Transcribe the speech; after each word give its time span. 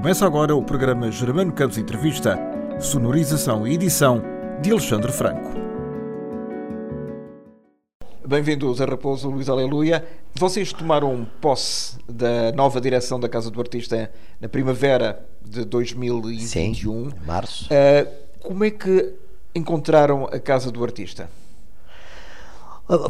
Começa 0.00 0.24
agora 0.24 0.56
o 0.56 0.64
programa 0.64 1.12
Germano 1.12 1.52
Campos 1.52 1.76
Entrevista, 1.76 2.38
sonorização 2.80 3.68
e 3.68 3.74
edição 3.74 4.22
de 4.62 4.70
Alexandre 4.70 5.12
Franco. 5.12 5.50
Bem-vindos 8.26 8.80
a 8.80 8.86
Raposo 8.86 9.28
Luís 9.28 9.50
Aleluia. 9.50 10.02
Vocês 10.34 10.72
tomaram 10.72 11.28
posse 11.38 11.98
da 12.08 12.50
nova 12.52 12.80
direção 12.80 13.20
da 13.20 13.28
Casa 13.28 13.50
do 13.50 13.60
Artista 13.60 14.10
na 14.40 14.48
primavera 14.48 15.22
de 15.44 15.66
2021. 15.66 17.10
Sim, 17.10 17.16
março. 17.26 17.66
Uh, 17.66 18.10
como 18.40 18.64
é 18.64 18.70
que 18.70 19.12
encontraram 19.54 20.24
a 20.32 20.40
Casa 20.40 20.72
do 20.72 20.82
Artista? 20.82 21.28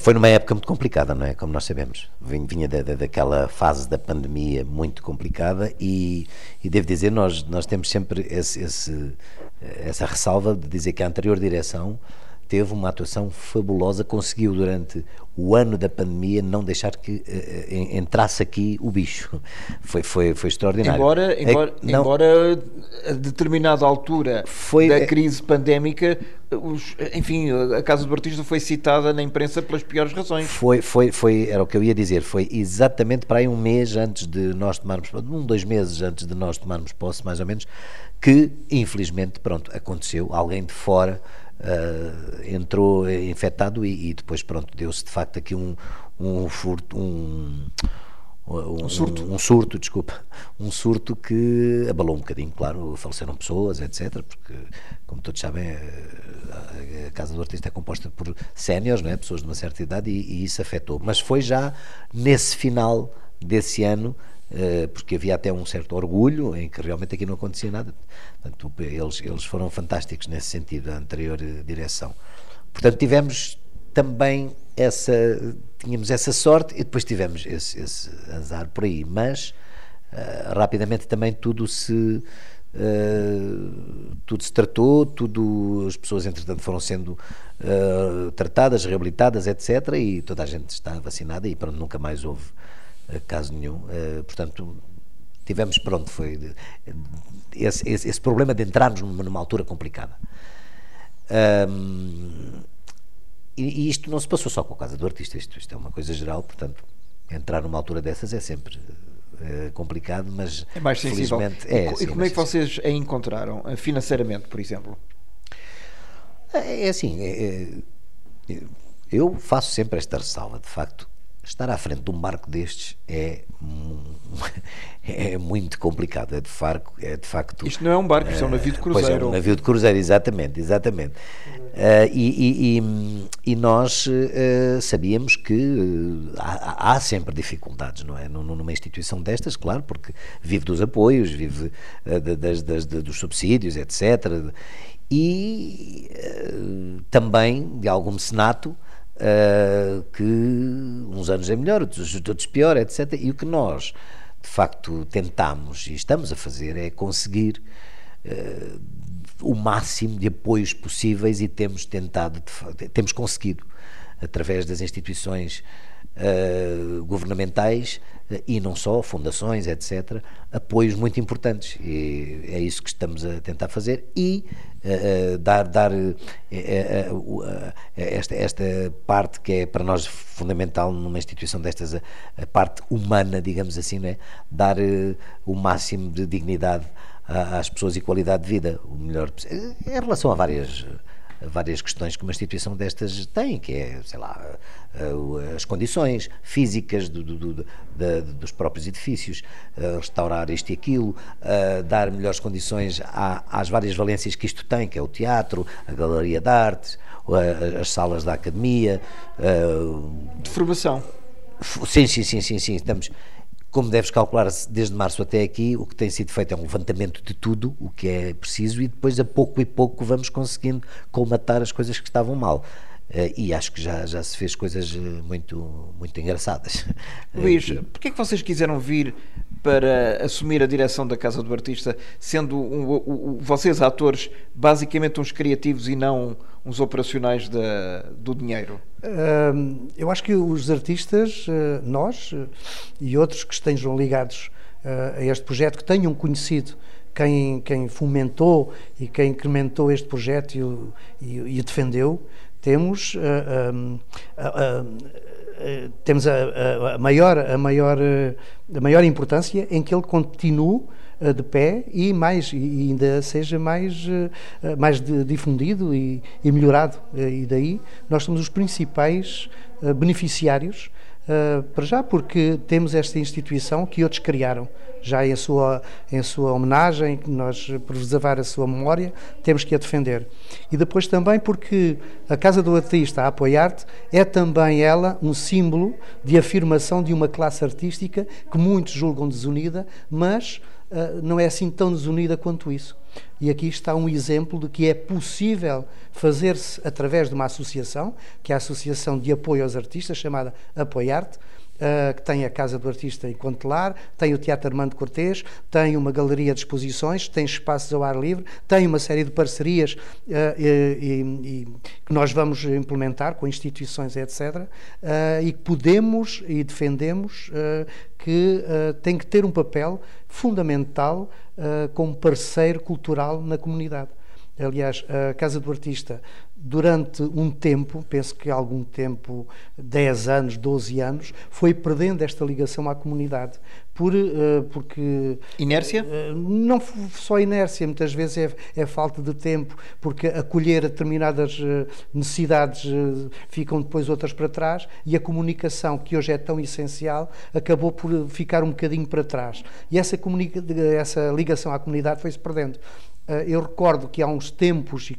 Foi 0.00 0.12
numa 0.12 0.28
época 0.28 0.54
muito 0.54 0.68
complicada, 0.68 1.14
não 1.14 1.24
é? 1.24 1.34
Como 1.34 1.52
nós 1.52 1.64
sabemos. 1.64 2.10
Vinha 2.20 2.68
da, 2.68 2.82
da, 2.82 2.94
daquela 2.94 3.48
fase 3.48 3.88
da 3.88 3.96
pandemia 3.96 4.62
muito 4.62 5.02
complicada 5.02 5.72
e, 5.80 6.26
e 6.62 6.68
devo 6.68 6.86
dizer, 6.86 7.11
nós, 7.11 7.43
nós 7.44 7.64
temos 7.64 7.88
sempre 7.88 8.26
esse, 8.29 8.61
esse, 8.61 9.12
essa 9.61 10.04
ressalva 10.04 10.54
de 10.54 10.68
dizer 10.68 10.93
que 10.93 11.02
a 11.02 11.07
anterior 11.07 11.40
direção 11.40 11.98
teve 12.46 12.74
uma 12.74 12.90
atuação 12.90 13.30
fabulosa, 13.30 14.04
conseguiu 14.04 14.52
durante 14.52 15.02
o 15.43 15.57
ano 15.57 15.79
da 15.79 15.89
pandemia 15.89 16.43
não 16.43 16.62
deixar 16.62 16.94
que 16.96 17.12
uh, 17.12 17.96
entrasse 17.96 18.43
aqui 18.43 18.76
o 18.80 18.90
bicho. 18.90 19.40
Foi, 19.80 20.03
foi, 20.03 20.35
foi 20.35 20.49
extraordinário. 20.49 20.99
Embora, 20.99 21.32
é 21.32 21.43
embora, 21.43 21.71
é, 21.71 21.86
não, 21.86 22.00
embora 22.00 22.63
a 23.08 23.13
determinada 23.13 23.86
altura 23.86 24.44
foi, 24.46 24.89
da 24.89 25.07
crise 25.07 25.43
pandémica, 25.43 26.18
os, 26.50 26.94
enfim, 27.14 27.50
a 27.50 27.82
Casa 27.82 28.04
do 28.04 28.13
Artista 28.13 28.44
foi 28.44 28.61
citada 28.61 29.13
na 29.13 29.22
imprensa 29.22 29.63
pelas 29.63 29.82
piores 29.82 30.13
razões. 30.13 30.46
Foi, 30.46 30.82
foi, 30.82 31.11
foi, 31.11 31.49
era 31.49 31.63
o 31.63 31.66
que 31.66 31.77
eu 31.77 31.82
ia 31.82 31.94
dizer, 31.94 32.20
foi 32.20 32.47
exatamente 32.50 33.25
para 33.25 33.38
aí 33.38 33.48
um 33.48 33.56
mês 33.56 33.97
antes 33.97 34.27
de 34.27 34.52
nós 34.55 34.78
tomarmos, 34.78 35.11
um, 35.14 35.47
dois 35.47 35.64
meses 35.64 36.02
antes 36.02 36.27
de 36.27 36.34
nós 36.34 36.58
tomarmos 36.58 36.92
posse, 36.92 37.25
mais 37.25 37.41
ou 37.41 37.47
menos, 37.47 37.66
que 38.20 38.50
infelizmente, 38.70 39.41
pronto, 39.41 39.70
aconteceu, 39.74 40.28
alguém 40.33 40.64
de 40.64 40.72
fora 40.72 41.20
uh, 41.61 42.42
entrou 42.44 43.08
infectado 43.11 43.84
e, 43.84 44.11
e 44.11 44.14
depois 44.14 44.42
pronto 44.42 44.77
deu-se 44.77 45.05
de 45.05 45.11
facto 45.11 45.39
aqui 45.39 45.55
um 45.55 45.77
um 46.20 46.48
furto 46.48 46.98
um, 46.98 47.67
um, 48.47 48.84
um, 48.84 48.89
surto. 48.89 49.22
Um, 49.25 49.34
um, 49.34 49.39
surto, 49.39 49.78
desculpa, 49.78 50.22
um 50.61 50.70
surto 50.70 51.17
que 51.17 51.86
abalou 51.89 52.17
um 52.17 52.19
bocadinho, 52.19 52.52
claro, 52.55 52.94
faleceram 52.97 53.34
pessoas, 53.34 53.80
etc. 53.80 54.22
Porque, 54.22 54.55
como 55.06 55.22
todos 55.22 55.41
sabem, 55.41 55.70
a 57.06 57.11
Casa 57.12 57.33
do 57.33 57.41
Artista 57.41 57.69
é 57.69 57.70
composta 57.70 58.11
por 58.11 58.34
séniores, 58.55 59.05
é? 59.05 59.17
pessoas 59.17 59.41
de 59.41 59.47
uma 59.47 59.55
certa 59.55 59.83
idade, 59.83 60.11
e, 60.11 60.20
e, 60.20 60.45
isso 60.45 60.61
afetou. 60.61 61.00
Mas 61.02 61.20
foi 61.20 61.41
já 61.41 61.72
nesse 62.12 62.56
final 62.56 63.14
desse 63.41 63.84
ano 63.84 64.14
eh, 64.19 64.30
porque 64.94 65.14
havia 65.14 65.36
até 65.36 65.52
um 65.52 65.64
certo 65.64 65.94
orgulho 65.94 66.56
em 66.56 66.68
que 66.68 66.80
realmente 66.80 67.14
aqui 67.14 67.24
não 67.24 67.34
acontecia 67.34 67.70
nada. 67.70 67.94
Portanto, 68.42 68.72
eles, 68.80 69.20
eles 69.20 69.44
foram 69.44 69.70
fantásticos 69.70 70.26
nesse 70.26 70.48
sentido, 70.48 70.90
a 70.90 70.96
anterior 70.96 71.40
eh, 71.40 71.62
direção. 71.64 72.14
Portanto, 72.72 72.96
tivemos 72.96 73.58
também 73.94 74.54
essa, 74.76 75.12
tínhamos 75.78 76.10
essa 76.10 76.32
sorte 76.32 76.74
e 76.74 76.78
depois 76.78 77.04
tivemos 77.04 77.44
esse, 77.46 77.80
esse 77.80 78.10
azar 78.32 78.68
por 78.68 78.84
aí, 78.84 79.04
mas 79.04 79.54
uh, 80.12 80.58
rapidamente 80.58 81.06
também 81.06 81.32
tudo 81.32 81.66
se 81.66 82.22
Uh, 82.72 84.14
tudo 84.24 84.44
se 84.44 84.52
tratou, 84.52 85.04
tudo, 85.04 85.86
as 85.88 85.96
pessoas 85.96 86.24
entretanto 86.24 86.62
foram 86.62 86.78
sendo 86.78 87.18
uh, 87.58 88.30
tratadas, 88.30 88.84
reabilitadas, 88.84 89.48
etc. 89.48 89.94
E 89.96 90.22
toda 90.22 90.44
a 90.44 90.46
gente 90.46 90.70
está 90.70 91.00
vacinada 91.00 91.48
e 91.48 91.56
pronto, 91.56 91.76
nunca 91.76 91.98
mais 91.98 92.24
houve 92.24 92.44
caso 93.19 93.53
nenhum. 93.53 93.84
Eh, 93.89 94.22
portanto, 94.22 94.77
tivemos, 95.44 95.78
pronto, 95.78 96.11
foi 96.11 96.55
esse, 97.55 97.89
esse, 97.89 98.08
esse 98.08 98.20
problema 98.20 98.55
de 98.55 98.62
entrarmos 98.62 99.00
numa, 99.00 99.22
numa 99.25 99.41
altura 99.41 99.64
complicada. 99.64 100.17
Um, 101.69 102.62
e, 103.57 103.62
e, 103.62 103.89
isto 103.89 104.11
não 104.11 104.18
se 104.18 104.29
passou 104.29 104.51
só 104.51 104.62
com 104.62 104.74
a 104.74 104.77
casa 104.77 104.96
do 104.96 105.05
artista, 105.05 105.36
isto, 105.36 105.58
isto 105.58 105.74
é 105.74 105.79
uma 105.79 105.90
coisa 105.90 106.12
geral, 106.12 106.42
portanto, 106.42 106.84
entrar 107.30 107.62
numa 107.62 107.79
altura 107.79 108.01
dessas 108.01 108.33
é 108.33 108.40
sempre 108.40 108.79
é, 109.40 109.70
complicado, 109.70 110.30
mas 110.30 110.67
é 110.74 110.80
mais 110.80 111.01
sensível. 111.01 111.40
É, 111.40 111.46
e, 111.92 111.96
sim, 111.96 112.05
e 112.05 112.07
como 112.07 112.23
é, 112.23 112.27
é 112.27 112.30
que 112.30 112.36
vocês 112.36 112.80
a 112.84 112.89
encontraram, 112.89 113.63
eh, 113.67 113.77
financeiramente, 113.77 114.48
por 114.48 114.61
exemplo? 114.61 114.96
É, 116.52 116.86
é 116.86 116.89
assim, 116.89 117.20
é, 117.20 117.68
eu 119.11 119.34
faço 119.34 119.73
sempre 119.73 119.98
esta 119.98 120.18
ressalva, 120.18 120.58
de 120.58 120.68
facto, 120.68 121.08
estar 121.50 121.68
à 121.68 121.77
frente 121.77 122.02
de 122.02 122.11
um 122.11 122.18
barco 122.18 122.48
destes 122.48 122.96
é, 123.08 123.42
é 125.02 125.36
muito 125.36 125.78
complicado, 125.78 126.34
é 126.34 126.40
de, 126.40 126.48
farco, 126.48 126.94
é 127.00 127.16
de 127.16 127.27
facto... 127.27 127.66
Isto 127.66 127.83
não 127.83 127.90
é 127.90 127.96
um 127.96 128.06
barco, 128.06 128.31
isto 128.31 128.44
é 128.44 128.47
um 128.47 128.50
navio 128.50 128.72
de 128.72 128.78
cruzeiro. 128.78 129.09
Pois 129.09 129.22
é, 129.22 129.25
um 129.27 129.33
navio 129.33 129.56
de 129.56 129.62
cruzeiro, 129.62 129.99
exatamente, 129.99 130.60
exatamente. 130.60 131.15
Uh, 131.15 132.10
e, 132.12 132.78
e, 132.78 133.28
e, 133.47 133.56
nós 133.56 134.06
uh, 134.06 134.81
sabíamos 134.81 135.37
que 135.37 136.33
há, 136.37 136.93
há, 136.93 137.00
sempre 137.00 137.34
dificuldades, 137.34 138.05
não 138.05 138.16
é? 138.16 138.28
Numa 138.28 138.72
instituição 138.72 139.21
destas, 139.21 139.56
claro, 139.56 139.83
porque 139.83 140.12
vive 140.41 140.65
dos 140.65 140.81
apoios, 140.81 141.31
vive 141.31 141.72
uh, 142.06 142.21
das, 142.37 142.62
das, 142.62 142.87
dos 142.87 143.19
subsídios, 143.19 143.77
etc. 143.77 144.53
E 145.10 146.09
também 147.10 147.81
de 147.81 147.89
algum 147.89 148.12
mecenato 148.12 148.77
uh, 149.21 150.03
que 150.13 150.23
uns 150.23 151.29
anos 151.29 151.51
é 151.51 151.57
melhor, 151.57 151.83
outros, 151.83 152.47
pior, 152.47 152.77
etc. 152.77 153.13
E 153.21 153.31
o 153.31 153.35
que 153.35 153.45
nós, 153.45 153.93
de 154.43 154.49
facto, 154.49 155.05
tentamos 155.07 155.87
e 155.87 155.95
estamos 155.95 156.33
a 156.33 156.37
fazer 156.37 156.77
é 156.77 156.91
conseguir 156.91 157.63
uh, 158.25 158.81
o 159.43 159.55
máximo 159.55 160.19
de 160.19 160.29
apoios 160.29 160.73
possíveis 160.73 161.41
e 161.41 161.49
temos 161.49 161.85
tentado, 161.85 162.43
temos 162.93 163.13
conseguido, 163.13 163.65
através 164.21 164.67
das 164.67 164.81
instituições 164.81 165.63
uh, 166.17 167.05
governamentais 167.05 168.01
uh, 168.31 168.43
e 168.47 168.61
não 168.61 168.75
só, 168.75 169.03
fundações, 169.03 169.67
etc., 169.67 170.23
apoios 170.51 170.95
muito 170.95 171.21
importantes. 171.21 171.79
E 171.81 172.45
é 172.49 172.59
isso 172.59 172.83
que 172.83 172.89
estamos 172.89 173.25
a 173.25 173.41
tentar 173.41 173.69
fazer 173.69 174.07
e 174.17 174.45
uh, 174.85 175.39
dar, 175.39 175.69
dar 175.69 175.91
esta, 177.97 178.35
esta 178.35 178.65
parte 179.07 179.41
que 179.41 179.53
é 179.53 179.67
para 179.67 179.85
nós 179.85 180.07
fundamental 180.07 180.93
numa 180.93 181.19
instituição 181.19 181.61
destas, 181.61 181.95
a, 181.95 182.01
a 182.37 182.47
parte 182.47 182.83
humana, 182.91 183.41
digamos 183.41 183.77
assim, 183.79 183.99
né? 183.99 184.17
dar 184.51 184.77
o 185.45 185.55
máximo 185.55 186.11
de 186.11 186.27
dignidade 186.27 186.87
às 187.27 187.69
pessoas 187.69 187.97
e 187.97 188.01
qualidade 188.01 188.43
de 188.43 188.49
vida, 188.49 188.81
o 188.85 188.97
melhor 188.97 189.31
em 189.51 189.91
relação 189.91 190.33
a 190.33 190.35
várias 190.35 190.85
várias 191.43 191.81
questões 191.81 192.17
que 192.17 192.23
uma 192.23 192.33
instituição 192.33 192.77
destas 192.77 193.25
tem, 193.27 193.59
que 193.59 193.73
é, 193.73 194.01
sei 194.05 194.19
lá, 194.19 194.59
as 195.55 195.65
condições 195.65 196.28
físicas 196.43 197.09
do, 197.09 197.23
do, 197.23 197.55
do, 197.55 197.67
dos 198.34 198.53
próprios 198.53 198.87
edifícios, 198.87 199.43
restaurar 199.97 200.51
isto 200.51 200.71
e 200.71 200.73
aquilo, 200.75 201.15
dar 201.87 202.11
melhores 202.11 202.41
condições 202.41 203.01
às 203.51 203.69
várias 203.69 203.95
valências 203.95 204.34
que 204.34 204.47
isto 204.47 204.65
tem, 204.65 204.87
que 204.87 204.99
é 204.99 205.03
o 205.03 205.09
teatro, 205.09 205.67
a 205.87 205.93
galeria 205.93 206.41
de 206.41 206.49
artes, 206.49 206.99
as 207.81 207.91
salas 207.91 208.25
da 208.25 208.34
academia. 208.34 209.01
De 210.43 210.51
formação. 210.51 211.03
Sim, 211.87 212.07
sim, 212.07 212.22
sim, 212.22 212.41
sim, 212.41 212.59
sim. 212.59 212.77
Estamos, 212.77 213.11
como 213.71 213.89
deves 213.89 214.11
calcular, 214.11 214.49
desde 214.69 214.95
março 214.95 215.23
até 215.23 215.43
aqui, 215.43 215.77
o 215.77 215.87
que 215.87 215.95
tem 215.95 216.11
sido 216.11 216.33
feito 216.33 216.53
é 216.53 216.57
um 216.57 216.63
levantamento 216.63 217.23
de 217.23 217.35
tudo 217.35 217.77
o 217.79 217.89
que 217.89 218.09
é 218.09 218.35
preciso 218.35 218.83
e 218.83 218.89
depois, 218.89 219.21
a 219.21 219.25
pouco 219.25 219.61
e 219.61 219.65
pouco, 219.65 220.05
vamos 220.05 220.29
conseguindo 220.29 220.83
colmatar 221.11 221.63
as 221.63 221.71
coisas 221.71 221.99
que 222.01 222.09
estavam 222.09 222.35
mal. 222.35 222.65
Uh, 223.11 223.35
e 223.37 223.53
acho 223.53 223.73
que 223.73 223.83
já, 223.83 224.07
já 224.07 224.23
se 224.23 224.37
fez 224.37 224.55
coisas 224.55 224.95
eh, 224.95 224.99
muito, 224.99 225.93
muito 225.99 226.21
engraçadas. 226.21 226.87
Luís, 227.35 227.69
uh, 227.69 227.83
porquê 227.83 228.07
é 228.07 228.11
que 228.13 228.17
vocês 228.17 228.41
quiseram 228.41 228.79
vir 228.79 229.13
para 229.65 230.25
assumir 230.25 230.63
a 230.63 230.67
direção 230.67 231.05
da 231.05 231.16
Casa 231.16 231.43
do 231.43 231.53
Artista, 231.53 231.97
sendo 232.21 232.57
um, 232.57 232.95
um, 232.95 233.39
vocês 233.41 233.83
atores 233.83 234.31
basicamente 234.55 235.21
uns 235.21 235.33
criativos 235.33 235.89
e 235.89 235.97
não 235.97 236.37
uns 236.65 236.80
operacionais 236.80 237.48
do 237.48 238.34
dinheiro? 238.34 238.80
Eu 239.97 240.10
acho 240.10 240.22
que 240.22 240.34
os 240.34 240.71
artistas, 240.71 241.47
nós 241.83 242.34
e 243.01 243.16
outros 243.16 243.45
que 243.45 243.54
estejam 243.54 243.97
ligados 243.97 244.51
a 245.16 245.24
este 245.24 245.45
projeto, 245.45 245.78
que 245.78 245.84
tenham 245.84 246.15
conhecido 246.15 246.72
quem, 247.15 247.60
quem 247.60 247.89
fomentou 247.89 248.72
e 248.98 249.07
quem 249.07 249.30
incrementou 249.30 249.91
este 249.91 250.07
projeto 250.07 250.54
e 250.54 250.62
o, 250.62 250.92
e, 251.21 251.59
e 251.59 251.62
defendeu, 251.62 252.22
temos, 252.60 253.16
temos 256.04 256.26
a, 256.26 256.94
a, 256.94 256.98
maior, 256.98 257.38
a, 257.38 257.58
maior, 257.58 257.98
a 258.74 258.80
maior 258.80 259.02
importância 259.04 259.66
em 259.70 259.82
que 259.82 259.94
ele 259.94 260.02
continue 260.02 260.82
de 261.34 261.43
pé 261.43 261.84
e 261.93 262.12
mais 262.12 262.50
e 262.52 262.56
ainda 262.56 263.20
seja 263.20 263.58
mais 263.58 264.06
mais 264.78 265.00
difundido 265.26 265.94
e, 265.94 266.22
e 266.43 266.50
melhorado 266.50 266.96
e 267.14 267.44
daí 267.44 267.81
nós 268.08 268.22
somos 268.22 268.40
os 268.40 268.49
principais 268.49 269.50
beneficiários 269.96 270.90
para 271.75 271.84
já 271.84 272.02
porque 272.02 272.58
temos 272.67 272.94
esta 272.94 273.19
instituição 273.19 273.84
que 273.84 274.02
outros 274.02 274.19
criaram 274.19 274.67
já 275.02 275.26
em 275.26 275.34
sua, 275.34 275.82
em 276.11 276.22
sua 276.22 276.52
homenagem, 276.52 277.19
nós 277.26 277.69
preservar 277.87 278.38
a 278.38 278.44
sua 278.44 278.66
memória, 278.66 279.12
temos 279.43 279.64
que 279.64 279.75
a 279.75 279.78
defender. 279.78 280.26
E 280.70 280.76
depois 280.76 281.06
também 281.06 281.38
porque 281.38 281.96
a 282.28 282.37
Casa 282.37 282.62
do 282.62 282.76
Artista, 282.76 283.23
a 283.23 283.28
Apoiar-te, 283.28 283.87
é 284.12 284.25
também 284.25 284.82
ela 284.82 285.19
um 285.23 285.34
símbolo 285.34 285.94
de 286.23 286.38
afirmação 286.38 287.02
de 287.02 287.12
uma 287.12 287.28
classe 287.28 287.64
artística 287.64 288.26
que 288.50 288.58
muitos 288.58 288.93
julgam 288.93 289.28
desunida, 289.28 289.87
mas 290.11 290.61
uh, 290.90 291.22
não 291.22 291.38
é 291.38 291.46
assim 291.46 291.70
tão 291.70 291.92
desunida 291.92 292.37
quanto 292.37 292.70
isso. 292.70 292.96
E 293.40 293.50
aqui 293.50 293.69
está 293.69 293.94
um 293.94 294.08
exemplo 294.08 294.58
de 294.58 294.69
que 294.69 294.87
é 294.87 294.94
possível 294.94 295.84
fazer-se 296.12 296.81
através 296.84 297.28
de 297.28 297.34
uma 297.34 297.46
associação, 297.46 298.14
que 298.42 298.52
é 298.52 298.54
a 298.54 298.58
Associação 298.58 299.19
de 299.19 299.32
Apoio 299.32 299.62
aos 299.62 299.76
Artistas, 299.76 300.16
chamada 300.16 300.54
Apoiar-te, 300.76 301.38
uh, 301.80 302.14
que 302.14 302.22
tem 302.22 302.44
a 302.44 302.50
Casa 302.50 302.78
do 302.78 302.88
Artista 302.88 303.28
em 303.28 303.32
Contelar, 303.32 303.94
tem 304.16 304.34
o 304.34 304.38
Teatro 304.38 304.68
Armando 304.68 304.94
Cortês, 304.94 305.42
tem 305.70 305.96
uma 305.96 306.12
galeria 306.12 306.54
de 306.54 306.60
exposições, 306.60 307.28
tem 307.28 307.44
espaços 307.44 307.92
ao 307.92 308.02
ar 308.02 308.16
livre, 308.16 308.44
tem 308.68 308.86
uma 308.86 308.98
série 308.98 309.24
de 309.24 309.30
parcerias 309.30 309.94
uh, 309.94 310.58
e, 310.58 311.22
e, 311.42 311.68
que 312.04 312.12
nós 312.12 312.32
vamos 312.32 312.64
implementar 312.64 313.34
com 313.34 313.46
instituições, 313.46 314.16
etc. 314.16 314.40
Uh, 314.40 314.68
eh, 315.02 315.40
e 315.44 315.52
que 315.52 315.58
podemos 315.58 316.42
e 316.46 316.62
defendemos 316.62 317.50
que 318.18 318.64
tem 319.02 319.16
que 319.16 319.26
ter 319.26 319.44
um 319.44 319.50
papel 319.50 320.00
fundamental 320.28 321.30
como 321.94 322.14
parceiro 322.14 322.80
cultural 322.80 323.40
na 323.42 323.56
comunidade. 323.56 324.10
Aliás, 324.58 325.04
a 325.08 325.34
Casa 325.34 325.58
do 325.58 325.70
Artista 325.70 326.20
durante 326.62 327.22
um 327.22 327.50
tempo, 327.50 328.04
penso 328.08 328.34
que 328.34 328.50
algum 328.50 328.84
tempo, 328.84 329.48
10 329.78 330.28
anos, 330.28 330.56
12 330.58 331.00
anos, 331.00 331.32
foi 331.48 331.72
perdendo 331.72 332.22
esta 332.22 332.44
ligação 332.44 332.88
à 332.88 332.94
comunidade. 332.94 333.58
Por, 333.94 334.14
uh, 334.14 334.62
porque. 334.70 335.38
Inércia? 335.58 336.04
Uh, 336.04 336.34
não 336.34 336.80
só 337.12 337.40
inércia, 337.40 337.86
muitas 337.86 338.12
vezes 338.12 338.38
é, 338.38 338.80
é, 338.82 338.86
falta 338.86 339.20
de 339.20 339.34
tempo, 339.34 339.76
porque 340.00 340.26
acolher 340.28 340.82
determinadas 340.82 341.58
uh, 341.58 341.86
necessidades 342.12 342.84
ficam 343.48 343.80
depois 343.80 344.08
outras 344.08 344.32
para 344.32 344.48
trás 344.48 344.86
e 345.04 345.16
a 345.16 345.20
comunicação, 345.20 345.98
que 345.98 346.16
hoje 346.16 346.32
é 346.32 346.38
tão 346.38 346.60
essencial, 346.60 347.30
acabou 347.52 347.90
por 347.90 348.28
ficar 348.28 348.62
um 348.62 348.70
bocadinho 348.70 349.06
para 349.06 349.24
trás. 349.24 349.62
E 349.90 349.98
essa, 349.98 350.18
essa 350.98 351.32
ligação 351.32 351.72
à 351.72 351.78
comunidade 351.78 352.20
foi-se 352.20 352.38
perdendo. 352.38 352.78
eu 353.46 353.60
recordo 353.60 354.08
que 354.08 354.22
há 354.22 354.26
uns 354.26 354.50
tempos, 354.50 355.12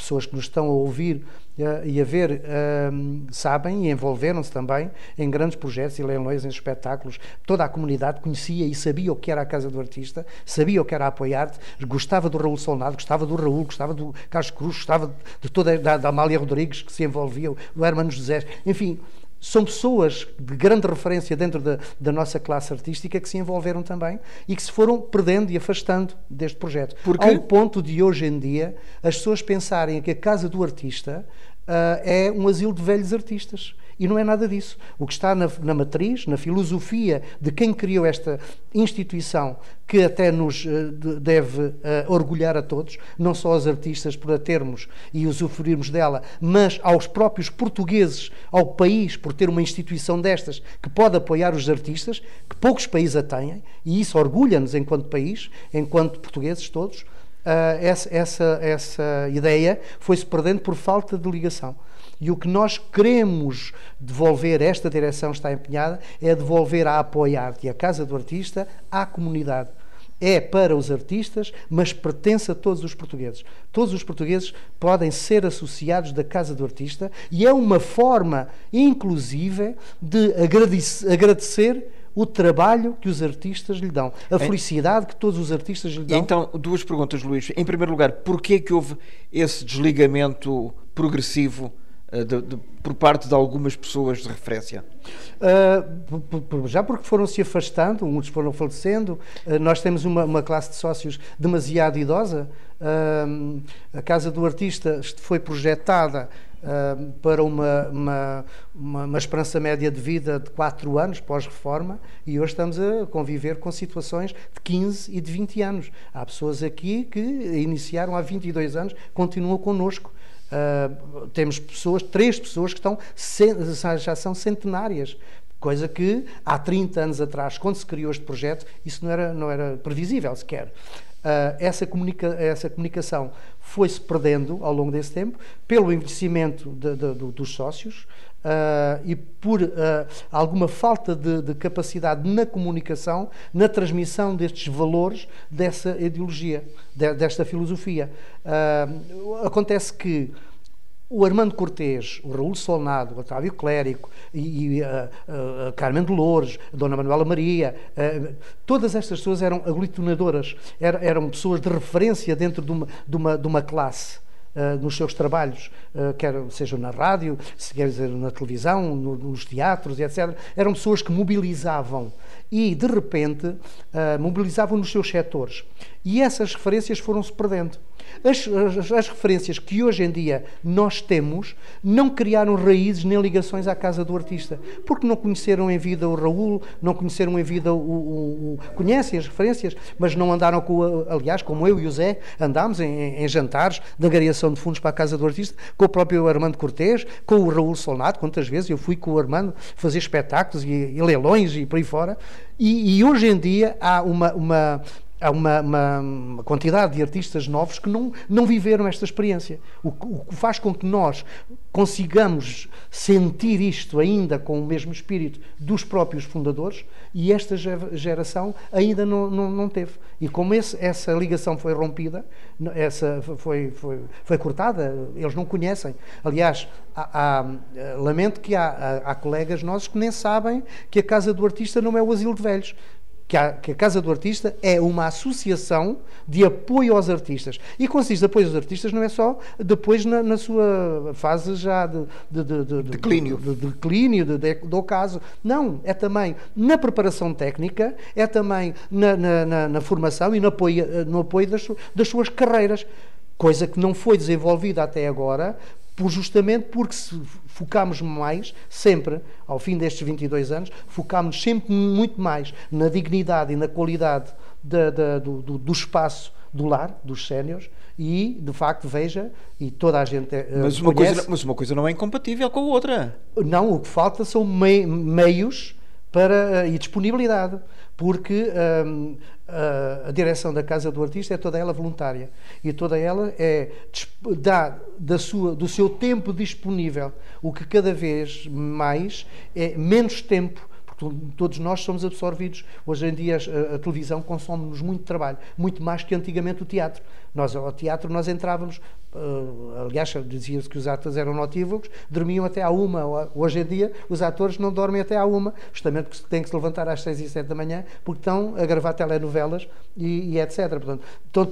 pessoas 0.00 0.26
que 0.26 0.34
nos 0.34 0.44
estão 0.44 0.66
a 0.66 0.70
ouvir 0.70 1.24
uh, 1.58 1.86
e 1.86 2.00
a 2.00 2.04
ver 2.04 2.42
uh, 2.42 3.26
sabem 3.30 3.86
e 3.86 3.90
envolveram-se 3.90 4.50
também 4.50 4.90
em 5.16 5.30
grandes 5.30 5.56
projetos 5.56 5.98
e 5.98 6.02
leilões, 6.02 6.44
em 6.44 6.48
espetáculos. 6.48 7.18
Toda 7.46 7.64
a 7.64 7.68
comunidade 7.68 8.20
conhecia 8.20 8.66
e 8.66 8.74
sabia 8.74 9.12
o 9.12 9.16
que 9.16 9.30
era 9.30 9.42
a 9.42 9.46
Casa 9.46 9.70
do 9.70 9.78
Artista, 9.78 10.26
sabia 10.44 10.80
o 10.80 10.84
que 10.84 10.94
era 10.94 11.06
apoiar-te, 11.06 11.58
gostava 11.86 12.28
do 12.28 12.38
Raul 12.38 12.56
Solnado, 12.56 12.94
gostava 12.94 13.26
do 13.26 13.34
Raul, 13.34 13.64
gostava 13.64 13.94
do 13.94 14.14
Carlos 14.28 14.50
Cruz, 14.50 14.76
gostava 14.76 15.14
de 15.40 15.50
toda 15.50 15.78
da, 15.78 15.96
da 15.96 16.08
Amália 16.08 16.38
Rodrigues 16.38 16.82
que 16.82 16.92
se 16.92 17.04
envolvia, 17.04 17.52
do 17.74 17.84
Hermano 17.84 18.10
José, 18.10 18.44
enfim, 18.64 18.98
são 19.40 19.64
pessoas 19.64 20.28
de 20.38 20.54
grande 20.54 20.86
referência 20.86 21.34
dentro 21.34 21.60
da, 21.60 21.78
da, 21.98 22.12
nossa 22.12 22.38
classe 22.38 22.72
artística 22.72 23.18
que 23.18 23.28
se 23.28 23.38
envolveram 23.38 23.82
também 23.82 24.20
e 24.46 24.54
que 24.54 24.62
se 24.62 24.70
foram 24.70 25.00
perdendo 25.00 25.50
e 25.50 25.56
afastando 25.56 26.14
deste 26.28 26.58
projeto. 26.58 26.94
Porque? 27.02 27.26
Ao 27.26 27.38
ponto 27.40 27.82
de 27.82 28.02
hoje 28.02 28.26
em 28.26 28.38
dia 28.38 28.76
as 29.02 29.16
pessoas 29.16 29.40
pensarem 29.40 30.02
que 30.02 30.10
a 30.10 30.14
Casa 30.14 30.48
do 30.48 30.62
Artista 30.62 31.24
uh, 31.66 32.00
é 32.04 32.30
um 32.30 32.46
asilo 32.46 32.74
de 32.74 32.82
velhos 32.82 33.12
artistas. 33.14 33.74
E 34.00 34.08
não 34.08 34.18
é 34.18 34.24
nada 34.24 34.48
disso. 34.48 34.78
O 34.98 35.06
que 35.06 35.12
está 35.12 35.34
na, 35.34 35.46
na 35.62 35.74
matriz, 35.74 36.26
na 36.26 36.38
filosofia 36.38 37.20
de 37.38 37.52
quem 37.52 37.74
criou 37.74 38.06
esta 38.06 38.40
instituição, 38.72 39.58
que 39.86 40.02
até 40.02 40.32
nos 40.32 40.64
uh, 40.64 40.90
deve 41.20 41.60
uh, 41.60 41.74
orgulhar 42.08 42.56
a 42.56 42.62
todos, 42.62 42.96
não 43.18 43.34
só 43.34 43.52
aos 43.52 43.66
artistas 43.66 44.16
por 44.16 44.32
a 44.32 44.38
termos 44.38 44.88
e 45.12 45.26
usufruirmos 45.26 45.90
dela, 45.90 46.22
mas 46.40 46.80
aos 46.82 47.06
próprios 47.06 47.50
portugueses, 47.50 48.30
ao 48.50 48.68
país, 48.68 49.18
por 49.18 49.34
ter 49.34 49.50
uma 49.50 49.60
instituição 49.60 50.18
destas 50.18 50.62
que 50.80 50.88
pode 50.88 51.18
apoiar 51.18 51.54
os 51.54 51.68
artistas, 51.68 52.22
que 52.48 52.56
poucos 52.56 52.86
países 52.86 53.16
a 53.16 53.22
têm, 53.22 53.62
e 53.84 54.00
isso 54.00 54.16
orgulha-nos 54.16 54.74
enquanto 54.74 55.10
país, 55.10 55.50
enquanto 55.74 56.20
portugueses 56.20 56.70
todos. 56.70 57.02
Uh, 57.02 57.76
essa, 57.82 58.08
essa, 58.10 58.58
essa 58.62 59.28
ideia 59.30 59.78
foi-se 59.98 60.24
perdendo 60.24 60.60
por 60.60 60.74
falta 60.74 61.18
de 61.18 61.30
ligação. 61.30 61.76
E 62.20 62.30
o 62.30 62.36
que 62.36 62.48
nós 62.48 62.78
queremos 62.78 63.72
devolver, 63.98 64.62
esta 64.62 64.88
direção 64.88 65.32
está 65.32 65.52
empenhada, 65.52 66.00
é 66.20 66.34
devolver 66.34 66.86
a 66.86 66.98
apoiar-te 66.98 67.66
e 67.66 67.70
a 67.70 67.74
Casa 67.74 68.06
do 68.06 68.16
Artista 68.16 68.66
à 68.90 69.04
comunidade. 69.04 69.70
É 70.20 70.38
para 70.38 70.76
os 70.76 70.90
artistas, 70.90 71.50
mas 71.68 71.94
pertence 71.94 72.50
a 72.50 72.54
todos 72.54 72.84
os 72.84 72.94
portugueses. 72.94 73.42
Todos 73.72 73.94
os 73.94 74.02
portugueses 74.02 74.52
podem 74.78 75.10
ser 75.10 75.46
associados 75.46 76.12
da 76.12 76.22
Casa 76.22 76.54
do 76.54 76.62
Artista 76.62 77.10
e 77.30 77.46
é 77.46 77.52
uma 77.52 77.80
forma, 77.80 78.48
inclusive, 78.70 79.74
de 80.00 80.34
agradecer 80.34 81.86
o 82.14 82.26
trabalho 82.26 82.96
que 83.00 83.08
os 83.08 83.22
artistas 83.22 83.78
lhe 83.78 83.90
dão, 83.90 84.12
a 84.30 84.38
felicidade 84.38 85.06
que 85.06 85.16
todos 85.16 85.38
os 85.38 85.50
artistas 85.50 85.92
lhe 85.92 86.04
dão. 86.04 86.18
Então, 86.18 86.50
duas 86.54 86.84
perguntas, 86.84 87.22
Luís. 87.22 87.50
Em 87.56 87.64
primeiro 87.64 87.92
lugar, 87.92 88.12
porquê 88.12 88.60
que 88.60 88.74
houve 88.74 88.96
esse 89.32 89.64
desligamento 89.64 90.74
progressivo 90.94 91.72
de, 92.12 92.42
de, 92.42 92.56
por 92.82 92.94
parte 92.94 93.28
de 93.28 93.34
algumas 93.34 93.76
pessoas 93.76 94.18
de 94.18 94.28
referência? 94.28 94.84
Uh, 95.40 96.66
já 96.66 96.82
porque 96.82 97.04
foram 97.04 97.26
se 97.26 97.40
afastando, 97.40 98.04
muitos 98.04 98.30
foram 98.30 98.52
falecendo. 98.52 99.18
Uh, 99.46 99.58
nós 99.58 99.80
temos 99.80 100.04
uma, 100.04 100.24
uma, 100.24 100.42
classe 100.42 100.70
de 100.70 100.76
sócios 100.76 101.20
demasiado 101.38 101.98
idosa. 101.98 102.50
Uh, 102.80 103.62
a 103.94 104.02
Casa 104.02 104.30
do 104.30 104.44
Artista 104.44 105.00
foi 105.18 105.38
projetada 105.38 106.28
para 107.22 107.42
uma, 107.42 107.88
uma, 107.88 108.44
uma, 108.74 109.04
uma, 109.04 109.18
esperança 109.18 109.58
média 109.58 109.90
de 109.90 109.98
vida 109.98 110.38
de 110.38 110.50
4 110.50 110.98
anos 110.98 111.18
pós-reforma 111.18 111.98
e 112.26 112.38
hoje 112.38 112.52
estamos 112.52 112.78
a 112.78 113.06
conviver 113.06 113.58
com 113.58 113.72
situações 113.72 114.32
de 114.32 114.60
15 114.62 115.16
e 115.16 115.22
de 115.22 115.32
20 115.32 115.62
anos. 115.62 115.90
Há 116.12 116.26
pessoas 116.26 116.62
aqui 116.62 117.04
que 117.04 117.18
iniciaram 117.18 118.14
há 118.14 118.20
22 118.20 118.76
anos, 118.76 118.94
continuam 119.14 119.56
connosco 119.56 120.12
Uh, 120.50 121.28
temos 121.28 121.58
pessoas, 121.58 122.02
três 122.02 122.38
pessoas 122.38 122.72
que 122.72 122.80
estão, 122.80 122.98
já 123.98 124.16
são 124.16 124.34
centenárias. 124.34 125.16
Coisa 125.60 125.86
que 125.86 126.24
há 126.44 126.58
30 126.58 127.00
anos 127.00 127.20
atrás, 127.20 127.58
quando 127.58 127.76
se 127.76 127.84
criou 127.84 128.10
este 128.10 128.24
projeto, 128.24 128.64
isso 128.84 129.04
não 129.04 129.12
era, 129.12 129.32
não 129.32 129.50
era 129.50 129.76
previsível 129.76 130.34
sequer. 130.34 130.72
Uh, 131.20 131.52
essa, 131.58 131.86
comunica 131.86 132.28
essa 132.38 132.70
comunicação 132.70 133.30
foi-se 133.60 134.00
perdendo 134.00 134.58
ao 134.64 134.72
longo 134.72 134.90
desse 134.90 135.12
tempo 135.12 135.38
pelo 135.68 135.92
envelhecimento 135.92 136.70
de, 136.70 136.96
de, 136.96 137.12
de, 137.12 137.32
dos 137.32 137.52
sócios 137.52 138.06
uh, 138.42 139.04
e 139.04 139.14
por 139.14 139.60
uh, 139.60 139.68
alguma 140.32 140.66
falta 140.66 141.14
de, 141.14 141.54
capacidade 141.56 142.26
na 142.26 142.46
comunicação, 142.46 143.28
na 143.52 143.68
transmissão 143.68 144.34
destes 144.34 144.72
valores, 144.72 145.28
dessa 145.50 145.94
ideologia, 146.00 146.64
de, 146.96 147.12
desta 147.12 147.44
filosofia. 147.44 148.10
acontece 149.44 149.92
que 149.92 150.32
o 151.12 151.24
Armando 151.24 151.56
Cortês, 151.56 152.20
o 152.22 152.30
Raul 152.30 152.54
Solnado, 152.54 153.16
o 153.16 153.18
Otávio 153.18 153.52
Clérico 153.52 154.08
e, 154.32 154.76
e 154.76 154.84
a, 154.84 155.10
a, 155.26 155.68
a, 155.68 155.72
Carmen 155.72 156.04
Dolores, 156.04 156.56
a 156.72 156.76
Dona 156.76 156.96
Manuela 156.96 157.24
Maria, 157.24 157.74
a, 157.96 158.32
todas 158.64 158.94
estas 158.94 159.18
pessoas 159.18 159.42
eram 159.42 159.56
aglutinadoras, 159.66 160.54
eram, 160.80 161.00
eram 161.00 161.28
pessoas 161.28 161.60
de 161.60 161.68
referência 161.68 162.36
dentro 162.36 162.62
de 162.62 162.70
uma, 162.70 162.86
de 163.08 163.16
uma, 163.16 163.36
de 163.36 163.46
uma 163.48 163.60
classe. 163.60 164.20
Uh, 164.52 164.82
nos 164.82 164.96
seus 164.96 165.14
trabalhos, 165.14 165.70
uh, 165.94 166.12
quer 166.14 166.34
seja 166.50 166.76
na 166.76 166.90
rádio, 166.90 167.38
se 167.56 167.72
quer 167.72 167.86
dizer 167.86 168.08
na 168.08 168.32
televisão, 168.32 168.96
no, 168.96 169.14
nos 169.14 169.44
teatros, 169.44 170.00
etc. 170.00 170.36
Eram 170.56 170.72
pessoas 170.72 171.00
que 171.00 171.12
mobilizavam 171.12 172.12
e, 172.50 172.74
de 172.74 172.86
repente, 172.86 173.46
uh, 173.46 174.18
mobilizavam 174.18 174.76
nos 174.76 174.90
seus 174.90 175.08
setores. 175.08 175.64
E 176.04 176.20
essas 176.20 176.54
referências 176.54 176.98
foram-se 176.98 177.32
perdendo. 177.32 177.78
As, 178.24 178.46
as, 178.48 178.92
as, 178.92 179.08
referências 179.08 179.58
que 179.58 179.82
hoje 179.82 180.02
em 180.02 180.10
dia 180.10 180.44
nós 180.64 181.00
temos 181.00 181.54
não 181.82 182.10
criaram 182.10 182.54
raízes 182.54 183.04
nem 183.04 183.20
ligações 183.20 183.66
à 183.66 183.74
casa 183.74 184.04
do 184.04 184.16
artista, 184.16 184.58
porque 184.84 185.06
não 185.06 185.16
conheceram 185.16 185.70
em 185.70 185.78
vida 185.78 186.08
o 186.08 186.14
Raul, 186.14 186.60
não 186.82 186.92
conheceram 186.92 187.38
em 187.38 187.42
vida 187.42 187.72
o. 187.72 187.78
o, 187.78 188.54
o 188.54 188.58
conhecem 188.74 189.18
as 189.18 189.26
referências, 189.26 189.76
mas 189.98 190.14
não 190.14 190.32
andaram 190.32 190.60
com. 190.60 191.06
Aliás, 191.08 191.40
como 191.40 191.66
eu 191.66 191.78
e 191.78 191.86
o 191.86 191.90
Zé 191.90 192.18
andámos 192.38 192.80
em, 192.80 193.22
em 193.22 193.28
jantares 193.28 193.80
de 193.98 194.08
de 194.48 194.60
fundos 194.60 194.80
para 194.80 194.90
a 194.90 194.92
casa 194.92 195.18
do 195.18 195.26
artista, 195.26 195.54
com 195.76 195.84
o 195.84 195.88
próprio 195.88 196.26
Armando 196.26 196.56
Cortês, 196.56 197.06
com 197.26 197.36
o 197.36 197.48
Raul 197.48 197.74
Solnato, 197.74 198.18
quantas 198.18 198.48
vezes 198.48 198.70
eu 198.70 198.78
fui 198.78 198.96
com 198.96 199.12
o 199.12 199.18
Armando 199.18 199.52
fazer 199.76 199.98
espetáculos 199.98 200.64
e, 200.64 200.68
e 200.68 201.02
leilões 201.02 201.54
e 201.54 201.66
por 201.66 201.76
aí 201.76 201.84
fora. 201.84 202.16
E, 202.58 202.98
e 202.98 203.04
hoje 203.04 203.26
em 203.26 203.38
dia 203.38 203.76
há 203.80 204.02
uma, 204.02 204.32
uma 204.32 204.82
há 205.20 205.30
uma, 205.30 205.60
uma, 205.60 206.00
uma, 206.00 206.42
quantidade 206.42 206.96
de 206.96 207.02
artistas 207.02 207.46
novos 207.46 207.78
que 207.78 207.88
não, 207.88 208.12
não 208.28 208.46
viveram 208.46 208.86
esta 208.86 209.04
experiência. 209.04 209.60
O, 209.82 209.92
que 209.92 210.34
faz 210.34 210.58
com 210.58 210.74
que 210.74 210.86
nós 210.86 211.24
consigamos 211.72 212.68
sentir 212.90 213.60
isto 213.60 214.00
ainda 214.00 214.38
com 214.38 214.60
o 214.60 214.66
mesmo 214.66 214.92
espírito 214.92 215.40
dos 215.58 215.84
próprios 215.84 216.24
fundadores 216.24 216.84
e 217.14 217.32
esta 217.32 217.56
geração 217.56 218.54
ainda 218.72 219.06
não, 219.06 219.30
não, 219.30 219.50
não 219.50 219.68
teve. 219.68 219.92
E 220.20 220.28
como 220.28 220.54
esse, 220.54 220.76
essa 220.80 221.12
ligação 221.12 221.56
foi 221.56 221.72
rompida, 221.72 222.24
essa 222.74 223.22
foi, 223.22 223.70
foi, 223.70 224.00
foi 224.24 224.38
cortada, 224.38 224.94
eles 225.14 225.34
não 225.34 225.44
conhecem. 225.44 225.94
Aliás, 226.24 226.68
há, 226.94 227.40
há, 227.40 227.96
lamento 227.96 228.40
que 228.40 228.54
há, 228.54 228.68
há, 228.68 228.96
há 229.10 229.14
colegas 229.14 229.62
nossos 229.62 229.88
que 229.88 229.98
nem 229.98 230.10
sabem 230.10 230.62
que 230.90 230.98
a 230.98 231.02
Casa 231.02 231.32
do 231.32 231.44
Artista 231.44 231.80
não 231.80 231.96
é 231.96 232.02
o 232.02 232.12
asilo 232.12 232.34
de 232.34 232.42
velhos 232.42 232.74
que 233.30 233.36
a, 233.36 233.52
que 233.52 233.70
a, 233.70 233.74
Casa 233.76 234.02
do 234.02 234.10
Artista 234.10 234.56
é 234.60 234.80
uma 234.80 235.06
associação 235.06 235.98
de 236.26 236.44
apoio 236.44 236.96
aos 236.96 237.08
artistas. 237.08 237.60
E 237.78 237.86
consiste 237.86 238.18
de 238.18 238.24
apoio 238.26 238.48
aos 238.48 238.56
artistas 238.56 238.92
não 238.92 239.04
é 239.04 239.08
só 239.08 239.38
depois 239.56 240.04
na, 240.04 240.20
na 240.20 240.36
sua 240.36 241.12
fase 241.14 241.54
já 241.54 241.86
de, 241.86 242.06
de, 242.28 242.42
de, 242.42 242.64
de 242.64 242.82
declínio, 242.82 243.36
de, 243.36 243.54
declínio 243.54 244.26
do 244.64 244.76
ocaso. 244.76 245.20
Não, 245.44 245.80
é 245.84 245.94
também 245.94 246.34
na 246.56 246.76
preparação 246.76 247.32
técnica, 247.32 247.94
é 248.16 248.26
também 248.26 248.74
na, 248.90 249.16
na, 249.16 249.46
na, 249.46 249.68
na 249.68 249.80
formação 249.80 250.34
e 250.34 250.40
no 250.40 250.48
apoio, 250.48 251.06
no 251.06 251.20
apoio 251.20 251.46
das, 251.46 251.68
das 251.94 252.08
suas 252.08 252.28
carreiras 252.28 252.84
coisa 253.38 253.64
que 253.68 253.78
não 253.78 253.94
foi 253.94 254.18
desenvolvida 254.18 254.82
até 254.82 255.06
agora 255.06 255.56
por, 255.94 256.10
justamente 256.10 256.64
porque 256.64 256.94
se 256.94 257.20
focámos 257.60 258.00
mais, 258.00 258.54
sempre, 258.70 259.20
ao 259.46 259.58
fim 259.58 259.76
destes 259.76 260.00
22 260.00 260.50
anos, 260.50 260.72
focámos 260.88 261.42
sempre 261.42 261.70
muito 261.70 262.18
mais 262.18 262.54
na 262.72 262.88
dignidade 262.88 263.52
e 263.52 263.56
na 263.56 263.68
qualidade 263.68 264.32
da, 264.62 264.88
da, 264.88 265.18
do, 265.18 265.42
do, 265.42 265.58
do, 265.58 265.72
espaço 265.72 266.32
do 266.54 266.64
lar, 266.64 266.98
dos 267.04 267.26
séniores, 267.26 267.68
e, 267.98 268.38
de 268.40 268.52
facto, 268.54 268.88
veja, 268.88 269.30
e 269.58 269.70
toda 269.70 270.00
a 270.00 270.06
gente 270.06 270.34
uh, 270.34 270.62
mas 270.62 270.80
uma, 270.80 270.94
coisa, 270.94 271.26
mas 271.28 271.44
uma 271.44 271.54
coisa 271.54 271.74
não 271.74 271.86
é 271.86 271.90
incompatível 271.90 272.48
com 272.48 272.60
a 272.60 272.62
outra. 272.62 273.18
Não, 273.36 273.74
o 273.74 273.80
que 273.80 273.88
falta 273.88 274.24
são 274.24 274.42
mei, 274.42 274.86
meios 274.86 275.78
para, 276.10 276.64
uh, 276.64 276.66
e 276.66 276.78
disponibilidade, 276.78 277.60
porque 278.00 278.50
um, 278.86 279.12
uh, 279.46 280.08
a 280.08 280.10
direção 280.10 280.54
da 280.54 280.62
Casa 280.62 280.90
do 280.90 281.02
Artista 281.02 281.34
é 281.34 281.36
toda 281.36 281.58
ela 281.58 281.70
voluntária. 281.70 282.30
E 282.64 282.72
toda 282.72 282.98
ela 282.98 283.30
é 283.38 283.72
dá 284.38 284.78
da 284.98 285.18
sua, 285.18 285.54
do 285.54 285.68
seu 285.68 285.90
tempo 285.90 286.32
disponível, 286.32 287.12
o 287.42 287.52
que 287.52 287.66
cada 287.66 287.92
vez 287.92 288.46
mais 288.46 289.26
é 289.54 289.76
menos 289.76 290.22
tempo 290.22 290.66
todos 291.36 291.58
nós 291.58 291.80
somos 291.80 292.04
absorvidos. 292.04 292.64
Hoje 292.86 293.06
em 293.06 293.14
dia 293.14 293.36
a, 293.36 293.74
a 293.74 293.78
televisão 293.78 294.20
consome-nos 294.20 294.82
muito 294.82 295.04
trabalho, 295.04 295.38
muito 295.56 295.82
mais 295.82 296.02
que 296.02 296.14
antigamente 296.14 296.62
o 296.62 296.66
teatro. 296.66 297.02
Nós, 297.34 297.54
ao 297.54 297.72
teatro, 297.72 298.12
nós 298.12 298.26
entrávamos, 298.28 298.80
uh, 299.14 299.86
aliás, 299.86 300.12
dizia-se 300.26 300.68
que 300.68 300.76
os 300.76 300.88
atores 300.88 301.16
eram 301.16 301.32
notívocos, 301.32 301.88
dormiam 302.10 302.44
até 302.44 302.62
à 302.62 302.70
uma. 302.70 303.30
Hoje 303.34 303.60
em 303.60 303.64
dia, 303.64 303.92
os 304.08 304.20
atores 304.20 304.58
não 304.58 304.72
dormem 304.72 305.00
até 305.00 305.16
à 305.16 305.24
uma, 305.24 305.54
justamente 305.72 306.06
porque 306.06 306.24
têm 306.28 306.42
que 306.42 306.48
se 306.48 306.54
levantar 306.54 306.88
às 306.88 307.02
seis 307.02 307.20
e 307.20 307.28
sete 307.28 307.46
da 307.46 307.54
manhã, 307.54 307.84
porque 308.04 308.20
estão 308.20 308.54
a 308.56 308.66
gravar 308.66 308.92
telenovelas 308.94 309.68
e, 309.96 310.34
e 310.34 310.40
etc. 310.40 310.68
Portanto, 310.70 311.04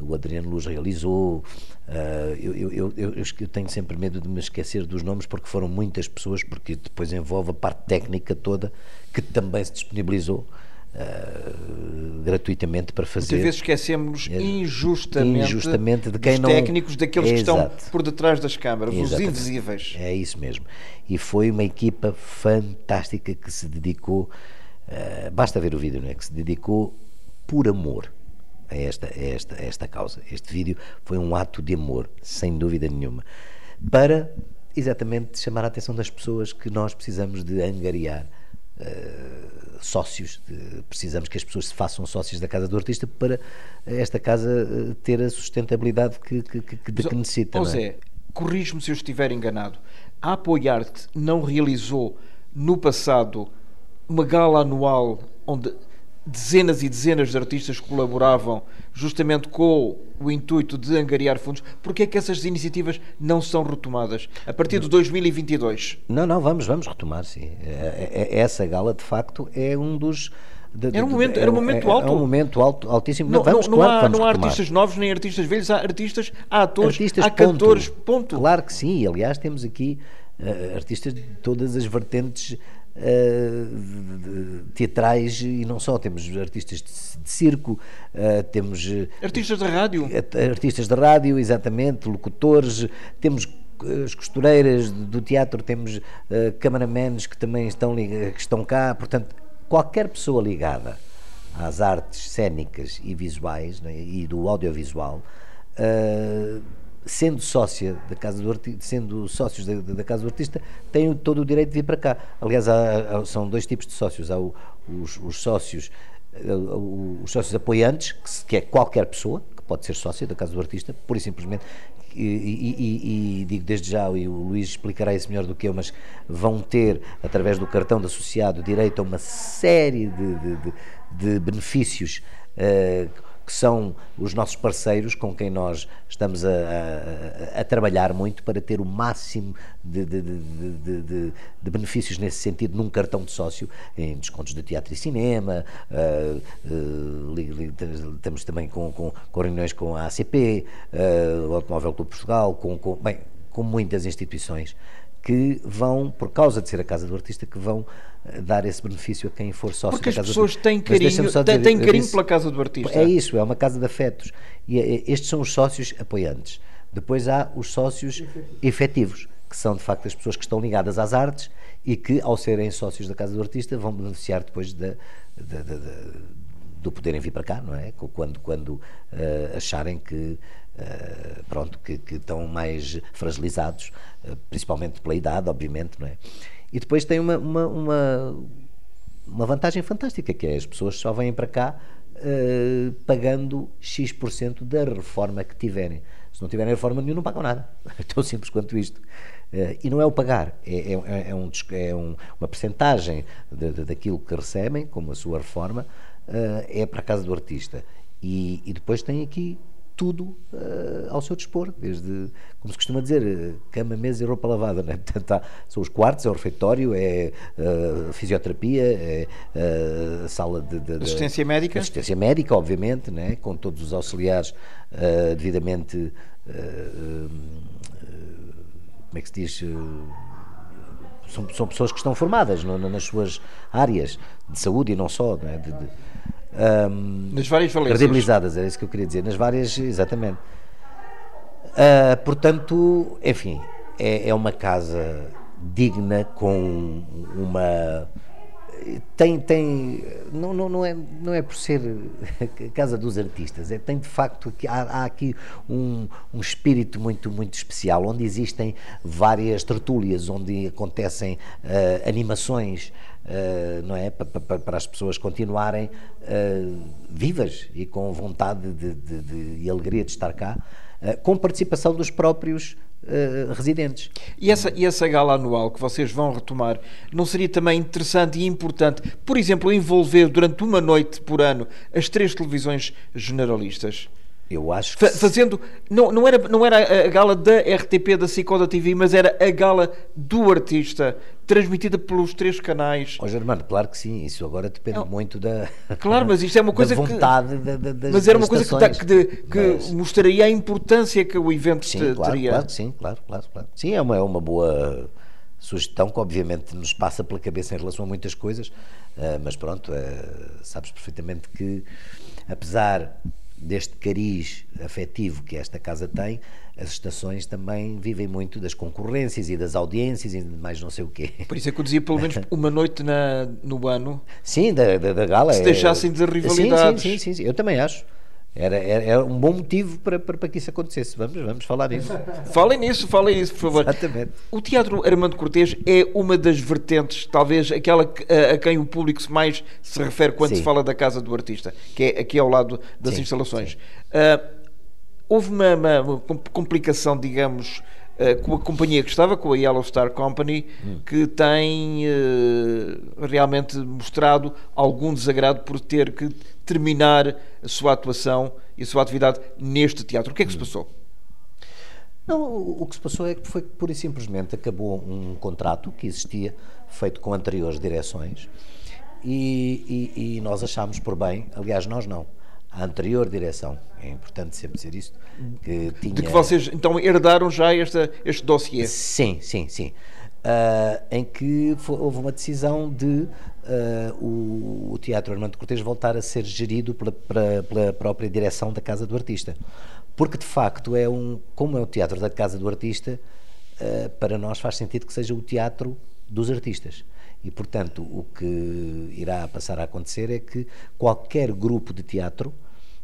o 0.00 0.14
Adriano 0.14 0.48
Luz 0.48 0.66
realizou. 0.66 1.44
Uh, 1.88 2.34
eu, 2.38 2.54
eu, 2.54 2.92
eu, 2.96 3.12
eu, 3.16 3.48
tenho 3.48 3.68
sempre 3.68 3.96
medo 3.96 4.20
de 4.20 4.28
me 4.28 4.38
esquecer 4.38 4.86
dos 4.86 5.02
nomes 5.02 5.26
porque 5.26 5.46
foram 5.46 5.68
muitas 5.68 6.06
pessoas, 6.06 6.42
porque 6.42 6.76
depois 6.76 7.12
envolve 7.12 7.50
a 7.50 7.54
parte 7.54 7.84
técnica 7.86 8.34
toda 8.34 8.72
que 9.12 9.22
também 9.22 9.64
se 9.64 9.72
disponibilizou. 9.72 10.46
Uh, 10.94 12.22
gratuitamente 12.22 12.94
para 12.94 13.04
fazer. 13.04 13.36
Muitas 13.36 13.44
vezes 13.44 13.60
esquecemos 13.60 14.26
injustamente, 14.26 15.44
injustamente 15.44 16.10
de 16.10 16.18
quem 16.18 16.32
dos 16.32 16.40
não... 16.40 16.48
técnicos, 16.48 16.96
daqueles 16.96 17.30
que 17.30 17.36
estão 17.36 17.70
por 17.92 18.02
detrás 18.02 18.40
das 18.40 18.56
câmaras, 18.56 18.94
os 18.94 19.12
invisíveis. 19.12 19.94
É 19.98 20.12
isso 20.14 20.38
mesmo. 20.38 20.64
E 21.08 21.18
foi 21.18 21.50
uma 21.50 21.62
equipa 21.62 22.14
fantástica 22.14 23.34
que 23.34 23.52
se 23.52 23.68
dedicou, 23.68 24.30
uh, 24.88 25.30
basta 25.30 25.60
ver 25.60 25.74
o 25.74 25.78
vídeo, 25.78 26.00
não 26.00 26.08
é? 26.08 26.14
Que 26.14 26.24
se 26.24 26.32
dedicou 26.32 26.98
por 27.46 27.68
amor 27.68 28.10
a 28.68 28.76
esta, 28.76 29.06
a 29.06 29.22
esta, 29.22 29.54
a 29.54 29.62
esta 29.62 29.88
causa. 29.88 30.20
Este 30.30 30.52
vídeo 30.52 30.76
foi 31.04 31.18
um 31.18 31.34
ato 31.34 31.62
de 31.62 31.74
amor, 31.74 32.08
sem 32.22 32.56
dúvida 32.56 32.88
nenhuma, 32.88 33.24
para 33.90 34.32
exatamente 34.76 35.38
chamar 35.38 35.64
a 35.64 35.68
atenção 35.68 35.94
das 35.94 36.10
pessoas 36.10 36.52
que 36.52 36.70
nós 36.70 36.94
precisamos 36.94 37.44
de 37.44 37.62
angariar. 37.62 38.26
Uh, 38.80 39.58
sócios, 39.80 40.40
de, 40.46 40.82
precisamos 40.88 41.28
que 41.28 41.36
as 41.36 41.42
pessoas 41.42 41.66
se 41.66 41.74
façam 41.74 42.06
sócios 42.06 42.40
da 42.40 42.46
Casa 42.46 42.68
do 42.68 42.76
Artista 42.76 43.08
para 43.08 43.40
esta 43.84 44.20
casa 44.20 44.48
uh, 44.70 44.94
ter 44.94 45.20
a 45.20 45.28
sustentabilidade 45.28 46.20
que, 46.20 46.42
que, 46.42 46.60
que, 46.60 46.92
de 46.92 47.02
que 47.02 47.14
necessita. 47.16 47.58
José, 47.58 47.82
é? 47.82 47.98
corrijo-me 48.32 48.80
se 48.80 48.92
eu 48.92 48.94
estiver 48.94 49.32
enganado. 49.32 49.80
A 50.22 50.34
Apoiarte 50.34 51.08
não 51.12 51.42
realizou 51.42 52.18
no 52.54 52.76
passado 52.76 53.48
uma 54.08 54.24
gala 54.24 54.60
anual 54.60 55.20
onde 55.44 55.74
dezenas 56.28 56.82
e 56.82 56.88
dezenas 56.88 57.30
de 57.30 57.38
artistas 57.38 57.80
colaboravam 57.80 58.62
justamente 58.92 59.48
com 59.48 59.96
o 60.20 60.30
intuito 60.30 60.76
de 60.76 60.96
angariar 60.96 61.38
fundos, 61.38 61.62
porque 61.82 62.02
é 62.02 62.06
que 62.06 62.18
essas 62.18 62.44
iniciativas 62.44 63.00
não 63.18 63.40
são 63.40 63.62
retomadas 63.62 64.28
a 64.46 64.52
partir 64.52 64.78
de 64.80 64.88
2022? 64.88 65.98
Não, 66.08 66.26
não, 66.26 66.40
vamos, 66.40 66.66
vamos 66.66 66.86
retomar, 66.86 67.24
sim. 67.24 67.50
É, 67.64 67.70
é, 67.70 68.28
é, 68.30 68.38
essa 68.40 68.66
gala, 68.66 68.92
de 68.92 69.02
facto, 69.02 69.48
é 69.54 69.76
um 69.76 69.96
dos... 69.96 70.30
De, 70.74 70.94
era 70.94 71.04
um 71.04 71.08
momento, 71.08 71.40
era 71.40 71.50
um 71.50 71.54
momento 71.54 71.90
alto. 71.90 72.08
É 72.08 72.10
um 72.10 72.18
momento 72.18 72.60
alto, 72.60 72.90
altíssimo. 72.90 73.30
Não, 73.30 73.42
vamos, 73.42 73.66
não, 73.68 73.78
claro, 73.78 74.06
há, 74.06 74.08
não 74.10 74.22
há 74.22 74.28
artistas 74.28 74.70
novos 74.70 74.98
nem 74.98 75.10
artistas 75.10 75.46
velhos, 75.46 75.70
há 75.70 75.76
artistas, 75.78 76.30
há 76.50 76.62
atores, 76.62 76.96
artistas, 76.96 77.24
há 77.24 77.30
cantores, 77.30 77.88
ponto. 77.88 78.02
ponto. 78.02 78.36
Claro 78.36 78.62
que 78.62 78.72
sim, 78.74 79.06
aliás 79.06 79.38
temos 79.38 79.64
aqui 79.64 79.98
uh, 80.38 80.76
artistas 80.76 81.14
de 81.14 81.22
todas 81.42 81.74
as 81.74 81.86
vertentes 81.86 82.58
Uh, 82.98 84.64
teatrais 84.74 85.40
e 85.40 85.64
não 85.64 85.78
só, 85.78 85.98
temos 85.98 86.28
artistas 86.36 86.82
de, 86.82 87.22
de 87.22 87.30
circo, 87.30 87.78
uh, 88.12 88.42
temos 88.50 88.84
artistas 89.22 89.58
de 89.58 89.64
rádio, 89.64 90.08
artistas 90.50 90.88
de 90.88 90.94
rádio, 90.94 91.38
exatamente, 91.38 92.08
locutores, 92.08 92.88
temos 93.20 93.46
as 94.04 94.14
costureiras 94.14 94.90
do 94.90 95.20
teatro, 95.20 95.62
temos 95.62 95.98
uh, 95.98 96.02
cameramans 96.58 97.26
que 97.26 97.36
também 97.36 97.68
estão, 97.68 97.94
que 97.94 98.34
estão 98.36 98.64
cá, 98.64 98.94
portanto, 98.94 99.34
qualquer 99.68 100.08
pessoa 100.08 100.42
ligada 100.42 100.98
às 101.54 101.80
artes 101.80 102.30
cênicas 102.30 103.00
e 103.02 103.14
visuais 103.14 103.80
né, 103.80 103.94
e 103.96 104.26
do 104.26 104.48
audiovisual 104.48 105.22
uh, 105.78 106.62
sendo 107.08 107.40
sócia 107.40 107.96
da 108.08 108.14
Casa 108.14 108.42
do 108.42 108.50
Artista, 108.50 108.80
sendo 108.82 109.26
sócios 109.28 109.66
da, 109.66 109.74
da, 109.74 110.04
Casa 110.04 110.22
do 110.22 110.28
Artista, 110.28 110.60
têm 110.92 111.12
todo 111.14 111.40
o 111.40 111.44
direito 111.44 111.70
de 111.70 111.74
vir 111.74 111.82
para 111.82 111.96
cá. 111.96 112.16
Aliás, 112.40 112.68
há, 112.68 113.18
há, 113.18 113.24
são 113.24 113.48
dois 113.48 113.66
tipos 113.66 113.86
de 113.86 113.92
sócios. 113.92 114.30
Há 114.30 114.38
o, 114.38 114.54
os, 114.88 115.16
os, 115.16 115.36
sócios, 115.40 115.90
eh, 116.34 116.54
os 117.22 117.30
sócios 117.30 117.54
apoiantes, 117.54 118.12
que, 118.12 118.46
que, 118.46 118.56
é 118.56 118.60
qualquer 118.60 119.06
pessoa, 119.06 119.42
que 119.56 119.62
pode 119.62 119.86
ser 119.86 119.94
sócia 119.94 120.26
da 120.26 120.34
Casa 120.34 120.52
do 120.52 120.60
Artista, 120.60 120.94
pura 121.06 121.18
e 121.18 121.22
simplesmente. 121.22 121.64
E, 122.14 122.22
e, 122.22 122.74
e, 122.78 123.40
e, 123.40 123.44
digo 123.44 123.64
desde 123.64 123.90
já, 123.90 124.08
e 124.10 124.28
o 124.28 124.32
Luís 124.32 124.68
explicará 124.68 125.14
isso 125.14 125.28
melhor 125.28 125.46
do 125.46 125.54
que 125.54 125.68
eu, 125.68 125.74
mas 125.74 125.92
vão 126.28 126.60
ter, 126.60 127.00
através 127.22 127.58
do 127.58 127.66
cartão 127.66 128.00
de 128.00 128.06
associado, 128.06 128.62
direito 128.62 129.00
a 129.00 129.02
uma 129.02 129.18
série 129.18 130.06
de, 130.08 130.34
de, 130.34 130.56
de, 130.56 130.72
de 131.12 131.40
benefícios. 131.40 132.22
Uh, 132.56 133.27
que 133.48 133.54
são 133.54 133.96
os 134.18 134.34
nossos 134.34 134.56
parceiros 134.56 135.14
com 135.14 135.34
quem 135.34 135.48
nós 135.48 135.88
estamos 136.06 136.44
a, 136.44 136.50
a, 136.50 137.60
a 137.60 137.64
trabalhar 137.64 138.12
muito 138.12 138.42
para 138.42 138.60
ter 138.60 138.78
o 138.78 138.84
máximo 138.84 139.54
de, 139.82 140.04
de, 140.04 140.20
de, 140.20 141.32
de, 141.62 141.70
benefícios 141.70 142.18
nesse 142.18 142.36
sentido 142.36 142.76
num 142.76 142.90
cartão 142.90 143.24
de 143.24 143.30
sócio, 143.30 143.66
em 143.96 144.18
descontos 144.18 144.52
de 144.52 144.62
teatro 144.62 144.92
e 144.92 144.96
cinema, 144.98 145.64
uh, 145.90 146.42
uh, 146.70 147.40
estamos 148.16 148.44
também 148.44 148.68
com, 148.68 148.92
com, 148.92 149.14
com, 149.32 149.40
reuniões 149.40 149.72
com 149.72 149.96
a 149.96 150.04
ACP, 150.04 150.66
uh, 150.92 151.48
o 151.48 151.54
Automóvel 151.54 151.94
Clube 151.94 152.10
Portugal, 152.10 152.52
com, 152.52 152.76
com, 152.76 152.96
bem, 152.96 153.20
com 153.50 153.62
muitas 153.62 154.04
instituições 154.04 154.76
que 155.22 155.58
vão, 155.64 156.10
por 156.10 156.30
causa 156.30 156.60
de 156.60 156.68
ser 156.68 156.80
a 156.80 156.84
casa 156.84 157.06
do 157.06 157.14
artista, 157.14 157.46
que 157.46 157.58
vão 157.58 157.86
dar 158.42 158.64
esse 158.64 158.82
benefício 158.82 159.28
a 159.28 159.36
quem 159.36 159.52
for 159.52 159.72
sócio 159.72 159.98
Porque 159.98 160.10
da 160.10 160.20
as 160.20 160.26
pessoas 160.28 160.56
têm 160.56 160.80
carinho, 160.80 161.08
dizer, 161.10 161.42
têm 161.42 161.78
carinho 161.78 162.00
disse, 162.00 162.10
pela 162.10 162.24
casa 162.24 162.50
do 162.50 162.60
artista. 162.60 162.98
É 162.98 163.04
isso, 163.04 163.36
é 163.36 163.42
uma 163.42 163.56
casa 163.56 163.78
de 163.78 163.86
afetos. 163.86 164.32
E 164.66 164.78
eh, 164.78 165.04
estes 165.06 165.28
são 165.28 165.40
os 165.40 165.52
sócios 165.52 165.94
apoiantes. 165.98 166.60
Depois 166.92 167.28
há 167.28 167.50
os 167.54 167.70
sócios 167.70 168.24
efetivos, 168.62 169.28
que 169.48 169.56
são 169.56 169.74
de 169.76 169.82
facto 169.82 170.06
as 170.06 170.14
pessoas 170.14 170.36
que 170.36 170.42
estão 170.42 170.60
ligadas 170.60 170.98
às 170.98 171.12
artes 171.12 171.50
e 171.84 171.96
que, 171.96 172.20
ao 172.20 172.36
serem 172.36 172.70
sócios 172.70 173.08
da 173.08 173.14
casa 173.14 173.34
do 173.34 173.40
artista, 173.40 173.76
vão 173.76 173.92
beneficiar 173.92 174.42
depois 174.42 174.72
da, 174.72 174.94
da, 175.36 175.62
da, 175.62 175.76
da 175.76 175.90
do 176.80 176.92
poderem 176.92 177.20
vir 177.20 177.32
para 177.32 177.42
cá, 177.42 177.60
não 177.60 177.74
é? 177.74 177.92
Quando, 178.12 178.38
quando 178.40 178.68
uh, 178.74 179.56
acharem 179.56 179.98
que 179.98 180.38
Uh, 180.78 181.42
pronto, 181.48 181.76
que, 181.80 181.98
que, 181.98 182.14
estão 182.14 182.46
mais 182.46 183.00
fragilizados, 183.12 183.90
uh, 184.22 184.36
principalmente 184.48 185.00
pela 185.00 185.12
idade, 185.12 185.50
obviamente, 185.50 185.98
não 185.98 186.06
é? 186.06 186.16
E 186.72 186.80
depois 186.80 187.04
tem 187.04 187.18
uma, 187.18 187.38
uma, 187.38 187.66
uma, 187.66 188.44
uma 189.26 189.46
vantagem 189.46 189.82
fantástica, 189.82 190.32
que 190.34 190.46
é 190.46 190.56
as 190.56 190.66
pessoas 190.66 190.96
só 190.96 191.12
vêm 191.12 191.32
para 191.32 191.46
cá 191.46 191.78
uh, 192.16 192.92
pagando 193.06 193.68
X% 193.80 194.64
da 194.64 194.84
reforma 194.84 195.44
que 195.44 195.56
tiverem. 195.56 196.02
Se 196.32 196.42
não 196.42 196.48
tiverem 196.48 196.72
reforma 196.72 197.00
nenhuma, 197.00 197.16
não 197.16 197.22
pagam 197.22 197.42
nada. 197.42 197.68
É 197.98 198.02
tão 198.02 198.22
simples 198.22 198.50
quanto 198.50 198.76
isto. 198.76 199.00
e 199.82 199.88
não 199.90 200.00
é 200.00 200.06
o 200.06 200.12
pagar, 200.12 200.58
é, 200.64 200.92
é, 200.92 201.30
é, 201.30 201.34
um, 201.34 201.50
é 201.72 201.94
um, 201.94 202.16
uma 202.38 202.46
percentagem 202.46 203.24
de, 203.50 203.72
de, 203.72 203.84
daquilo 203.84 204.18
que 204.18 204.34
recebem, 204.34 204.86
como 204.86 205.10
a 205.10 205.14
sua 205.14 205.38
reforma, 205.38 205.86
é 206.68 206.84
para 206.84 207.00
a 207.00 207.02
casa 207.02 207.24
do 207.24 207.32
artista. 207.32 207.82
E, 208.22 208.62
e 208.66 208.72
depois 208.72 209.02
tem 209.02 209.22
aqui 209.22 209.58
tudo 209.98 210.36
uh, 210.52 211.08
ao 211.10 211.20
seu 211.20 211.34
dispor, 211.34 211.74
desde, 211.76 212.30
como 212.60 212.72
se 212.72 212.78
costuma 212.78 213.00
dizer, 213.00 213.20
eh, 213.20 213.54
cama, 213.72 213.96
mesa 213.96 214.22
e 214.22 214.26
roupa 214.28 214.46
lavada. 214.46 214.80
Né? 214.80 214.96
Portanto, 215.04 215.32
há, 215.32 215.42
são 215.68 215.82
os 215.82 215.88
quartos, 215.88 216.24
é 216.24 216.30
o 216.30 216.32
refeitório, 216.32 216.94
é 216.94 217.32
uh, 217.58 218.12
fisioterapia, 218.12 218.84
é 218.84 219.26
uh, 219.56 220.28
sala 220.28 220.62
de, 220.62 220.78
de, 220.78 221.02
assistência 221.02 221.44
médica. 221.44 221.80
Assistência 221.80 222.14
médica, 222.14 222.56
obviamente, 222.56 223.10
né? 223.10 223.34
com 223.42 223.56
todos 223.56 223.82
os 223.82 223.92
auxiliares 223.92 224.54
devidamente. 225.36 226.12
como 229.08 229.18
é 229.18 229.20
que 229.20 229.28
se 229.28 229.34
diz? 229.34 229.64
São, 231.26 231.46
são, 231.52 231.66
pessoas 231.66 231.90
que 231.90 231.98
estão 231.98 232.14
formadas 232.14 232.62
no, 232.62 232.78
nas 232.78 233.02
suas 233.02 233.40
áreas 233.72 234.18
de 234.48 234.58
saúde 234.58 234.92
e 234.92 234.96
não 234.96 235.08
só, 235.08 235.36
né? 235.36 235.58
de, 235.58 235.72
de 235.72 235.88
um, 236.58 237.30
nas 237.32 237.46
várias 237.48 237.72
valências. 237.72 237.98
Credibilizadas, 237.98 238.56
era 238.56 238.66
isso 238.66 238.78
que 238.78 238.84
eu 238.84 238.88
queria 238.88 239.06
dizer. 239.06 239.22
Nas 239.22 239.36
várias, 239.36 239.78
exatamente. 239.78 240.38
Uh, 241.66 242.16
portanto, 242.24 243.18
enfim, 243.22 243.60
é, 243.98 244.28
é 244.28 244.34
uma 244.34 244.50
casa 244.50 245.30
digna 245.60 246.24
com 246.24 247.02
uma 247.36 248.08
tem, 249.16 249.38
tem 249.40 250.04
não, 250.32 250.54
não, 250.54 250.68
não, 250.68 250.84
é, 250.84 250.94
não 250.94 251.34
é 251.34 251.42
por 251.42 251.54
ser 251.54 251.80
a 252.40 252.68
casa 252.72 252.96
dos 252.96 253.18
artistas, 253.18 253.70
é, 253.70 253.78
tem 253.78 253.98
de 253.98 254.06
facto 254.06 254.52
há, 254.68 255.00
há 255.00 255.04
aqui 255.04 255.34
um, 255.68 256.08
um 256.32 256.40
espírito 256.40 257.00
muito, 257.00 257.30
muito 257.30 257.54
especial, 257.54 258.06
onde 258.06 258.24
existem 258.24 258.74
várias 259.02 259.64
tertúlias, 259.64 260.28
onde 260.28 260.68
acontecem 260.68 261.38
uh, 261.64 262.08
animações, 262.08 262.92
uh, 263.28 263.86
não 263.86 263.94
é? 263.94 264.10
Para, 264.10 264.76
as 264.76 264.86
pessoas 264.86 265.18
continuarem 265.18 265.86
uh, 265.86 266.78
vivas 267.08 267.68
e 267.74 267.86
com 267.86 268.12
vontade 268.12 268.72
de, 268.72 268.94
de, 268.94 269.20
de, 269.20 269.64
e 269.64 269.70
alegria 269.70 270.04
de 270.04 270.10
estar 270.10 270.32
cá, 270.32 270.56
com 271.22 271.36
participação 271.36 271.94
dos 271.94 272.10
próprios 272.10 272.76
residentes. 273.54 274.10
E 274.36 274.50
essa, 274.50 274.72
e 274.74 274.84
essa 274.84 275.06
gala 275.06 275.34
anual 275.34 275.70
que 275.70 275.80
vocês 275.80 276.10
vão 276.10 276.32
retomar, 276.32 276.80
não 277.12 277.24
seria 277.24 277.48
também 277.48 277.78
interessante 277.78 278.40
e 278.40 278.44
importante, 278.44 279.00
por 279.24 279.38
exemplo, 279.38 279.72
envolver 279.72 280.26
durante 280.26 280.64
uma 280.64 280.80
noite 280.80 281.20
por 281.20 281.40
ano 281.40 281.68
as 281.94 282.08
três 282.08 282.34
televisões 282.34 282.92
generalistas? 283.14 284.08
Eu 284.50 284.72
acho 284.72 284.96
que. 284.96 285.06
Fazendo. 285.08 285.60
Não, 285.90 286.10
não, 286.10 286.26
era, 286.26 286.38
não 286.48 286.64
era 286.64 287.04
a 287.04 287.08
gala 287.08 287.36
da 287.36 287.58
RTP, 287.58 288.16
da 288.18 288.26
Cicoda 288.26 288.66
TV, 288.66 288.94
mas 288.94 289.12
era 289.12 289.36
a 289.40 289.50
gala 289.50 289.92
do 290.16 290.50
artista, 290.50 291.18
transmitida 291.46 291.98
pelos 291.98 292.32
três 292.32 292.58
canais. 292.58 293.18
Ó 293.20 293.26
oh, 293.26 293.28
Germano, 293.28 293.62
claro 293.64 293.88
que 293.88 293.98
sim, 293.98 294.24
isso 294.24 294.46
agora 294.46 294.70
depende 294.70 295.00
muito 295.06 295.38
da. 295.38 295.68
Claro, 295.98 296.26
mas 296.26 296.42
isto 296.42 296.56
é 296.56 296.62
uma 296.62 296.72
coisa 296.72 296.96
da 296.96 297.02
vontade 297.02 297.58
que. 297.58 297.62
Da, 297.62 297.92
das, 297.92 298.12
mas 298.12 298.28
era 298.28 298.38
uma 298.38 298.48
coisa 298.48 298.64
que, 298.64 299.04
que, 299.04 299.24
que 299.24 299.58
mas... 299.58 299.90
mostraria 299.90 300.46
a 300.46 300.50
importância 300.50 301.22
que 301.26 301.36
o 301.36 301.52
evento 301.52 301.84
sim, 301.84 302.14
claro, 302.14 302.32
teria. 302.32 302.50
Claro, 302.50 302.70
sim, 302.70 302.94
claro, 302.98 303.18
claro, 303.26 303.44
claro. 303.52 303.68
Sim, 303.74 303.94
é 303.94 304.00
uma, 304.00 304.16
é 304.16 304.22
uma 304.22 304.40
boa 304.40 305.10
sugestão 305.58 306.08
que 306.08 306.18
obviamente 306.18 306.74
nos 306.74 306.94
passa 306.94 307.22
pela 307.22 307.40
cabeça 307.40 307.74
em 307.74 307.78
relação 307.78 308.04
a 308.04 308.08
muitas 308.08 308.32
coisas, 308.32 308.68
uh, 308.68 309.38
mas 309.42 309.56
pronto, 309.56 309.92
uh, 309.92 309.94
sabes 310.62 310.90
perfeitamente 310.90 311.48
que 311.50 311.84
apesar 312.48 313.20
deste 313.60 313.96
cariz 313.96 314.64
afetivo 314.80 315.42
que 315.42 315.56
esta 315.56 315.78
casa 315.78 316.06
tem, 316.06 316.40
as 316.76 316.90
estações 316.90 317.44
também 317.44 317.98
vivem 317.98 318.26
muito 318.26 318.60
das 318.60 318.72
concorrências 318.72 319.50
e 319.50 319.56
das 319.56 319.74
audiências 319.74 320.32
e 320.34 320.42
mais 320.42 320.80
não 320.80 320.90
sei 320.90 321.04
o 321.04 321.08
quê. 321.08 321.30
Por 321.48 321.56
isso 321.56 321.68
é 321.68 321.72
que 321.72 321.80
eu 321.80 321.84
dizia 321.84 322.00
pelo 322.00 322.20
menos 322.20 322.38
uma 322.50 322.70
noite 322.70 323.02
na, 323.02 323.48
no 323.62 323.86
ano. 323.88 324.20
Sim, 324.42 324.72
da, 324.72 324.96
da, 324.96 325.12
da 325.12 325.26
gala. 325.26 325.52
Se 325.52 325.62
deixassem 325.62 326.12
de 326.12 326.24
rivalidades. 326.24 327.02
Sim, 327.02 327.10
sim, 327.10 327.18
sim, 327.18 327.34
sim, 327.34 327.42
eu 327.42 327.52
também 327.52 327.80
acho. 327.80 328.04
Era, 328.60 328.76
era, 328.76 329.04
era, 329.04 329.24
um 329.24 329.38
bom 329.38 329.52
motivo 329.52 330.00
para, 330.00 330.18
para, 330.18 330.36
para, 330.36 330.48
que 330.48 330.58
isso 330.58 330.68
acontecesse. 330.68 331.16
Vamos, 331.16 331.40
vamos 331.40 331.64
falar 331.64 331.88
nisso. 331.90 332.12
falem 332.52 332.76
nisso, 332.76 333.06
falem 333.06 333.36
nisso, 333.36 333.52
por 333.54 333.60
favor. 333.60 333.82
Exatamente. 333.82 334.32
O 334.50 334.60
Teatro 334.60 335.06
Armando 335.06 335.36
Cortês 335.36 335.76
é 335.86 336.08
uma 336.12 336.36
das 336.36 336.58
vertentes, 336.58 337.24
talvez 337.26 337.70
aquela 337.70 338.02
a, 338.02 338.54
a 338.54 338.58
quem 338.58 338.76
o 338.76 338.84
público 338.84 339.22
mais 339.30 339.62
se 339.80 340.02
refere 340.02 340.32
quando 340.32 340.50
sim. 340.50 340.56
se 340.56 340.62
fala 340.62 340.82
da 340.82 340.92
Casa 340.92 341.20
do 341.20 341.32
Artista, 341.32 341.72
que 341.94 342.02
é 342.02 342.20
aqui 342.20 342.36
ao 342.36 342.48
lado 342.48 342.80
das 342.98 343.14
sim, 343.14 343.22
instalações. 343.22 343.70
Sim. 343.70 343.76
Uh, 344.18 344.58
houve 345.28 345.50
uma, 345.50 345.76
uma, 346.00 346.20
complicação, 346.52 347.16
digamos, 347.16 347.80
com 348.42 348.54
a 348.54 348.58
companhia 348.58 349.02
que 349.02 349.10
estava, 349.10 349.36
com 349.36 349.52
a 349.52 349.56
Yellow 349.56 349.82
Star 349.84 350.10
Company, 350.10 350.66
hum. 350.84 351.00
que 351.06 351.26
tem 351.26 352.04
uh, 352.06 353.26
realmente 353.26 353.78
mostrado 353.78 354.52
algum 354.74 355.14
desagrado 355.14 355.60
por 355.60 355.78
ter 355.78 356.12
que 356.12 356.28
terminar 356.66 357.36
a 357.62 357.68
sua 357.68 357.92
atuação 357.92 358.52
e 358.76 358.82
a 358.82 358.86
sua 358.86 359.02
atividade 359.02 359.40
neste 359.58 360.02
teatro. 360.02 360.32
O 360.32 360.34
que 360.34 360.42
é 360.42 360.46
que 360.46 360.50
hum. 360.50 360.54
se 360.54 360.58
passou? 360.58 360.90
Não, 362.26 362.42
o 362.42 362.86
que 362.86 362.96
se 362.96 363.00
passou 363.00 363.26
é 363.26 363.34
que 363.34 363.48
foi 363.48 363.62
que 363.62 363.68
pura 363.68 363.90
e 363.90 363.94
simplesmente 363.94 364.54
acabou 364.54 364.98
um 364.98 365.34
contrato 365.34 365.90
que 365.90 366.06
existia, 366.06 366.54
feito 366.86 367.20
com 367.20 367.32
anteriores 367.32 367.80
direções, 367.80 368.50
e, 369.24 370.12
e, 370.14 370.36
e 370.36 370.40
nós 370.42 370.62
achámos 370.62 370.98
por 370.98 371.16
bem, 371.16 371.46
aliás, 371.54 371.86
nós 371.86 372.06
não, 372.06 372.26
a 372.70 372.84
anterior 372.84 373.28
direção, 373.28 373.78
é 374.02 374.08
importante 374.08 374.56
sempre 374.56 374.76
dizer 374.76 374.94
isto, 374.94 375.18
que 375.62 375.92
tinha... 376.00 376.14
De 376.14 376.22
que 376.22 376.30
vocês 376.30 376.68
então 376.72 376.98
herdaram 376.98 377.50
já 377.50 377.74
esta, 377.74 378.10
este 378.24 378.44
dossiê? 378.44 378.86
Sim, 378.86 379.38
sim, 379.40 379.68
sim. 379.68 379.92
Uh, 380.38 381.02
em 381.10 381.24
que 381.24 381.74
foi, 381.78 381.98
houve 381.98 382.18
uma 382.18 382.30
decisão 382.30 382.88
de 382.88 383.06
uh, 383.06 384.24
o, 384.24 384.92
o, 384.92 384.98
Teatro 384.98 385.32
Armando 385.32 385.58
Cortês 385.58 385.80
voltar 385.80 386.16
a 386.16 386.22
ser 386.22 386.44
gerido 386.44 386.94
pela, 386.94 387.10
pela, 387.10 387.62
pela, 387.64 387.92
própria 387.92 388.30
direção 388.30 388.72
da 388.72 388.80
Casa 388.80 389.06
do 389.06 389.16
Artista. 389.16 389.56
Porque, 390.14 390.38
de 390.38 390.46
facto, 390.46 390.94
é 390.94 391.08
um, 391.08 391.40
como 391.54 391.76
é 391.76 391.80
o 391.80 391.86
Teatro 391.86 392.20
da 392.20 392.30
Casa 392.30 392.56
do 392.56 392.68
Artista, 392.68 393.18
uh, 393.80 394.08
para 394.10 394.38
nós 394.38 394.60
faz 394.60 394.76
sentido 394.76 395.06
que 395.06 395.12
seja 395.12 395.34
o 395.34 395.42
teatro 395.42 395.96
dos 396.28 396.50
artistas. 396.50 397.04
E, 397.42 397.50
portanto, 397.50 398.02
o 398.02 398.24
que 398.34 399.14
irá 399.16 399.46
passar 399.46 399.78
a 399.78 399.84
acontecer 399.84 400.30
é 400.30 400.38
que 400.38 400.66
qualquer 400.96 401.52
grupo 401.52 401.92
de 401.92 402.02
teatro 402.02 402.52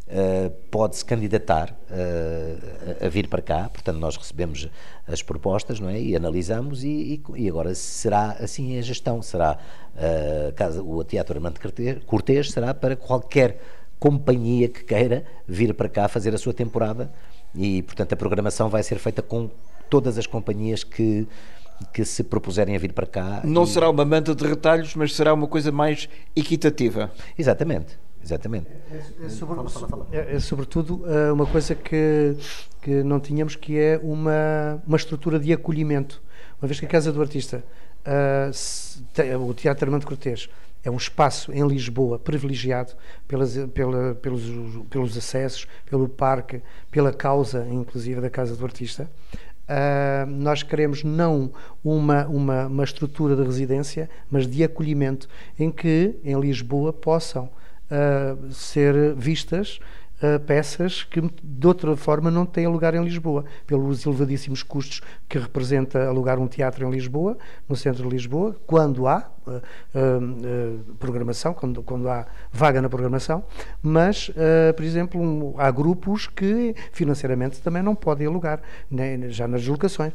uh, 0.08 0.50
pode 0.70 0.96
se 0.96 1.04
candidatar 1.04 1.70
uh, 1.70 3.06
a, 3.06 3.08
vir 3.08 3.28
para 3.28 3.40
cá. 3.40 3.68
Portanto, 3.68 3.98
nós 3.98 4.16
recebemos 4.16 4.68
as 5.06 5.22
propostas 5.22 5.78
não 5.78 5.88
é? 5.88 6.00
e 6.00 6.16
analisamos, 6.16 6.82
e, 6.82 7.22
e, 7.36 7.42
e 7.44 7.48
agora 7.48 7.74
será 7.74 8.32
assim 8.40 8.76
a 8.78 8.82
gestão. 8.82 9.22
Será 9.22 9.58
uh, 9.94 10.90
o 10.90 11.04
Teatro 11.04 11.36
Armando 11.36 11.60
Cortês 12.06 12.50
será 12.50 12.74
para 12.74 12.96
qualquer 12.96 13.60
companhia 13.98 14.68
que 14.68 14.84
queira 14.84 15.24
vir 15.46 15.72
para 15.74 15.88
cá 15.88 16.08
fazer 16.08 16.34
a 16.34 16.38
sua 16.38 16.52
temporada. 16.52 17.10
E, 17.54 17.82
portanto, 17.82 18.12
a 18.12 18.16
programação 18.16 18.68
vai 18.68 18.82
ser 18.82 18.98
feita 18.98 19.22
com 19.22 19.48
todas 19.88 20.18
as 20.18 20.26
companhias 20.26 20.82
que 20.82 21.26
que 21.92 22.04
se 22.04 22.22
propuserem 22.22 22.76
a 22.76 22.78
vir 22.78 22.92
para 22.92 23.06
cá. 23.06 23.40
Não 23.44 23.64
e... 23.64 23.66
será 23.66 23.88
uma 23.88 24.04
manta 24.04 24.34
de 24.34 24.46
retalhos, 24.46 24.94
mas 24.94 25.14
será 25.14 25.34
uma 25.34 25.46
coisa 25.46 25.70
mais 25.72 26.08
equitativa. 26.34 27.12
Exatamente. 27.38 27.98
Exatamente. 28.22 28.68
É, 28.90 29.26
é, 29.26 29.28
sobre, 29.28 29.60
é, 30.12 30.36
é 30.36 30.40
sobretudo 30.40 31.04
é 31.06 31.30
uma 31.30 31.46
coisa 31.46 31.74
que, 31.74 32.34
que 32.80 33.02
não 33.02 33.20
tínhamos, 33.20 33.54
que 33.54 33.78
é 33.78 34.00
uma, 34.02 34.82
uma 34.86 34.96
estrutura 34.96 35.38
de 35.38 35.52
acolhimento. 35.52 36.22
Uma 36.60 36.66
vez 36.66 36.80
que 36.80 36.86
a 36.86 36.88
Casa 36.88 37.12
do 37.12 37.20
Artista, 37.20 37.62
uh, 38.00 38.50
se, 38.50 38.98
o 39.38 39.52
Teatro 39.52 39.84
Armando 39.84 40.06
Cortês, 40.06 40.48
é 40.82 40.90
um 40.90 40.96
espaço 40.96 41.52
em 41.52 41.66
Lisboa 41.66 42.18
privilegiado 42.18 42.94
pelas, 43.28 43.56
pela, 43.74 44.14
pelos, 44.14 44.42
pelos 44.88 45.16
acessos, 45.16 45.66
pelo 45.84 46.08
parque, 46.08 46.62
pela 46.90 47.12
causa, 47.12 47.66
inclusive, 47.70 48.22
da 48.22 48.30
Casa 48.30 48.56
do 48.56 48.64
Artista. 48.64 49.10
Uh, 49.64 50.26
nós 50.26 50.62
queremos 50.62 51.02
não 51.02 51.50
uma, 51.82 52.26
uma, 52.26 52.66
uma, 52.66 52.84
estrutura 52.84 53.34
de 53.34 53.42
residência, 53.42 54.10
mas 54.30 54.46
de 54.46 54.62
acolhimento, 54.62 55.26
em 55.58 55.70
que 55.70 56.16
em 56.22 56.38
Lisboa 56.38 56.92
possam 56.92 57.44
uh, 57.44 58.52
ser 58.52 59.14
vistas 59.14 59.80
peças 60.46 61.02
que 61.02 61.20
de 61.20 61.66
outra 61.66 61.96
forma 61.96 62.30
não 62.30 62.46
têm 62.46 62.66
lugar 62.66 62.94
em 62.94 63.02
Lisboa, 63.02 63.44
pelos 63.66 64.06
elevadíssimos 64.06 64.62
custos 64.62 65.00
que 65.28 65.38
representa 65.38 66.06
alugar 66.06 66.38
um 66.38 66.46
teatro 66.46 66.86
em 66.86 66.90
Lisboa, 66.90 67.36
no 67.68 67.76
centro 67.76 68.04
de 68.04 68.08
Lisboa, 68.08 68.56
quando 68.66 69.06
há 69.06 69.30
uh, 69.46 69.50
uh, 69.54 70.94
programação, 70.98 71.52
quando, 71.52 71.82
quando 71.82 72.08
há 72.08 72.26
vaga 72.52 72.80
na 72.80 72.88
programação, 72.88 73.44
mas, 73.82 74.30
por 74.76 74.84
exemplo, 74.84 75.20
um, 75.20 75.54
há 75.58 75.70
grupos 75.70 76.26
que 76.26 76.74
financeiramente 76.92 77.60
também 77.60 77.82
não 77.82 77.94
podem 77.94 78.26
alugar, 78.26 78.60
nem, 78.90 79.28
já 79.30 79.46
nas 79.46 79.60
deslocações 79.60 80.12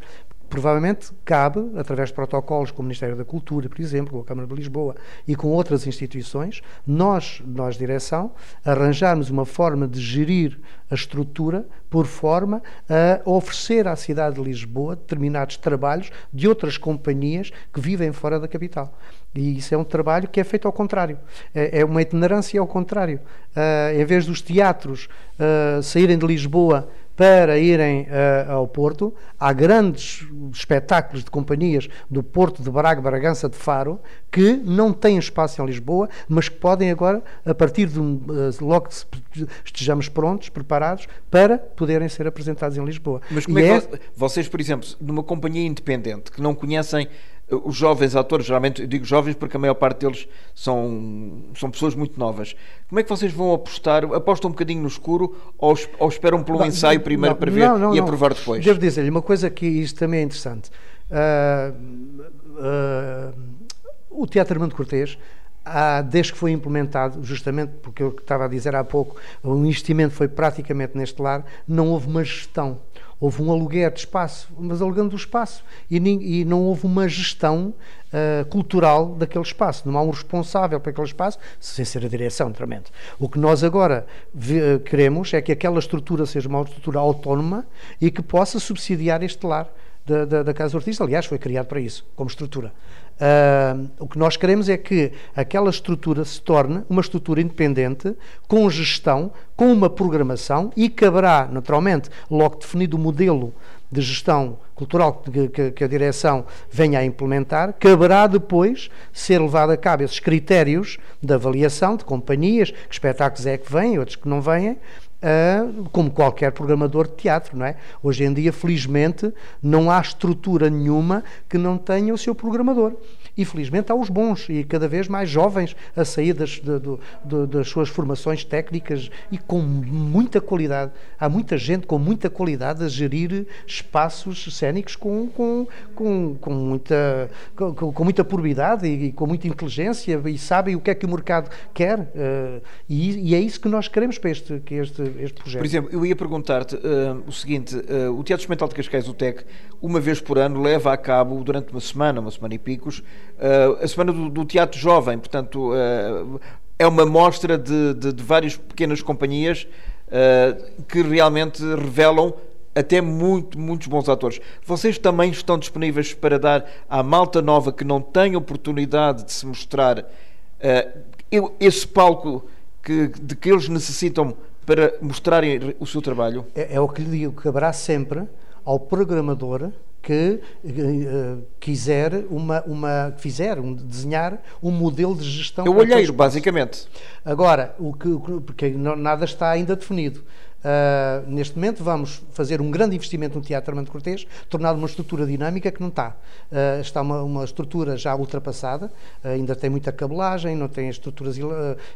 provavelmente 0.50 1.12
cabe, 1.24 1.60
através 1.78 2.10
de 2.10 2.16
protocolos 2.16 2.72
com 2.72 2.82
o 2.82 2.86
Ministério 2.86 3.16
da 3.16 3.24
Cultura, 3.24 3.70
por 3.70 3.80
exemplo, 3.80 4.14
com 4.14 4.20
a 4.20 4.26
Câmara 4.26 4.48
de 4.48 4.56
Lisboa 4.56 4.96
e 5.28 5.36
com 5.36 5.50
outras 5.50 5.86
instituições, 5.86 6.62
nós, 6.86 7.42
nós 7.46 7.78
direção, 7.78 8.32
arranjarmos 8.66 9.30
uma 9.30 9.46
forma 9.46 9.88
de 9.88 10.02
gerir 10.02 10.60
a 10.90 10.96
estrutura 10.96 11.68
por 11.90 12.06
forma 12.06 12.62
a 12.90 13.30
oferecer 13.30 13.88
à 13.88 13.96
cidade 13.96 14.36
de 14.36 14.42
Lisboa 14.42 14.96
determinados 14.96 15.58
trabalhos 15.58 16.12
de 16.34 16.48
outras 16.48 16.78
companhias 16.78 17.52
que 17.72 17.80
vivem 17.80 18.12
fora 18.12 18.40
da 18.40 18.48
capital. 18.48 18.98
E 19.36 19.58
isso 19.58 19.76
é 19.76 19.78
um 19.78 19.84
trabalho 19.84 20.28
que 20.28 20.40
é 20.40 20.44
feito 20.44 20.68
ao 20.68 20.74
contrário. 20.74 21.20
É, 21.54 21.82
é 21.82 21.86
uma 21.86 22.02
itinerância 22.02 22.60
ao 22.60 22.66
contrário. 22.66 23.20
Uh, 23.56 24.00
em 24.00 24.06
vez 24.06 24.26
dos 24.26 24.42
teatros 24.42 25.08
uh, 25.40 25.84
saírem 25.84 26.18
de 26.18 26.26
Lisboa 26.26 26.90
para 27.20 27.60
irem 27.60 28.04
uh, 28.04 28.54
ao 28.54 28.66
Porto. 28.66 29.14
Há 29.38 29.52
grandes 29.52 30.26
espetáculos 30.54 31.22
de 31.22 31.30
companhias 31.30 31.90
do 32.10 32.24
Porto, 32.24 32.64
de 32.64 32.72
Braga, 32.72 33.02
Bragança, 33.02 33.50
de 33.50 33.58
Faro, 33.58 34.00
que 34.32 34.54
não 34.54 34.94
têm 34.94 35.18
espaço 35.18 35.62
em 35.62 35.66
Lisboa, 35.66 36.08
mas 36.30 36.48
que 36.48 36.56
podem 36.56 36.90
agora, 36.90 37.22
a 37.46 37.54
partir 37.54 37.88
de 37.88 38.00
um, 38.00 38.14
uh, 38.14 38.66
logo 38.66 38.88
que 38.88 39.46
estejamos 39.66 40.08
prontos, 40.08 40.48
preparados, 40.48 41.10
para 41.30 41.58
poderem 41.58 42.08
ser 42.08 42.26
apresentados 42.26 42.78
em 42.78 42.86
Lisboa. 42.86 43.20
Mas 43.30 43.46
como 43.46 43.60
e 43.60 43.66
é 43.66 43.82
que 43.82 43.96
é... 43.96 44.00
vocês, 44.16 44.48
por 44.48 44.62
exemplo, 44.62 44.88
numa 45.02 45.22
companhia 45.22 45.68
independente, 45.68 46.32
que 46.32 46.42
não 46.42 46.56
conhecem 46.56 47.10
os 47.52 47.76
jovens 47.76 48.16
atores, 48.16 48.46
geralmente 48.46 48.82
eu 48.82 48.88
digo 48.88 49.04
jovens 49.06 49.36
porque 49.36 49.58
a 49.58 49.60
maior 49.60 49.74
parte 49.74 50.02
deles 50.02 50.28
são, 50.54 51.44
são 51.56 51.72
pessoas 51.72 51.96
muito 51.96 52.20
novas. 52.20 52.56
Como 52.88 53.00
é 53.00 53.04
que 53.04 53.10
vocês 53.10 53.34
vão 53.34 53.54
apostar? 53.54 54.04
Apostam 54.14 54.50
um 54.50 54.52
bocadinho 54.52 54.82
no 54.82 54.88
escuro 54.88 55.36
ou, 55.58 55.78
ou 55.98 56.10
esperam 56.10 56.44
pelo 56.44 56.64
ensaio 56.66 57.00
primeiro 57.00 57.36
não, 57.36 57.40
para 57.40 57.52
ver 57.52 57.68
não, 57.68 57.80
não, 57.80 57.96
e 57.96 58.00
aprovar 58.00 58.34
depois? 58.34 58.64
Devo 58.64 58.80
dizer-lhe 58.80 59.10
uma 59.10 59.22
coisa 59.22 59.50
que 59.50 59.66
isto 59.66 60.00
também 60.00 60.20
é 60.20 60.24
interessante. 60.24 60.70
Uh, 61.10 61.74
uh, 62.52 63.34
o 64.10 64.28
Teatro 64.28 64.54
Armando 64.54 64.76
Cortês 64.76 65.18
há, 65.66 66.02
desde 66.02 66.34
que 66.34 66.38
foi 66.38 66.52
implementado, 66.52 67.24
justamente 67.24 67.74
porque 67.82 68.02
eu 68.02 68.10
estava 68.10 68.46
a 68.46 68.48
dizer 68.48 68.76
há 68.76 68.84
pouco, 68.84 69.16
o 69.44 69.56
investimento 69.58 70.14
foi 70.14 70.28
praticamente 70.28 70.98
neste 70.98 71.22
lar, 71.22 71.46
não 71.68 71.90
houve 71.90 72.08
uma 72.08 72.24
gestão. 72.24 72.80
Houve 73.20 73.42
um 73.42 73.52
aluguer 73.52 73.92
de 73.92 74.00
espaço, 74.00 74.48
mas 74.58 74.82
alugando 74.82 75.14
o 75.14 75.18
espaço. 75.18 75.64
E, 75.92 75.98
e 75.98 76.46
não 76.46 76.64
houve 76.64 76.86
uma 76.86 77.08
gestão 77.08 77.74
uh, 78.14 78.46
cultural 78.46 79.16
daquele 79.16 79.44
espaço. 79.44 79.90
Não 79.90 79.98
há 79.98 80.02
um 80.02 80.10
responsável 80.10 80.80
para 80.80 80.92
aquele 80.92 81.08
espaço, 81.08 81.38
sem 81.60 81.84
ser 81.84 82.06
a 82.06 82.08
direção, 82.08 82.48
naturalmente. 82.48 82.92
O 83.20 83.28
que 83.28 83.38
nós 83.38 83.64
agora 83.64 84.06
uh, 84.34 84.80
queremos 84.80 85.34
é 85.34 85.42
que 85.42 85.52
aquela 85.52 85.80
estrutura 85.80 86.26
seja 86.26 86.48
uma 86.48 86.62
estrutura 86.62 87.00
autónoma 87.00 87.66
e 88.00 88.10
que 88.10 88.22
possa 88.22 88.60
subsidiar 88.60 89.22
este 89.22 89.46
lar 89.46 89.70
da, 90.06 90.26
da, 90.26 90.44
da 90.44 90.54
Casa 90.54 90.78
Artista. 90.78 91.04
Aliás, 91.04 91.26
foi 91.26 91.38
criado 91.38 91.68
para 91.68 91.80
isso, 91.80 92.06
como 92.16 92.30
estrutura. 92.30 92.72
Uh, 93.20 93.90
o 94.00 94.08
que 94.08 94.18
nós 94.18 94.38
queremos 94.38 94.70
é 94.70 94.78
que 94.78 95.12
aquela 95.36 95.70
estrutura 95.70 96.24
se 96.24 96.42
torne 96.42 96.84
uma 96.90 97.02
estrutura 97.02 97.42
independente, 97.42 98.16
com 98.48 98.70
gestão, 98.70 99.32
com 99.58 99.74
uma 99.74 99.90
programação 99.90 100.72
e 100.76 100.88
caberá, 100.88 101.48
naturalmente, 101.52 102.10
logo 102.32 102.56
definido 102.56 102.96
o 102.96 103.00
modelo 103.00 103.54
de 103.92 104.02
gestão 104.02 104.58
cultural 104.74 105.22
que, 105.52 105.72
que, 105.72 105.84
a 105.84 105.88
direção 105.88 106.46
venha 106.72 107.00
a 107.00 107.04
implementar, 107.04 107.74
caberá 107.74 108.28
depois 108.28 108.90
ser 109.12 109.42
levado 109.42 109.72
a 109.72 109.78
cabo 109.78 110.04
esses 110.04 110.20
critérios 110.20 110.98
de 111.22 111.34
avaliação 111.34 111.98
de 111.98 112.06
companhias, 112.06 112.72
que 112.72 112.94
espetáculos 112.94 113.46
é 113.46 113.58
que 113.58 113.70
vêm, 113.72 114.00
outros 114.00 114.16
que 114.16 114.30
não 114.30 114.42
vêm, 114.42 114.78
Uh, 115.22 115.84
como 115.92 116.10
qualquer 116.10 116.50
programador 116.54 117.06
de 117.06 117.16
teatro, 117.16 117.58
não 117.58 117.66
é? 117.66 117.76
Hoje 118.02 118.24
em 118.24 118.34
dia, 118.34 118.54
felizmente, 118.54 119.34
não 119.62 119.92
há 119.92 120.00
estrutura 120.00 120.70
nenhuma 120.70 121.26
que 121.50 121.58
não 121.58 121.78
tenha 121.78 122.14
o 122.14 122.18
seu 122.18 122.34
programador. 122.34 122.94
E 123.40 123.46
felizmente 123.46 123.90
há 123.90 123.96
os 123.96 124.10
bons 124.10 124.50
e 124.50 124.66
cada 124.66 124.86
vez 124.86 125.08
mais 125.08 125.30
jovens 125.30 125.74
a 125.96 126.04
sair 126.04 126.34
das, 126.34 126.60
de, 126.60 126.78
de, 127.24 127.48
das 127.48 127.70
suas 127.70 127.88
formações 127.88 128.44
técnicas 128.44 129.10
e 129.32 129.38
com 129.38 129.62
muita 129.62 130.42
qualidade. 130.42 130.92
Há 131.18 131.30
muita 131.30 131.58
gente 131.58 131.88
com 131.88 131.98
muita 131.98 132.30
qualidade 132.30 132.84
a 132.84 132.90
gerir 132.90 133.48
espaços 133.66 134.54
cénicos 134.58 134.98
com, 134.98 135.28
com, 135.28 135.66
com, 135.96 136.36
com 136.36 136.54
muita, 136.54 137.32
com, 137.56 137.94
com, 137.94 138.04
muita 138.04 138.26
probidade 138.26 138.86
e, 138.86 139.06
e, 139.06 139.12
com 139.14 139.26
muita 139.26 139.48
inteligência 139.48 140.22
e 140.26 140.38
sabem 140.38 140.76
o 140.76 140.82
que 140.82 140.92
é 140.92 140.96
que 140.96 141.06
o 141.06 141.10
mercado 141.10 141.50
quer. 141.74 141.98
Uh, 142.00 142.62
e, 142.90 143.30
e, 143.32 143.36
é 143.36 143.40
isso 143.40 143.62
que 143.62 143.70
nós 143.70 143.88
queremos 143.88 144.18
para 144.18 144.32
este, 144.32 144.60
que 144.66 144.76
este, 144.76 145.02
este 145.20 145.42
projeto. 145.42 145.60
Por 145.60 145.66
exemplo, 145.66 145.90
eu 145.94 146.06
ia 146.06 146.16
perguntar-te 146.16 146.76
uh, 146.76 147.24
o 147.26 147.32
seguinte: 147.32 147.74
uh, 147.74 148.12
o 148.12 148.22
Teatro 148.22 148.44
Experimental 148.44 148.68
de 148.68 148.76
Cascais, 148.76 149.08
o 149.08 149.14
TEC, 149.14 149.46
uma 149.82 150.00
vez 150.00 150.20
por 150.20 150.38
ano 150.38 150.62
leva 150.62 150.94
a 150.94 150.98
cabo, 150.98 151.44
durante 151.44 151.72
uma 151.72 151.80
semana, 151.80 152.20
uma 152.20 152.32
semana 152.32 152.54
e 152.54 152.60
picos, 152.60 153.00
uh, 153.00 153.84
a 153.84 153.88
Semana 153.88 154.12
do, 154.12 154.30
do, 154.30 154.46
Teatro 154.46 154.80
Jovem, 154.80 155.18
portanto, 155.18 155.72
uh, 155.72 156.40
é 156.78 156.88
uma 156.88 157.06
mostra 157.06 157.58
de, 157.58 157.94
de, 157.94 158.14
de 158.14 158.24
várias 158.24 158.56
pequenas 158.58 159.02
companhias 159.02 159.68
uh, 160.08 160.84
que 160.84 161.02
realmente 161.02 161.64
revelam 161.64 162.34
até 162.76 163.02
muito, 163.02 163.58
muitos 163.58 163.88
bons 163.88 164.08
atores. 164.08 164.40
Vocês 164.66 164.98
também 164.98 165.32
estão 165.32 165.58
disponíveis 165.58 166.14
para 166.14 166.38
dar 166.38 166.66
à 166.90 167.02
malta 167.02 167.42
nova 167.42 167.74
que 167.74 167.84
não 167.84 168.02
tem 168.02 168.36
oportunidade 168.36 169.26
de 169.26 169.34
se 169.34 169.46
mostrar 169.46 170.06
esse 171.60 171.88
palco 171.88 172.46
que, 172.84 173.08
de 173.08 173.36
que 173.36 173.50
eles 173.50 173.68
necessitam 173.68 174.36
para 174.66 174.94
mostrarem 175.02 175.76
o 175.80 175.86
seu 175.86 176.02
trabalho? 176.02 176.46
É, 176.54 176.76
é 176.76 176.80
o 176.80 176.88
que 176.88 177.02
lhe 177.02 177.18
digo, 177.18 177.42
que 177.42 177.48
haverá 177.48 177.74
sempre 177.74 178.28
ao 178.70 178.80
programador 178.80 179.72
que 180.00 180.40
uh, 180.64 181.44
quiser 181.60 182.24
uma, 182.30 182.62
uma 182.66 183.14
fizer 183.18 183.60
um, 183.60 183.74
desenhar 183.74 184.40
um 184.62 184.70
modelo 184.70 185.16
de 185.16 185.28
gestão. 185.28 185.66
É 185.66 185.70
o 185.70 185.76
olheiro, 185.76 186.14
basicamente. 186.14 186.88
Agora, 187.26 187.76
o 187.80 187.92
que, 187.92 188.08
porque 188.46 188.70
nada 188.70 189.26
está 189.26 189.50
ainda 189.50 189.76
definido. 189.76 190.24
Uh, 190.60 191.30
neste 191.30 191.56
momento 191.56 191.82
vamos 191.84 192.22
fazer 192.34 192.60
um 192.60 192.70
grande 192.70 192.94
investimento 192.94 193.38
no 193.38 193.44
Teatro 193.44 193.72
Armando 193.72 193.90
Cortês, 193.90 194.28
tornado 194.50 194.78
uma 194.78 194.88
estrutura 194.88 195.26
dinâmica 195.26 195.72
que 195.72 195.80
não 195.80 195.88
está. 195.88 196.18
Uh, 196.52 196.82
está 196.82 197.02
uma, 197.02 197.24
uma, 197.24 197.44
estrutura 197.46 197.96
já 197.96 198.14
ultrapassada, 198.14 198.92
uh, 199.24 199.28
ainda 199.30 199.56
tem 199.56 199.70
muita 199.70 199.92
cabelagem, 199.92 200.58
não 200.58 200.68
tem 200.68 200.90
estruturas 200.90 201.38
ele 201.38 201.50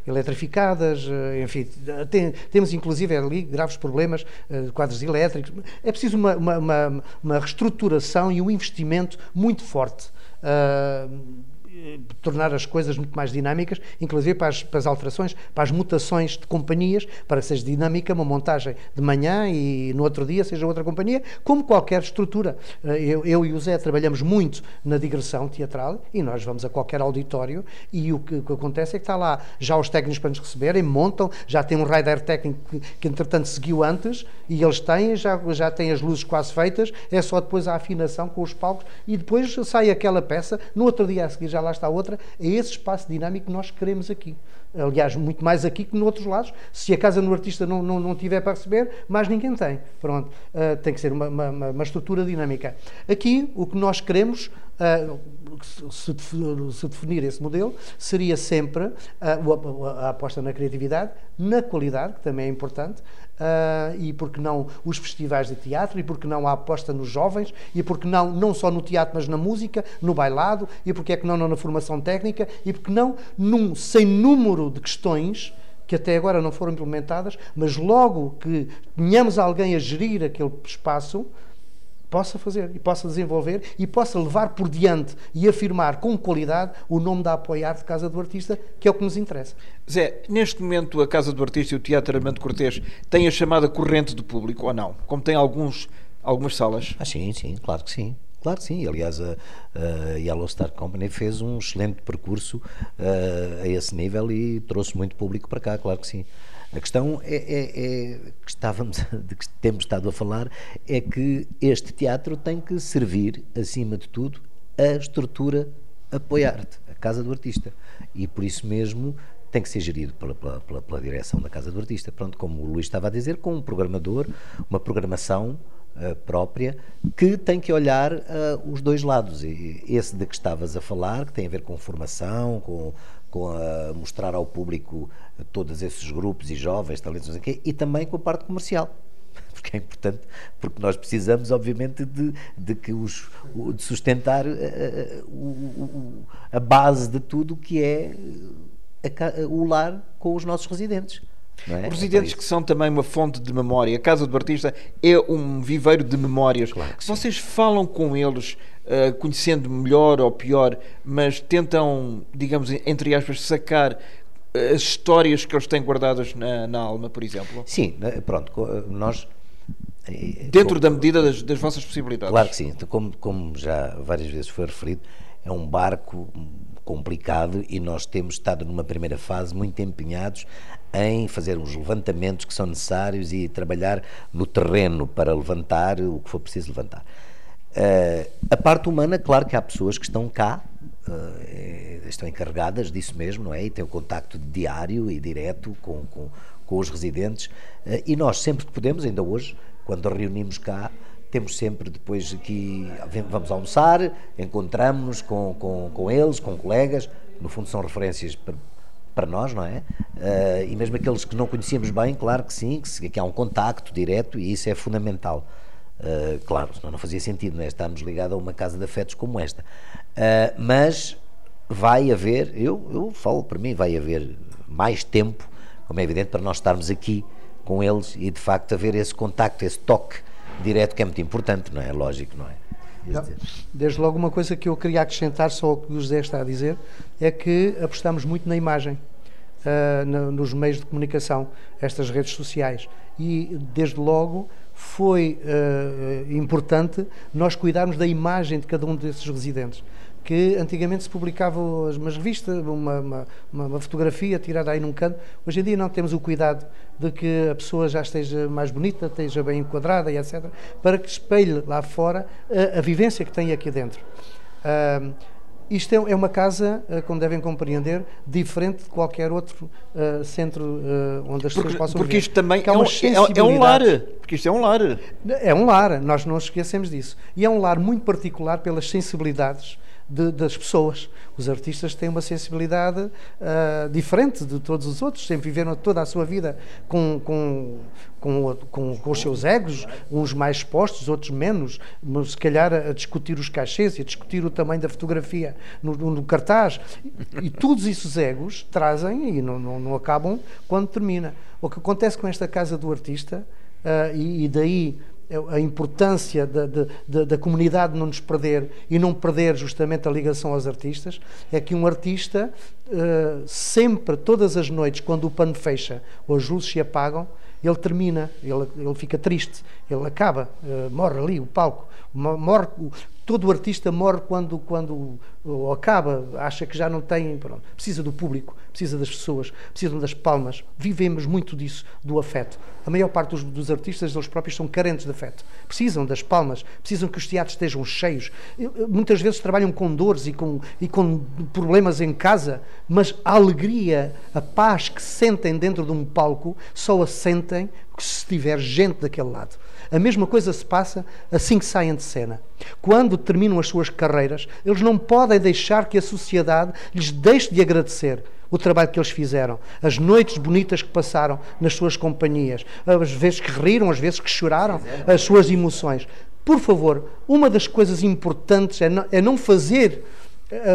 eletrificadas, 0.07 1.07
enfim, 1.43 1.67
tem, 2.09 2.31
temos 2.51 2.73
inclusive 2.73 3.15
ali 3.15 3.41
graves 3.41 3.75
problemas 3.75 4.25
de 4.49 4.71
quadros 4.71 5.01
elétricos. 5.03 5.51
É 5.83 5.91
preciso 5.91 6.17
uma, 6.17 6.35
uma, 6.35 7.03
uma 7.23 7.39
reestruturação 7.39 8.31
e 8.31 8.41
um 8.41 8.49
investimento 8.49 9.17
muito 9.33 9.63
forte. 9.63 10.11
Uh, 11.83 11.99
tornar 12.21 12.53
as 12.53 12.65
coisas 12.65 12.97
muito 12.97 13.13
mais 13.13 13.29
dinâmicas, 13.29 13.81
inclusive 13.99 14.35
para 14.35 14.47
as, 14.47 14.63
para 14.63 14.79
as, 14.79 14.87
alterações, 14.87 15.35
para 15.53 15.65
as 15.65 15.71
mutações 15.71 16.31
de 16.37 16.47
companhias, 16.47 17.05
para 17.27 17.41
que 17.41 17.47
seja 17.47 17.65
dinâmica 17.65 18.13
uma 18.13 18.23
montagem 18.23 18.75
de 18.95 19.01
manhã 19.01 19.49
e 19.49 19.93
no 19.93 20.03
outro 20.03 20.25
dia 20.25 20.45
seja 20.45 20.65
outra 20.65 20.81
companhia, 20.81 21.21
como 21.43 21.65
qualquer 21.65 22.01
estrutura. 22.01 22.57
Eh, 22.85 23.03
eu, 23.03 23.25
eu 23.25 23.45
e 23.45 23.51
o 23.51 23.59
Zé 23.59 23.77
trabalhamos 23.77 24.21
muito 24.21 24.63
na 24.85 24.97
digressão 24.97 25.49
teatral 25.49 26.01
e 26.13 26.23
nós 26.23 26.41
vamos 26.41 26.63
a 26.63 26.69
qualquer 26.69 27.01
auditório 27.01 27.65
e 27.91 28.13
o 28.13 28.19
que, 28.19 28.35
o 28.35 28.43
que 28.43 28.53
acontece 28.53 28.95
é 28.95 28.99
que 28.99 29.03
está 29.03 29.17
lá 29.17 29.41
já 29.59 29.75
os 29.75 29.89
técnicos 29.89 30.19
para 30.19 30.29
nos 30.29 30.39
receberem, 30.39 30.81
montam, 30.81 31.29
já 31.45 31.63
tem 31.63 31.77
um 31.77 31.83
rider 31.83 32.21
técnico 32.21 32.59
que, 32.69 32.79
que 32.79 33.07
entretanto 33.09 33.49
seguiu 33.49 33.83
antes 33.83 34.25
e 34.47 34.63
eles 34.63 34.79
têm, 34.79 35.17
já, 35.17 35.37
já 35.49 35.69
têm 35.69 35.91
as 35.91 36.01
luzes 36.01 36.23
quase 36.23 36.53
feitas, 36.53 36.93
é 37.11 37.21
só 37.21 37.41
depois 37.41 37.67
a 37.67 37.75
afinação 37.75 38.29
com 38.29 38.41
os 38.41 38.53
palcos 38.53 38.85
e 39.05 39.17
depois 39.17 39.53
sai 39.65 39.89
aquela 39.89 40.21
peça, 40.21 40.57
no 40.73 40.85
outro 40.85 41.05
dia 41.05 41.25
a 41.25 41.29
seguir 41.29 41.49
já 41.49 41.59
lá 41.59 41.72
está 41.73 41.89
outra, 41.89 42.17
é 42.39 42.47
esse 42.47 42.71
espaço 42.71 43.07
dinâmico 43.09 43.47
que 43.47 43.51
nós 43.51 43.69
queremos 43.71 44.09
aqui. 44.09 44.35
Aliás, 44.75 45.15
muito 45.15 45.45
mais 45.45 45.65
aqui 45.65 45.83
que 45.83 45.95
noutros 45.95 46.25
lados. 46.25 46.51
Se 46.71 46.93
a 46.93 46.97
casa 46.97 47.21
no 47.21 47.31
artista 47.31 47.65
não, 47.65 47.83
não, 47.83 47.99
não 47.99 48.15
tiver 48.15 48.41
para 48.41 48.53
receber, 48.53 48.89
mais 49.07 49.27
ninguém 49.27 49.55
tem. 49.55 49.79
Pronto, 50.01 50.29
uh, 50.29 50.75
tem 50.81 50.93
que 50.93 50.99
ser 50.99 51.11
uma, 51.11 51.27
uma, 51.27 51.69
uma, 51.69 51.83
estrutura 51.83 52.25
dinâmica. 52.25 52.75
Aqui, 53.07 53.51
o 53.55 53.67
que 53.67 53.77
nós 53.77 54.01
queremos, 54.01 54.47
uh, 54.79 55.19
se, 55.91 56.15
se, 56.71 56.87
definir 56.87 57.23
esse 57.23 57.41
modelo, 57.41 57.75
seria 57.99 58.35
sempre 58.35 58.85
uh, 58.85 58.93
a, 59.21 59.89
a, 60.07 60.09
aposta 60.09 60.41
na 60.41 60.51
criatividade, 60.51 61.11
na 61.37 61.61
qualidade, 61.61 62.13
que 62.13 62.21
também 62.21 62.47
é 62.47 62.49
importante, 62.49 63.03
Uh, 63.43 63.99
e 63.99 64.13
porque 64.13 64.39
não 64.39 64.67
os 64.85 64.97
festivais 64.97 65.49
de 65.49 65.55
teatro, 65.55 65.99
e 65.99 66.03
porque 66.03 66.25
não 66.25 66.47
a 66.47 66.53
aposta 66.53 66.93
nos 66.93 67.09
jovens, 67.09 67.53
e 67.75 67.83
porque 67.83 68.07
não, 68.07 68.31
não 68.31 68.53
só 68.53 68.71
no 68.71 68.81
teatro, 68.81 69.15
mas 69.15 69.27
na 69.27 69.35
música, 69.35 69.83
no 70.01 70.13
bailado, 70.13 70.69
e 70.85 70.93
porque 70.93 71.11
é 71.11 71.17
que 71.17 71.27
não, 71.27 71.35
não 71.35 71.49
na 71.49 71.57
formação 71.57 71.99
técnica, 71.99 72.47
e 72.65 72.71
porque 72.71 72.89
não 72.89 73.17
num 73.37 73.75
sem 73.75 74.05
número 74.05 74.69
de 74.69 74.79
questões 74.79 75.53
que 75.85 75.95
até 75.95 76.15
agora 76.15 76.41
não 76.41 76.53
foram 76.53 76.71
implementadas, 76.71 77.37
mas 77.53 77.75
logo 77.75 78.37
que 78.39 78.69
tenhamos 78.95 79.37
alguém 79.37 79.75
a 79.75 79.79
gerir 79.79 80.23
aquele 80.23 80.51
espaço, 80.63 81.25
possa 82.13 82.37
fazer 82.37 82.69
e 82.75 82.77
possa 82.77 83.07
desenvolver 83.07 83.63
e 83.79 83.87
possa 83.87 84.19
levar 84.19 84.49
por 84.49 84.69
diante 84.69 85.15
e 85.33 85.49
afirmar 85.49 85.99
com 85.99 86.15
qualidade 86.15 86.73
o 86.87 86.99
nome 86.99 87.23
da 87.23 87.33
Apoiar 87.33 87.73
de 87.73 87.83
Casa 87.83 88.07
do 88.07 88.19
Artista, 88.19 88.59
que 88.79 88.87
é 88.87 88.91
o 88.91 88.93
que 88.93 89.03
nos 89.03 89.17
interessa. 89.17 89.55
Zé, 89.89 90.21
neste 90.29 90.61
momento 90.61 91.01
a 91.01 91.07
Casa 91.07 91.33
do 91.33 91.41
Artista 91.41 91.73
e 91.73 91.77
o 91.77 91.79
Teatro 91.79 92.15
Armando 92.15 92.39
Cortês 92.39 92.79
têm 93.09 93.27
a 93.27 93.31
chamada 93.31 93.67
corrente 93.67 94.13
de 94.13 94.21
público 94.21 94.67
ou 94.67 94.73
não? 94.75 94.95
Como 95.07 95.23
tem 95.23 95.33
alguns, 95.33 95.89
algumas 96.21 96.55
salas? 96.55 96.93
Ah, 96.99 97.05
sim, 97.05 97.33
sim, 97.33 97.57
claro 97.57 97.83
que 97.83 97.89
sim. 97.89 98.15
Claro 98.43 98.59
que 98.59 98.65
sim, 98.65 98.85
aliás 98.85 99.19
a, 99.19 99.35
a 99.73 100.19
Yellow 100.19 100.47
Star 100.47 100.69
Company 100.69 101.09
fez 101.09 101.41
um 101.41 101.57
excelente 101.57 102.03
percurso 102.03 102.57
uh, 102.57 103.63
a 103.63 103.67
esse 103.67 103.95
nível 103.95 104.31
e 104.31 104.59
trouxe 104.59 104.95
muito 104.95 105.15
público 105.15 105.49
para 105.49 105.59
cá, 105.59 105.77
claro 105.79 105.97
que 105.97 106.05
sim. 106.05 106.25
A 106.75 106.79
questão 106.79 107.21
é, 107.23 107.35
é, 107.35 107.61
é, 107.61 108.19
que 108.43 108.49
estávamos, 108.49 108.97
de 109.25 109.35
que 109.35 109.47
temos 109.61 109.83
estado 109.83 110.09
a 110.09 110.11
falar 110.11 110.49
é 110.87 110.99
que 110.99 111.47
este 111.61 111.93
teatro 111.93 112.35
tem 112.35 112.59
que 112.59 112.79
servir, 112.79 113.43
acima 113.55 113.97
de 113.97 114.09
tudo, 114.09 114.41
a 114.77 114.95
estrutura 114.95 115.69
apoiar-te, 116.11 116.79
a 116.89 116.95
casa 116.95 117.23
do 117.23 117.31
artista. 117.31 117.71
E 118.13 118.27
por 118.27 118.43
isso 118.43 118.65
mesmo 118.65 119.15
tem 119.51 119.61
que 119.61 119.69
ser 119.69 119.81
gerido 119.81 120.13
pela, 120.13 120.33
pela, 120.33 120.59
pela, 120.61 120.81
pela, 120.81 120.99
direção 120.99 121.39
da 121.39 121.47
Casa 121.47 121.71
do 121.71 121.79
Artista. 121.79 122.11
Pronto, 122.11 122.39
como 122.39 122.63
o 122.63 122.65
Luís 122.65 122.87
estava 122.87 123.07
a 123.07 123.11
dizer, 123.11 123.37
com 123.37 123.53
um 123.53 123.61
programador, 123.61 124.27
uma 124.67 124.79
programação 124.79 125.59
uh, 125.95 126.15
própria, 126.25 126.75
que 127.15 127.37
tem 127.37 127.59
que 127.59 127.71
olhar 127.71 128.13
uh, 128.13 128.19
os 128.65 128.81
dois 128.81 129.03
lados. 129.03 129.43
E 129.43 129.83
esse 129.87 130.15
de 130.15 130.25
que 130.25 130.33
estavas 130.33 130.75
a 130.75 130.81
falar, 130.81 131.27
que 131.27 131.33
tem 131.33 131.45
a 131.45 131.49
ver 131.49 131.61
com 131.61 131.77
formação, 131.77 132.61
com, 132.61 132.93
com 133.33 133.47
a 133.47 133.91
mostrar 133.95 134.35
ao 134.35 134.45
público 134.45 135.09
todos 135.51 135.81
esses 135.81 136.11
grupos 136.11 136.51
e 136.51 136.55
jovens, 136.55 137.01
talentos, 137.01 137.35
e 137.65 137.73
também 137.73 138.05
com 138.05 138.15
a 138.15 138.19
parte 138.19 138.45
comercial. 138.45 138.95
porque 139.51 139.75
é 139.75 139.79
importante, 139.79 140.19
porque 140.61 140.79
nós 140.79 140.95
precisamos, 140.95 141.49
obviamente, 141.49 142.05
de, 142.05 142.31
de 142.55 142.75
que 142.75 142.93
os, 142.93 143.27
de 143.73 143.81
sustentar 143.81 144.45
a, 144.45 144.51
a, 146.53 146.57
a 146.57 146.59
base 146.59 147.09
de 147.09 147.19
tudo 147.19 147.57
que 147.57 147.81
é 147.81 148.15
a, 149.03 149.47
o 149.47 149.65
lar 149.65 150.15
com 150.19 150.35
os 150.35 150.45
nossos 150.45 150.67
residentes. 150.67 151.23
É? 151.67 151.87
Residentes 151.87 152.33
é 152.33 152.35
que 152.35 152.43
são 152.43 152.61
também 152.61 152.89
uma 152.89 153.03
fonte 153.03 153.39
de 153.39 153.53
memória. 153.53 153.95
A 153.95 153.99
Casa 153.99 154.27
do 154.27 154.35
Artista 154.35 154.73
é 155.01 155.17
um 155.19 155.61
viveiro 155.61 156.03
de 156.03 156.17
memórias. 156.17 156.73
Claro 156.73 156.93
Vocês 156.99 157.37
falam 157.37 157.85
com 157.85 158.17
eles, 158.17 158.57
uh, 158.85 159.13
conhecendo 159.13 159.69
melhor 159.69 160.19
ou 160.19 160.31
pior, 160.31 160.77
mas 161.03 161.39
tentam, 161.39 162.25
digamos, 162.33 162.69
entre 162.85 163.15
aspas, 163.15 163.41
sacar 163.41 163.97
as 164.53 164.81
histórias 164.81 165.45
que 165.45 165.55
eles 165.55 165.65
têm 165.65 165.81
guardadas 165.81 166.35
na, 166.35 166.67
na 166.67 166.79
alma, 166.79 167.09
por 167.09 167.23
exemplo? 167.23 167.63
Sim, 167.65 167.95
né, 167.99 168.21
pronto, 168.21 168.51
nós. 168.87 169.27
Eh, 170.07 170.49
Dentro 170.51 170.75
como, 170.75 170.79
da 170.79 170.89
medida 170.89 171.23
das, 171.23 171.41
das, 171.41 171.57
vossas 171.57 171.83
possibilidades. 171.83 172.31
Claro 172.31 172.49
que 172.49 172.55
sim, 172.55 172.67
então, 172.67 172.87
como, 172.87 173.17
como 173.17 173.57
já 173.57 173.97
várias 174.01 174.29
vezes 174.29 174.49
foi 174.49 174.65
referido, 174.65 175.01
é 175.43 175.51
um 175.51 175.65
barco 175.65 176.27
complicado 176.85 177.63
e 177.67 177.79
nós 177.79 178.05
temos 178.05 178.35
estado 178.35 178.65
numa 178.65 178.83
primeira 178.83 179.17
fase 179.17 179.55
muito 179.55 179.81
empenhados 179.81 180.45
em 180.93 181.27
fazer 181.27 181.57
os 181.57 181.75
levantamentos 181.75 182.45
que 182.45 182.53
são 182.53 182.65
necessários 182.65 183.33
e 183.33 183.47
trabalhar 183.47 184.03
no 184.31 184.45
terreno 184.45 185.07
para 185.07 185.33
levantar 185.33 185.99
o 185.99 186.19
que 186.19 186.29
for 186.29 186.39
preciso 186.39 186.69
levantar. 186.69 187.03
Uh, 187.75 188.29
a 188.51 188.55
parte 188.55 188.87
humana, 188.87 189.17
claro 189.17 189.47
que 189.47 189.55
há 189.55 189.61
pessoas 189.61 189.97
que 189.97 190.05
estão 190.05 190.29
cá 190.29 190.63
uh, 191.07 192.07
estão 192.07 192.29
encarregadas 192.29 192.91
disso 192.91 193.17
mesmo, 193.17 193.45
não 193.45 193.53
é? 193.53 193.63
E 193.63 193.69
têm 193.71 193.83
o 193.83 193.87
contacto 193.87 194.37
diário 194.37 195.09
e 195.09 195.19
direto 195.19 195.75
com, 195.81 196.05
com, 196.05 196.29
com 196.67 196.77
os 196.77 196.89
residentes. 196.89 197.47
Uh, 197.85 198.03
e 198.05 198.15
nós, 198.15 198.39
sempre 198.39 198.65
que 198.65 198.71
podemos, 198.71 199.03
ainda 199.03 199.23
hoje, 199.23 199.57
quando 199.85 200.07
reunimos 200.07 200.59
cá, 200.59 200.91
temos 201.31 201.57
sempre 201.57 201.89
depois 201.89 202.31
aqui, 202.31 202.87
vamos 203.27 203.49
almoçar, 203.49 204.11
encontramos-nos 204.37 205.23
com, 205.23 205.55
com, 205.57 205.89
com 205.91 206.11
eles, 206.11 206.39
com 206.39 206.55
colegas, 206.55 207.09
no 207.41 207.49
fundo 207.49 207.67
são 207.67 207.81
referências 207.81 208.37
para, 209.13 209.25
nós, 209.25 209.53
não 209.53 209.63
é? 209.63 209.83
Uh, 210.15 210.69
e 210.69 210.75
mesmo 210.75 210.95
aqueles 210.95 211.25
que 211.25 211.35
não 211.35 211.47
conhecíamos 211.47 211.89
bem, 211.89 212.13
claro 212.13 212.43
que 212.43 212.53
sim, 212.53 212.81
que, 212.81 213.09
que 213.09 213.19
há 213.19 213.23
um 213.23 213.31
contacto 213.31 213.93
direto 213.93 214.39
e 214.39 214.51
isso 214.51 214.69
é 214.69 214.75
fundamental. 214.75 215.47
Uh, 215.99 216.43
claro, 216.45 216.73
senão 216.75 216.91
não 216.91 216.97
fazia 216.97 217.19
sentido 217.19 217.61
é? 217.61 217.67
estarmos 217.67 218.01
ligados 218.01 218.33
a 218.33 218.37
uma 218.37 218.53
casa 218.53 218.77
de 218.77 218.83
afetos 218.83 219.15
como 219.15 219.39
esta. 219.39 219.63
Uh, 219.63 220.53
mas 220.57 221.17
vai 221.69 222.11
haver, 222.11 222.51
eu, 222.55 222.89
eu 222.93 223.11
falo 223.11 223.43
para 223.43 223.57
mim, 223.57 223.73
vai 223.73 223.95
haver 223.97 224.37
mais 224.67 225.03
tempo, 225.03 225.47
como 225.87 225.99
é 225.99 226.03
evidente, 226.03 226.29
para 226.29 226.41
nós 226.41 226.57
estarmos 226.57 226.89
aqui 226.89 227.23
com 227.63 227.81
eles 227.81 228.15
e 228.17 228.29
de 228.29 228.39
facto 228.39 228.73
haver 228.73 228.95
esse 228.95 229.13
contacto, 229.13 229.63
esse 229.63 229.79
toque 229.79 230.17
direto 230.61 230.95
que 230.95 231.01
é 231.01 231.05
muito 231.05 231.21
importante, 231.21 231.73
não 231.73 231.81
é? 231.81 231.91
Lógico, 231.91 232.37
não 232.37 232.47
é? 232.47 232.62
Desde 233.73 233.99
logo, 233.99 234.17
uma 234.17 234.31
coisa 234.31 234.55
que 234.55 234.69
eu 234.69 234.77
queria 234.77 235.01
acrescentar, 235.01 235.51
só 235.51 235.67
ao 235.67 235.77
que 235.77 235.91
o 235.91 235.99
José 235.99 236.19
está 236.19 236.41
a 236.41 236.43
dizer, 236.43 236.77
é 237.19 237.31
que 237.31 237.75
apostamos 237.81 238.25
muito 238.25 238.47
na 238.47 238.55
imagem. 238.55 238.97
Uh, 239.65 240.05
no, 240.05 240.29
nos 240.29 240.53
meios 240.53 240.77
de 240.77 240.85
comunicação, 240.85 241.47
estas 241.81 242.09
redes 242.09 242.33
sociais. 242.33 242.89
E, 243.17 243.57
desde 243.73 243.97
logo, 243.97 244.49
foi 244.73 245.39
uh, 245.41 246.33
importante 246.33 247.07
nós 247.33 247.55
cuidarmos 247.55 247.95
da 247.95 248.05
imagem 248.05 248.59
de 248.59 248.67
cada 248.67 248.85
um 248.85 248.93
desses 248.93 249.25
residentes. 249.25 249.81
Que 250.23 250.55
antigamente 250.55 251.03
se 251.03 251.09
publicava 251.09 251.59
umas 251.59 252.15
revistas, 252.15 252.57
uma, 252.65 252.99
uma, 252.99 253.27
uma, 253.51 253.79
fotografia 253.79 254.39
tirada 254.39 254.71
aí 254.71 254.79
num 254.79 254.93
canto. 254.93 255.19
Hoje 255.45 255.59
em 255.59 255.63
dia 255.63 255.77
não 255.77 255.89
temos 255.89 256.13
o 256.13 256.19
cuidado 256.19 256.65
de 256.97 257.11
que 257.11 257.49
a 257.49 257.55
pessoa 257.55 257.89
já 257.89 258.01
esteja 258.01 258.47
mais 258.47 258.71
bonita, 258.71 259.07
esteja 259.07 259.43
bem 259.43 259.59
enquadrada 259.59 260.11
e 260.11 260.17
etc., 260.17 260.45
para 260.81 260.97
que 260.97 261.09
espelhe 261.09 261.63
lá 261.67 261.81
fora 261.81 262.25
a, 262.49 262.79
a 262.79 262.81
vivência 262.81 263.25
que 263.25 263.31
tem 263.31 263.51
aqui 263.51 263.69
dentro. 263.69 263.99
Uh, 264.63 265.13
isto 265.69 265.93
é, 265.93 266.11
é 266.11 266.15
uma 266.15 266.29
casa, 266.29 266.83
eh, 266.89 267.01
como 267.01 267.19
devem 267.19 267.39
compreender, 267.39 268.03
diferente 268.27 268.83
de 268.83 268.89
qualquer 268.89 269.31
outro 269.31 269.69
uh, 269.95 270.23
centro 270.23 270.63
uh, 270.63 271.25
onde 271.27 271.47
as 271.47 271.53
porque, 271.53 271.69
pessoas 271.69 271.75
possam 271.75 272.01
Porque 272.01 272.17
isto 272.17 272.33
também 272.33 272.61
é, 272.63 272.71
um, 272.71 272.83
é, 272.83 273.39
é, 273.39 273.43
um 273.43 273.57
lar. 273.57 273.81
Porque 274.19 274.35
isto 274.35 274.47
é 274.47 274.51
um 274.51 274.59
lar. 274.59 274.81
É 275.25 275.53
um 275.53 275.65
lar, 275.65 276.01
nós 276.01 276.25
não 276.25 276.37
esquecemos 276.37 276.89
disso. 276.89 277.17
E 277.35 277.45
é 277.45 277.49
um 277.49 277.59
lar 277.59 277.79
muito 277.79 278.03
particular 278.03 278.59
pelas 278.59 278.89
sensibilidades 278.89 279.79
de, 280.13 280.31
das 280.31 280.55
pessoas. 280.55 281.09
Os 281.35 281.49
artistas 281.49 281.95
têm 281.95 282.07
uma 282.07 282.21
sensibilidade 282.21 283.01
uh, 283.01 283.89
diferente 283.91 284.45
de 284.45 284.59
todos 284.59 284.85
os 284.85 285.01
outros, 285.01 285.25
sempre 285.25 285.49
viveram 285.49 285.75
toda 285.75 286.01
a 286.01 286.05
sua 286.05 286.23
vida 286.23 286.57
com, 286.87 287.19
com, 287.23 287.79
com, 288.19 288.55
com, 288.69 288.97
com 288.97 289.11
os 289.11 289.19
seus 289.19 289.43
egos, 289.43 289.87
uns 290.11 290.31
mais 290.33 290.57
expostos, 290.57 291.09
outros 291.09 291.31
menos, 291.31 291.79
mas 292.01 292.31
se 292.31 292.37
calhar 292.37 292.71
a 292.71 292.93
discutir 292.93 293.39
os 293.39 293.49
cachês 293.49 293.97
e 293.97 294.01
a 294.01 294.05
discutir 294.05 294.45
o 294.45 294.51
tamanho 294.51 294.81
da 294.81 294.89
fotografia 294.89 295.55
no, 295.81 295.95
no 295.95 296.23
cartaz. 296.23 296.79
E, 297.41 297.47
e 297.47 297.49
todos 297.49 297.87
esses 297.87 298.15
egos 298.15 298.63
trazem 298.69 299.37
e 299.37 299.41
não, 299.41 299.57
não, 299.57 299.79
não, 299.79 299.95
acabam 299.95 300.39
quando 300.67 300.87
termina. 300.87 301.33
O 301.59 301.69
que 301.69 301.79
acontece 301.79 302.17
com 302.17 302.27
esta 302.27 302.47
casa 302.47 302.77
do 302.77 302.91
artista, 302.91 303.43
uh, 303.83 304.15
e, 304.15 304.45
e 304.45 304.47
daí 304.47 304.99
a 305.49 305.59
importância 305.59 306.45
da, 306.45 306.65
da, 306.65 307.23
da, 307.23 307.37
comunidade 307.37 307.97
não 307.97 308.05
nos 308.05 308.19
perder 308.19 308.69
e 308.89 308.99
não 308.99 309.13
perder 309.13 309.55
justamente 309.55 310.07
a 310.07 310.11
ligação 310.11 310.53
aos 310.53 310.67
artistas, 310.67 311.19
é 311.51 311.59
que 311.59 311.73
um 311.73 311.87
artista, 311.87 312.53
uh, 312.87 313.47
sempre, 313.47 314.17
todas 314.17 314.57
as 314.57 314.69
noites, 314.69 315.01
quando 315.01 315.25
o 315.25 315.31
pano 315.31 315.53
fecha 315.53 316.03
ou 316.27 316.35
as 316.35 316.47
luzes 316.47 316.71
se 316.71 316.79
apagam, 316.79 317.27
ele 317.63 317.75
termina, 317.75 318.29
ele, 318.43 318.67
ele 318.77 318.95
fica 318.95 319.17
triste, 319.17 319.63
ele 319.89 320.05
acaba, 320.05 320.49
uh, 320.63 320.89
morre 320.89 321.19
ali 321.19 321.39
o 321.39 321.45
palco, 321.45 321.87
morre, 322.13 322.67
todo 323.25 323.51
artista 323.51 323.91
morre 323.91 324.21
quando, 324.21 324.59
quando 324.59 325.19
acaba, 325.71 326.25
acha 326.37 326.65
que 326.65 326.77
já 326.77 326.89
não 326.89 327.01
tem, 327.01 327.37
pronto, 327.37 327.61
precisa 327.75 328.01
do 328.01 328.11
público, 328.11 328.55
precisa 328.69 328.97
das 328.97 329.09
pessoas, 329.09 329.51
precisa 329.71 329.99
das 329.99 330.13
palmas, 330.13 330.63
vivemos 330.77 331.25
muito 331.25 331.55
disso, 331.55 331.85
do 332.03 332.19
afeto. 332.19 332.57
A 332.85 332.89
maior 332.89 333.07
parte 333.07 333.31
dos, 333.31 333.43
dos 333.43 333.71
artistas, 333.71 334.13
eles 334.15 334.27
próprios, 334.27 334.55
são 334.55 334.67
carentes 334.67 335.05
de 335.05 335.11
afeto, 335.11 335.45
precisam 335.67 336.05
das 336.05 336.21
palmas, 336.21 336.63
precisam 336.81 337.07
que 337.07 337.17
os 337.17 337.27
teatros 337.27 337.55
estejam 337.55 337.83
cheios, 337.85 338.31
muitas 338.89 339.21
vezes 339.21 339.39
trabalham 339.39 339.71
com 339.71 339.93
dores 339.93 340.27
e 340.27 340.33
com, 340.33 340.59
e 340.79 340.87
com 340.87 341.19
problemas 341.51 342.01
em 342.01 342.13
casa, 342.13 342.61
mas 342.87 343.15
a 343.23 343.33
alegria, 343.33 344.15
a 344.33 344.41
paz 344.41 344.89
que 344.89 345.01
sentem 345.01 345.57
dentro 345.57 345.85
de 345.85 345.91
um 345.91 346.03
palco, 346.03 346.57
só 346.73 347.01
a 347.01 347.07
sentem 347.07 347.69
se 347.97 348.25
tiver 348.25 348.59
gente 348.59 349.01
daquele 349.01 349.29
lado. 349.29 349.57
A 349.93 349.99
mesma 349.99 350.25
coisa 350.25 350.51
se 350.51 350.65
passa 350.65 351.05
assim 351.31 351.59
que 351.59 351.65
saem 351.65 351.93
de 351.93 352.01
cena. 352.01 352.41
Quando 352.81 353.15
terminam 353.15 353.59
as 353.59 353.67
suas 353.67 353.91
carreiras, 353.91 354.47
eles 354.65 354.81
não 354.81 354.97
podem 354.97 355.39
deixar 355.39 355.85
que 355.85 355.99
a 355.99 356.01
sociedade 356.01 356.73
lhes 356.95 357.11
deixe 357.11 357.53
de 357.53 357.61
agradecer 357.61 358.23
o 358.49 358.57
trabalho 358.57 358.89
que 358.89 358.97
eles 358.97 359.11
fizeram, 359.11 359.59
as 359.83 359.99
noites 359.99 360.39
bonitas 360.39 360.81
que 360.81 360.89
passaram 360.89 361.39
nas 361.61 361.75
suas 361.75 361.95
companhias, 361.95 362.65
as 362.87 363.11
vezes 363.11 363.39
que 363.39 363.51
riram, 363.51 363.91
as 363.91 363.99
vezes 363.99 364.19
que 364.19 364.29
choraram, 364.29 364.81
as 365.05 365.21
suas 365.21 365.51
emoções. 365.51 366.07
Por 366.43 366.59
favor, 366.59 367.11
uma 367.27 367.47
das 367.47 367.67
coisas 367.67 368.01
importantes 368.01 368.81
é 368.81 368.89
não, 368.89 369.05
é 369.11 369.37
fazer 369.37 370.03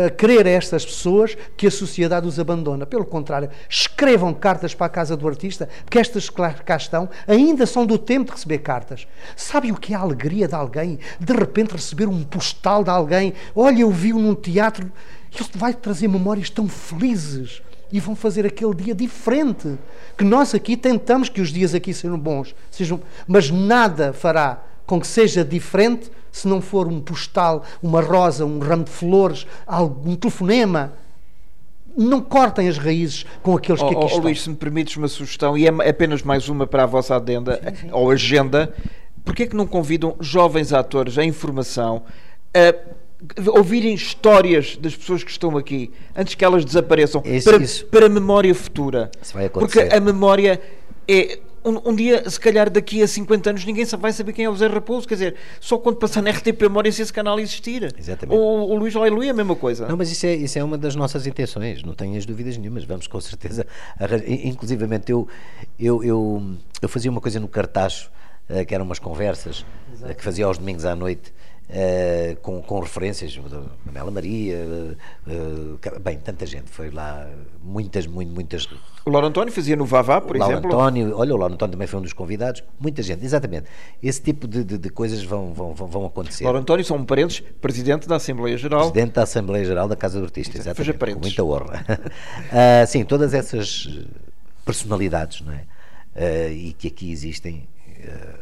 a 0.06 0.10
querer 0.10 0.46
a 0.46 0.50
estas 0.50 0.84
pessoas 0.84 1.36
que 1.56 1.66
a 1.66 1.70
sociedade 1.70 2.26
os 2.26 2.38
abandona. 2.38 2.86
Pelo 2.86 3.04
contrário, 3.04 3.50
escrevam 3.68 4.34
cartas 4.34 4.74
para 4.74 4.86
a 4.86 4.90
casa 4.90 5.16
do 5.16 5.28
artista, 5.28 5.68
que 5.90 5.98
estas 5.98 6.28
que 6.28 6.42
cá 6.64 6.76
estão 6.76 7.08
ainda 7.26 7.66
são 7.66 7.86
do 7.86 7.98
tempo 7.98 8.26
de 8.26 8.32
receber 8.32 8.58
cartas. 8.58 9.06
Sabe 9.36 9.70
o 9.70 9.76
que 9.76 9.94
é 9.94 9.96
a 9.96 10.00
alegria 10.00 10.48
de 10.48 10.54
alguém? 10.54 10.98
De 11.20 11.32
repente 11.32 11.72
receber 11.72 12.06
um 12.06 12.22
postal 12.24 12.82
de 12.82 12.90
alguém. 12.90 13.32
Olha, 13.54 13.80
eu 13.80 13.90
vi-o 13.90 14.18
num 14.18 14.34
teatro. 14.34 14.90
Ele 15.34 15.48
vai 15.54 15.74
trazer 15.74 16.08
memórias 16.08 16.50
tão 16.50 16.68
felizes 16.68 17.62
e 17.92 18.00
vão 18.00 18.14
fazer 18.14 18.46
aquele 18.46 18.74
dia 18.74 18.94
diferente. 18.94 19.78
Que 20.16 20.24
nós 20.24 20.54
aqui 20.54 20.76
tentamos 20.76 21.28
que 21.28 21.40
os 21.40 21.50
dias 21.50 21.74
aqui 21.74 21.92
sejam 21.92 22.18
bons, 22.18 22.54
sejam, 22.70 23.00
mas 23.26 23.50
nada 23.50 24.12
fará 24.12 24.62
com 24.86 24.98
que 25.00 25.06
seja 25.06 25.44
diferente 25.44 26.10
se 26.40 26.48
não 26.48 26.60
for 26.60 26.86
um 26.86 27.00
postal, 27.00 27.64
uma 27.82 28.00
rosa, 28.00 28.44
um 28.44 28.58
ramo 28.58 28.84
de 28.84 28.90
flores, 28.90 29.46
algum 29.66 30.14
telefonema. 30.14 30.92
Não 31.96 32.20
cortem 32.20 32.68
as 32.68 32.78
raízes 32.78 33.26
com 33.42 33.56
aqueles 33.56 33.80
que 33.80 33.86
oh, 33.86 33.90
aqui 33.90 34.02
oh, 34.02 34.06
estão. 34.06 34.20
Luís, 34.20 34.42
se 34.42 34.50
me 34.50 34.56
permites 34.56 34.96
uma 34.96 35.08
sugestão, 35.08 35.58
e 35.58 35.66
é 35.66 35.70
apenas 35.88 36.22
mais 36.22 36.48
uma 36.48 36.66
para 36.66 36.84
a 36.84 36.86
vossa 36.86 37.16
adenda, 37.16 37.60
sim, 37.60 37.76
sim. 37.76 37.88
ou 37.90 38.10
agenda, 38.10 38.72
porquê 39.24 39.42
é 39.42 39.46
que 39.46 39.56
não 39.56 39.66
convidam 39.66 40.14
jovens 40.20 40.72
atores 40.72 41.18
em 41.18 41.32
formação 41.32 42.04
a 42.54 43.50
ouvirem 43.50 43.94
histórias 43.94 44.76
das 44.76 44.94
pessoas 44.94 45.24
que 45.24 45.30
estão 45.30 45.56
aqui 45.56 45.90
antes 46.16 46.36
que 46.36 46.44
elas 46.44 46.64
desapareçam 46.64 47.20
isso, 47.24 47.50
para, 47.50 47.62
isso. 47.62 47.86
para 47.86 48.06
a 48.06 48.08
memória 48.08 48.54
futura? 48.54 49.10
Porque 49.52 49.80
a 49.80 49.98
memória 49.98 50.60
é 51.08 51.40
um, 51.68 51.90
um, 51.90 51.94
dia, 51.94 52.28
se 52.28 52.38
calhar 52.38 52.70
daqui 52.70 53.02
a 53.02 53.08
50 53.08 53.50
anos, 53.50 53.64
ninguém 53.64 53.84
vai 53.84 54.12
saber 54.12 54.32
quem 54.32 54.44
é 54.44 54.50
o 54.50 54.56
Zé 54.56 54.66
Raposo. 54.66 55.06
Quer 55.06 55.14
dizer, 55.14 55.34
só 55.60 55.78
quando 55.78 55.96
passar 55.96 56.22
na 56.22 56.30
RTP 56.30 56.62
Memória 56.62 56.90
se 56.90 57.02
esse 57.02 57.12
canal 57.12 57.38
existir. 57.38 57.94
Exatamente. 57.98 58.38
Ou 58.38 58.70
o 58.70 58.76
Luís 58.76 58.94
Aleluia, 58.96 59.30
a 59.30 59.34
mesma 59.34 59.54
coisa. 59.54 59.86
Não, 59.86 59.96
mas 59.96 60.10
isso 60.10 60.26
é, 60.26 60.34
isso 60.34 60.58
é 60.58 60.64
uma 60.64 60.78
das 60.78 60.94
nossas 60.94 61.26
intenções, 61.26 61.82
não 61.82 61.94
tenho 61.94 62.16
as 62.16 62.24
dúvidas 62.24 62.56
nenhumas. 62.56 62.84
Vamos 62.84 63.06
com 63.06 63.20
certeza. 63.20 63.66
Inclusivamente, 64.26 65.12
eu, 65.12 65.28
eu, 65.78 66.02
eu, 66.02 66.56
eu 66.80 66.88
fazia 66.88 67.10
uma 67.10 67.20
coisa 67.20 67.38
no 67.38 67.48
cartaz 67.48 68.10
uh, 68.48 68.64
que 68.64 68.74
eram 68.74 68.84
umas 68.84 68.98
conversas 68.98 69.64
uh, 70.00 70.14
que 70.14 70.24
fazia 70.24 70.46
aos 70.46 70.58
domingos 70.58 70.84
à 70.84 70.94
noite 70.94 71.32
Uh, 71.68 72.34
com, 72.40 72.62
com, 72.62 72.80
referências 72.80 73.36
da 73.36 73.60
Manela 73.84 74.10
Maria, 74.10 74.56
uh, 75.26 76.00
bem, 76.00 76.16
tanta 76.16 76.46
gente 76.46 76.70
foi 76.70 76.90
lá, 76.90 77.28
muitas, 77.62 78.06
muito, 78.06 78.32
muitas. 78.32 78.66
O 79.04 79.10
Lauro 79.10 79.26
António 79.26 79.52
fazia 79.52 79.76
no 79.76 79.84
Vavá, 79.84 80.18
por 80.18 80.34
o 80.34 80.38
Lauro 80.38 80.54
exemplo. 80.54 80.72
António, 80.72 81.14
olha, 81.14 81.34
o 81.34 81.36
Lauro 81.36 81.52
António 81.52 81.72
também 81.72 81.86
foi 81.86 81.98
um 81.98 82.02
dos 82.02 82.14
convidados, 82.14 82.64
muita 82.80 83.02
gente, 83.02 83.22
exatamente. 83.22 83.66
Esse 84.02 84.22
tipo 84.22 84.48
de, 84.48 84.64
de, 84.64 84.78
de 84.78 84.88
coisas 84.88 85.22
vão, 85.22 85.52
vão, 85.52 85.74
vão 85.74 86.06
acontecer. 86.06 86.44
Lauro 86.44 86.58
António, 86.58 86.82
são 86.86 87.04
parentes, 87.04 87.40
presidente 87.60 88.08
da 88.08 88.16
Assembleia 88.16 88.56
Geral. 88.56 88.90
Presidente 88.90 89.12
da 89.12 89.24
Assembleia 89.24 89.64
Geral 89.66 89.86
da 89.86 89.96
Casa 89.96 90.18
do 90.18 90.24
Artista, 90.24 90.56
exatamente. 90.56 90.88
Exatamente, 90.88 91.16
com 91.16 91.20
muita 91.20 91.44
honra. 91.44 91.84
uh, 91.86 92.86
sim, 92.88 93.04
todas 93.04 93.34
essas 93.34 93.86
personalidades, 94.64 95.42
não 95.42 95.52
é? 95.52 95.66
e 96.50 96.72
que 96.72 96.88
aqui 96.88 97.12
existem 97.12 97.56
uh, 97.56 97.77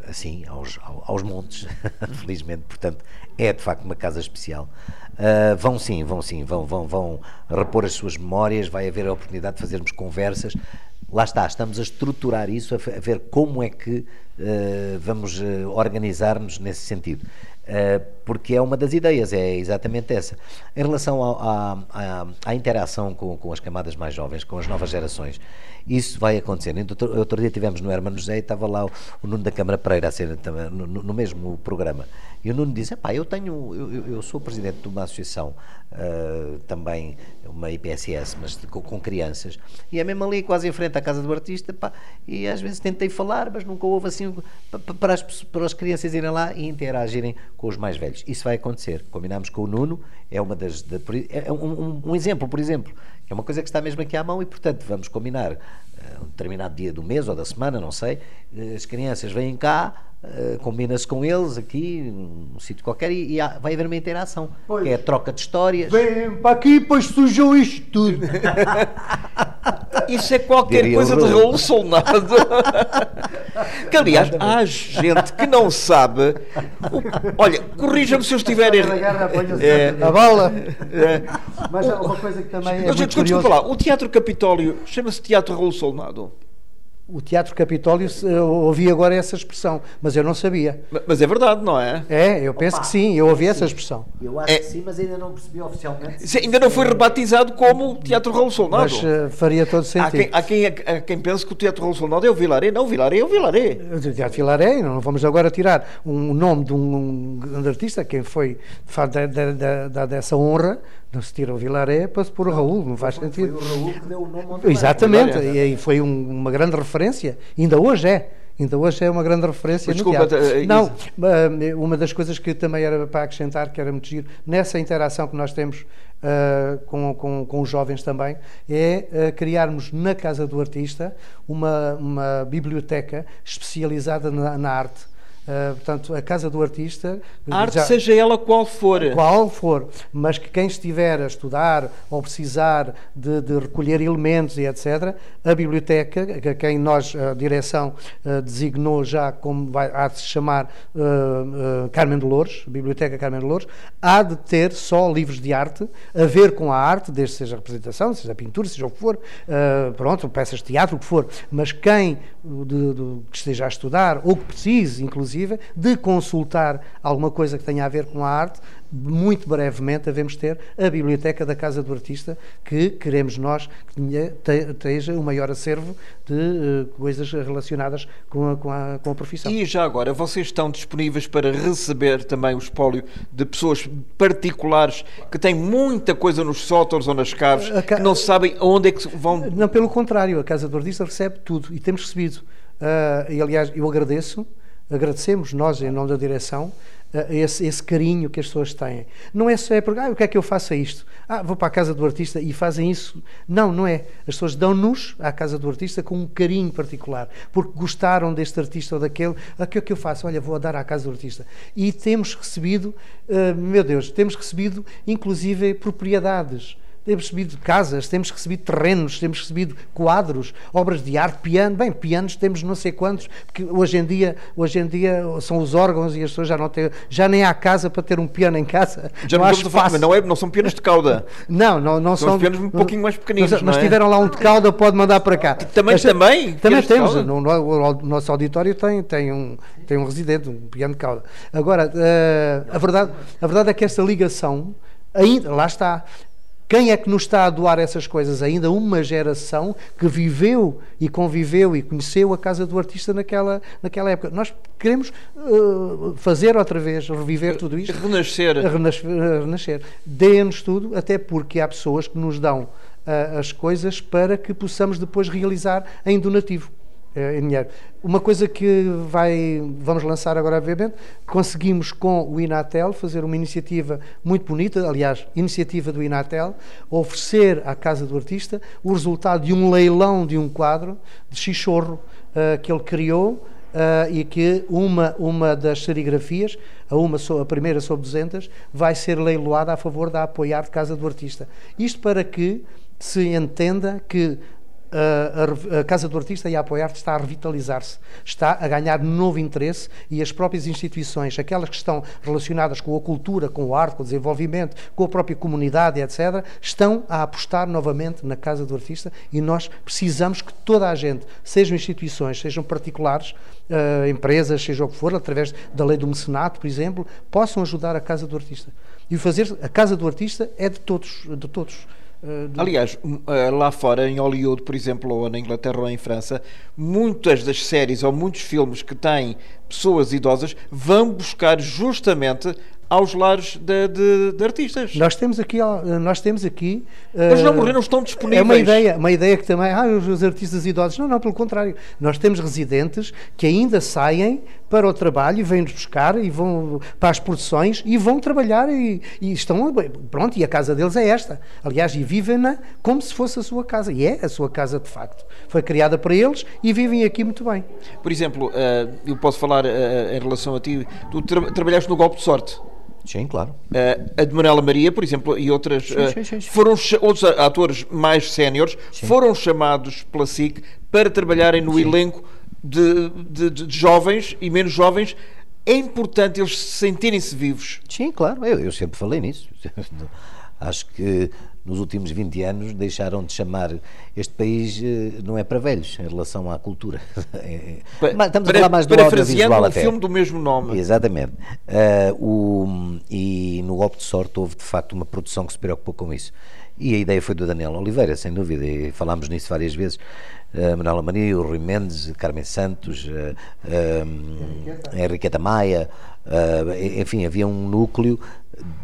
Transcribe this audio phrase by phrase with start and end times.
[0.09, 1.67] assim aos, aos montes,
[2.21, 3.05] felizmente, portanto
[3.39, 4.69] é de facto uma casa especial.
[5.15, 9.13] Uh, vão sim, vão sim, vão, vão, vão repor as suas memórias, vai haver a
[9.13, 10.55] oportunidade de fazermos conversas.
[11.11, 13.99] Lá está, estamos a estruturar isso, a, ver como é que
[14.39, 15.41] uh, vamos
[15.75, 17.27] organizar-nos nesse sentido.
[17.67, 20.37] Uh, porque é uma das ideias, é exatamente essa.
[20.75, 25.41] Em relação à, interação com, com, as camadas mais jovens, com as novas gerações,
[25.87, 26.75] isso vai acontecer.
[26.89, 28.91] Outro, outro dia tivemos no Hermano José e estava lá o,
[29.23, 30.39] o Nuno da Câmara Pereira a ser
[30.71, 32.07] no, no, mesmo programa.
[32.47, 35.53] E o Nuno diz: pá, eu tenho, eu, eu, sou presidente de uma associação,
[35.91, 39.59] uh, também uma IPSS, mas de, com, com, crianças,
[39.91, 41.93] e é mesmo ali quase em frente à casa do artista, pá,
[42.25, 44.33] e às vezes tentei falar, mas nunca houve assim
[45.01, 48.23] para as, para as crianças irem lá e interagirem com os mais velhos.
[48.29, 49.05] Isso vai acontecer.
[49.11, 50.83] Combinámos com o Nuno, é uma das.
[50.83, 52.95] De, é um, um, um exemplo, por exemplo
[53.29, 55.59] é uma coisa que está mesmo aqui à mão e, portanto, vamos combinar
[56.21, 58.19] um determinado dia do mês ou da semana, não sei.
[58.53, 63.59] Uh, as crianças vêm cá, uh, combina-se com eles aqui, num sítio qualquer, e, e
[63.61, 64.85] vai haver uma interação, pois.
[64.85, 65.91] que é a troca de histórias.
[65.91, 68.21] Vem para aqui, pois sujou isto tudo.
[70.09, 72.37] Isso é qualquer Diria coisa de Raul Solnado.
[73.91, 76.35] que, aliás, há gente que não sabe.
[77.37, 79.61] Olha, corrija-me se eu estiver errado.
[79.61, 80.53] É, a bola.
[80.93, 81.23] É.
[81.71, 82.87] Mas uma coisa que também é.
[82.87, 86.33] Mas, desculpa falar, o Teatro Capitólio chama-se Teatro Raul Solnado.
[87.09, 90.83] O Teatro Capitólio, eu ouvi agora essa expressão, mas eu não sabia.
[91.07, 92.05] Mas é verdade, não é?
[92.09, 93.51] É, eu penso Opa, que sim, eu ouvi sim.
[93.51, 94.05] essa expressão.
[94.21, 94.59] Eu acho é.
[94.59, 96.27] que sim, mas ainda não percebi oficialmente.
[96.27, 98.93] Sim, ainda não foi rebatizado como Teatro Raul Solnado.
[98.93, 100.31] Mas uh, faria todo sentido.
[100.33, 102.73] Há quem, há, quem, há quem pense que o Teatro Raul Solnado é o Vilaré.
[102.73, 103.79] Não, o Vilaré é o Vilaré.
[103.93, 108.55] O Teatro Vilaré, não vamos agora tirar um nome de um grande artista, quem foi,
[108.85, 110.81] de facto, da, da, dessa honra,
[111.13, 113.59] não se tira o Vilaré para se pôr o Raul, não faz foi, sentido.
[113.59, 116.77] Foi o Raul que deu o nome ao Exatamente, e aí foi um, uma grande
[116.77, 118.31] referência, ainda hoje é.
[118.59, 120.47] Ainda hoje é uma grande referência Desculpa, no teatro.
[120.47, 124.27] Uh, não, uh, uma das coisas que também era para acrescentar, que era muito giro,
[124.47, 125.85] nessa interação que nós temos
[126.23, 128.39] uh, com, com, com, os jovens também,
[128.69, 131.15] é criarmos na Casa do Artista
[131.47, 135.16] uma, uma biblioteca especializada na, na arte
[135.47, 137.21] Uh, portanto, a casa do artista.
[137.49, 139.01] A arte, já, seja ela qual for.
[139.15, 144.67] Qual for, mas que quem estiver a estudar ou precisar de, de recolher elementos e
[144.67, 147.95] etc., a biblioteca, a quem nós, a direção,
[148.25, 153.39] uh, designou já como vai, há de se chamar uh, Carmen de Louros, Biblioteca Carmen
[153.39, 153.69] de Louros,
[154.03, 158.13] há de ter só livros de arte, a ver com a arte, desde seja representação,
[158.15, 159.19] seja pintura, seja o que for,
[159.97, 162.19] pronto, peças de teatro, o que for, mas quem
[162.65, 167.59] de, de, que esteja a estudar ou que precise, inclusive, inclusive, de consultar alguma coisa
[167.59, 168.61] que tenha a ver com a arte,
[168.91, 174.01] muito brevemente devemos ter a Biblioteca da Casa do Artista, que queremos nós que
[174.71, 179.51] esteja o maior acervo de uh, coisas relacionadas com a, com, a, com a profissão.
[179.51, 185.39] E já agora, vocês estão disponíveis para receber também o espólio de pessoas particulares que
[185.39, 187.97] têm muita coisa nos sótãos ou nas caves, ca...
[187.97, 189.51] que não sabem onde é que vão...
[189.51, 192.37] Não, pelo contrário, a Casa do Artista recebe tudo e temos recebido.
[192.81, 194.47] Uh, e aliás, eu agradeço
[194.91, 196.73] agradecemos nós, em nome da direção,
[197.31, 199.07] esse, esse, carinho que as pessoas têm.
[199.33, 201.07] Não é só é porque, ah, o que é que eu faço a isto?
[201.29, 203.23] Ah, vou para a casa do artista e fazem isso.
[203.49, 204.05] Não, não é.
[204.21, 208.97] As pessoas dão-nos à casa do artista com um carinho particular, porque gostaram deste artista
[208.97, 209.35] ou daquele.
[209.59, 210.27] Ah, o que é que eu faço?
[210.27, 211.47] Olha, vou dar à casa do artista.
[211.75, 212.95] E temos recebido,
[213.29, 216.77] uh, meu Deus, temos recebido inclusive propriedades
[217.07, 221.77] temos recebido casas, temos recebido terrenos, temos recebido quadros, obras de arte, piano.
[221.77, 225.73] Bem, pianos temos não sei quantos, porque hoje em dia, hoje em dia são os
[225.73, 228.59] órgãos e as pessoas já não têm, já nem há casa para ter um piano
[228.59, 229.13] em casa.
[229.29, 231.25] Já não, não, falar, não, é, não são pianos de cauda.
[231.49, 232.31] não, não, não são.
[232.31, 233.53] São pianos um pouquinho mais pequeninos.
[233.53, 233.81] Mas, mas é?
[233.81, 235.55] tiveram lá um de cauda, pode mandar para cá.
[235.55, 236.55] Também, mas, também?
[236.55, 237.15] Também temos.
[237.15, 241.23] No, no, o nosso auditório tem, tem, um, tem um residente, um piano de cauda.
[241.53, 244.75] Agora, uh, a, verdade, a verdade é que essa ligação
[245.17, 246.05] ainda, lá está,
[246.69, 248.43] quem é que nos está a doar essas coisas?
[248.43, 254.11] Ainda uma geração que viveu e conviveu e conheceu a casa do artista naquela, naquela
[254.11, 254.31] época.
[254.31, 257.93] Nós queremos uh, fazer outra vez, reviver tudo isto.
[257.93, 258.57] Renascer.
[258.57, 259.07] Renascer.
[259.07, 259.83] renascer.
[260.05, 264.99] Dê-nos tudo, até porque há pessoas que nos dão uh, as coisas para que possamos
[264.99, 266.71] depois realizar em donativo.
[267.17, 267.69] Em dinheiro.
[268.03, 270.95] Uma coisa que vai, vamos lançar agora, obviamente,
[271.27, 276.55] conseguimos com o Inatel fazer uma iniciativa muito bonita, aliás, iniciativa do Inatel,
[276.91, 280.99] oferecer à Casa do Artista o resultado de um leilão de um quadro
[281.31, 283.45] de Xixorro uh, que ele criou
[283.75, 286.57] Uh, e que uma, uma das serigrafias,
[286.89, 290.97] a, uma, a primeira sobre 200, vai ser leiloada a favor da apoiar de Casa
[290.97, 291.47] do Artista.
[291.79, 292.65] Isto para que
[292.99, 294.39] se entenda que
[294.99, 299.39] a, a, Casa do Artista e a Apoiar-te está a revitalizar-se, está a ganhar novo
[299.39, 303.97] interesse e as próprias instituições, aquelas que estão relacionadas com a cultura, com a arte,
[303.97, 308.75] com o desenvolvimento, com a própria comunidade, etc., estão a apostar novamente na Casa do
[308.75, 313.35] Artista e nós precisamos que toda a gente, sejam instituições, sejam particulares,
[313.71, 317.95] uh, empresas, seja o que for, através da lei do mecenato, por exemplo, possam ajudar
[317.97, 318.73] a Casa do Artista.
[319.11, 321.87] E fazer a Casa do Artista é de todos, de todos.
[322.27, 326.43] Uh, Aliás, uh, lá fora, em Hollywood, por exemplo, ou na Inglaterra ou em França,
[326.77, 329.37] muitas das séries ou muitos filmes que têm
[329.69, 332.55] pessoas idosas vão buscar justamente
[332.89, 334.95] aos lares de, de, de, artistas.
[334.95, 335.59] Nós temos aqui,
[336.01, 336.85] nós temos aqui.
[337.13, 338.41] Eles não morreram, estão disponíveis.
[338.41, 340.99] É uma ideia, uma ideia que também, ah, os artistas idosos.
[340.99, 341.75] Não, não, pelo contrário.
[342.01, 347.11] Nós temos residentes que ainda saem para o trabalho e vêm-nos buscar e vão para
[347.11, 349.73] as produções e vão trabalhar e, e, estão,
[350.11, 351.41] pronto, e a casa deles é esta.
[351.65, 353.93] Aliás, e vivem-na como se fosse a sua casa.
[353.93, 355.25] E é a sua casa de facto.
[355.49, 357.65] Foi criada para eles e vivem aqui muito bem.
[358.03, 361.97] Por exemplo, eh, eu posso falar eh, em relação a ti, tu tra trabalhaste no
[361.97, 362.61] golpe de sorte.
[363.07, 363.55] Sim, claro.
[363.71, 365.87] Uh, a de Manuela Maria, por exemplo, e outras.
[365.87, 371.79] Sim, sim, sim, foram outros atores mais séniores foram chamados pela SIC para trabalharem no
[371.79, 372.25] elenco
[372.63, 375.17] de, de, de, jovens e menos jovens.
[375.65, 377.81] É importante eles sentirem-se vivos.
[377.89, 378.45] Sim, claro.
[378.45, 379.49] Eu, eu sempre falei nisso.
[380.61, 381.31] Acho que
[381.67, 383.75] nos últimos 20 anos deixaram de chamar
[384.17, 387.01] este país eh, não é para velhos em relação à cultura.
[387.37, 389.81] É, é, estamos para, a falar mais do audiovisual um até.
[389.81, 390.79] filme do mesmo nome.
[390.79, 391.33] Exatamente.
[391.69, 395.93] Uh, o, e no golpe de sorte houve de facto uma produção que se preocupou
[395.93, 396.33] com isso.
[396.79, 399.99] E a ideia foi do Daniel Oliveira, sem dúvida, e falámos nisso várias vezes.
[400.55, 405.89] Uh, Manuela Maria, o Rui Mendes, Carmen Santos, uh, uh, Henriqueta Maia,
[406.27, 408.19] uh, enfim, havia um núcleo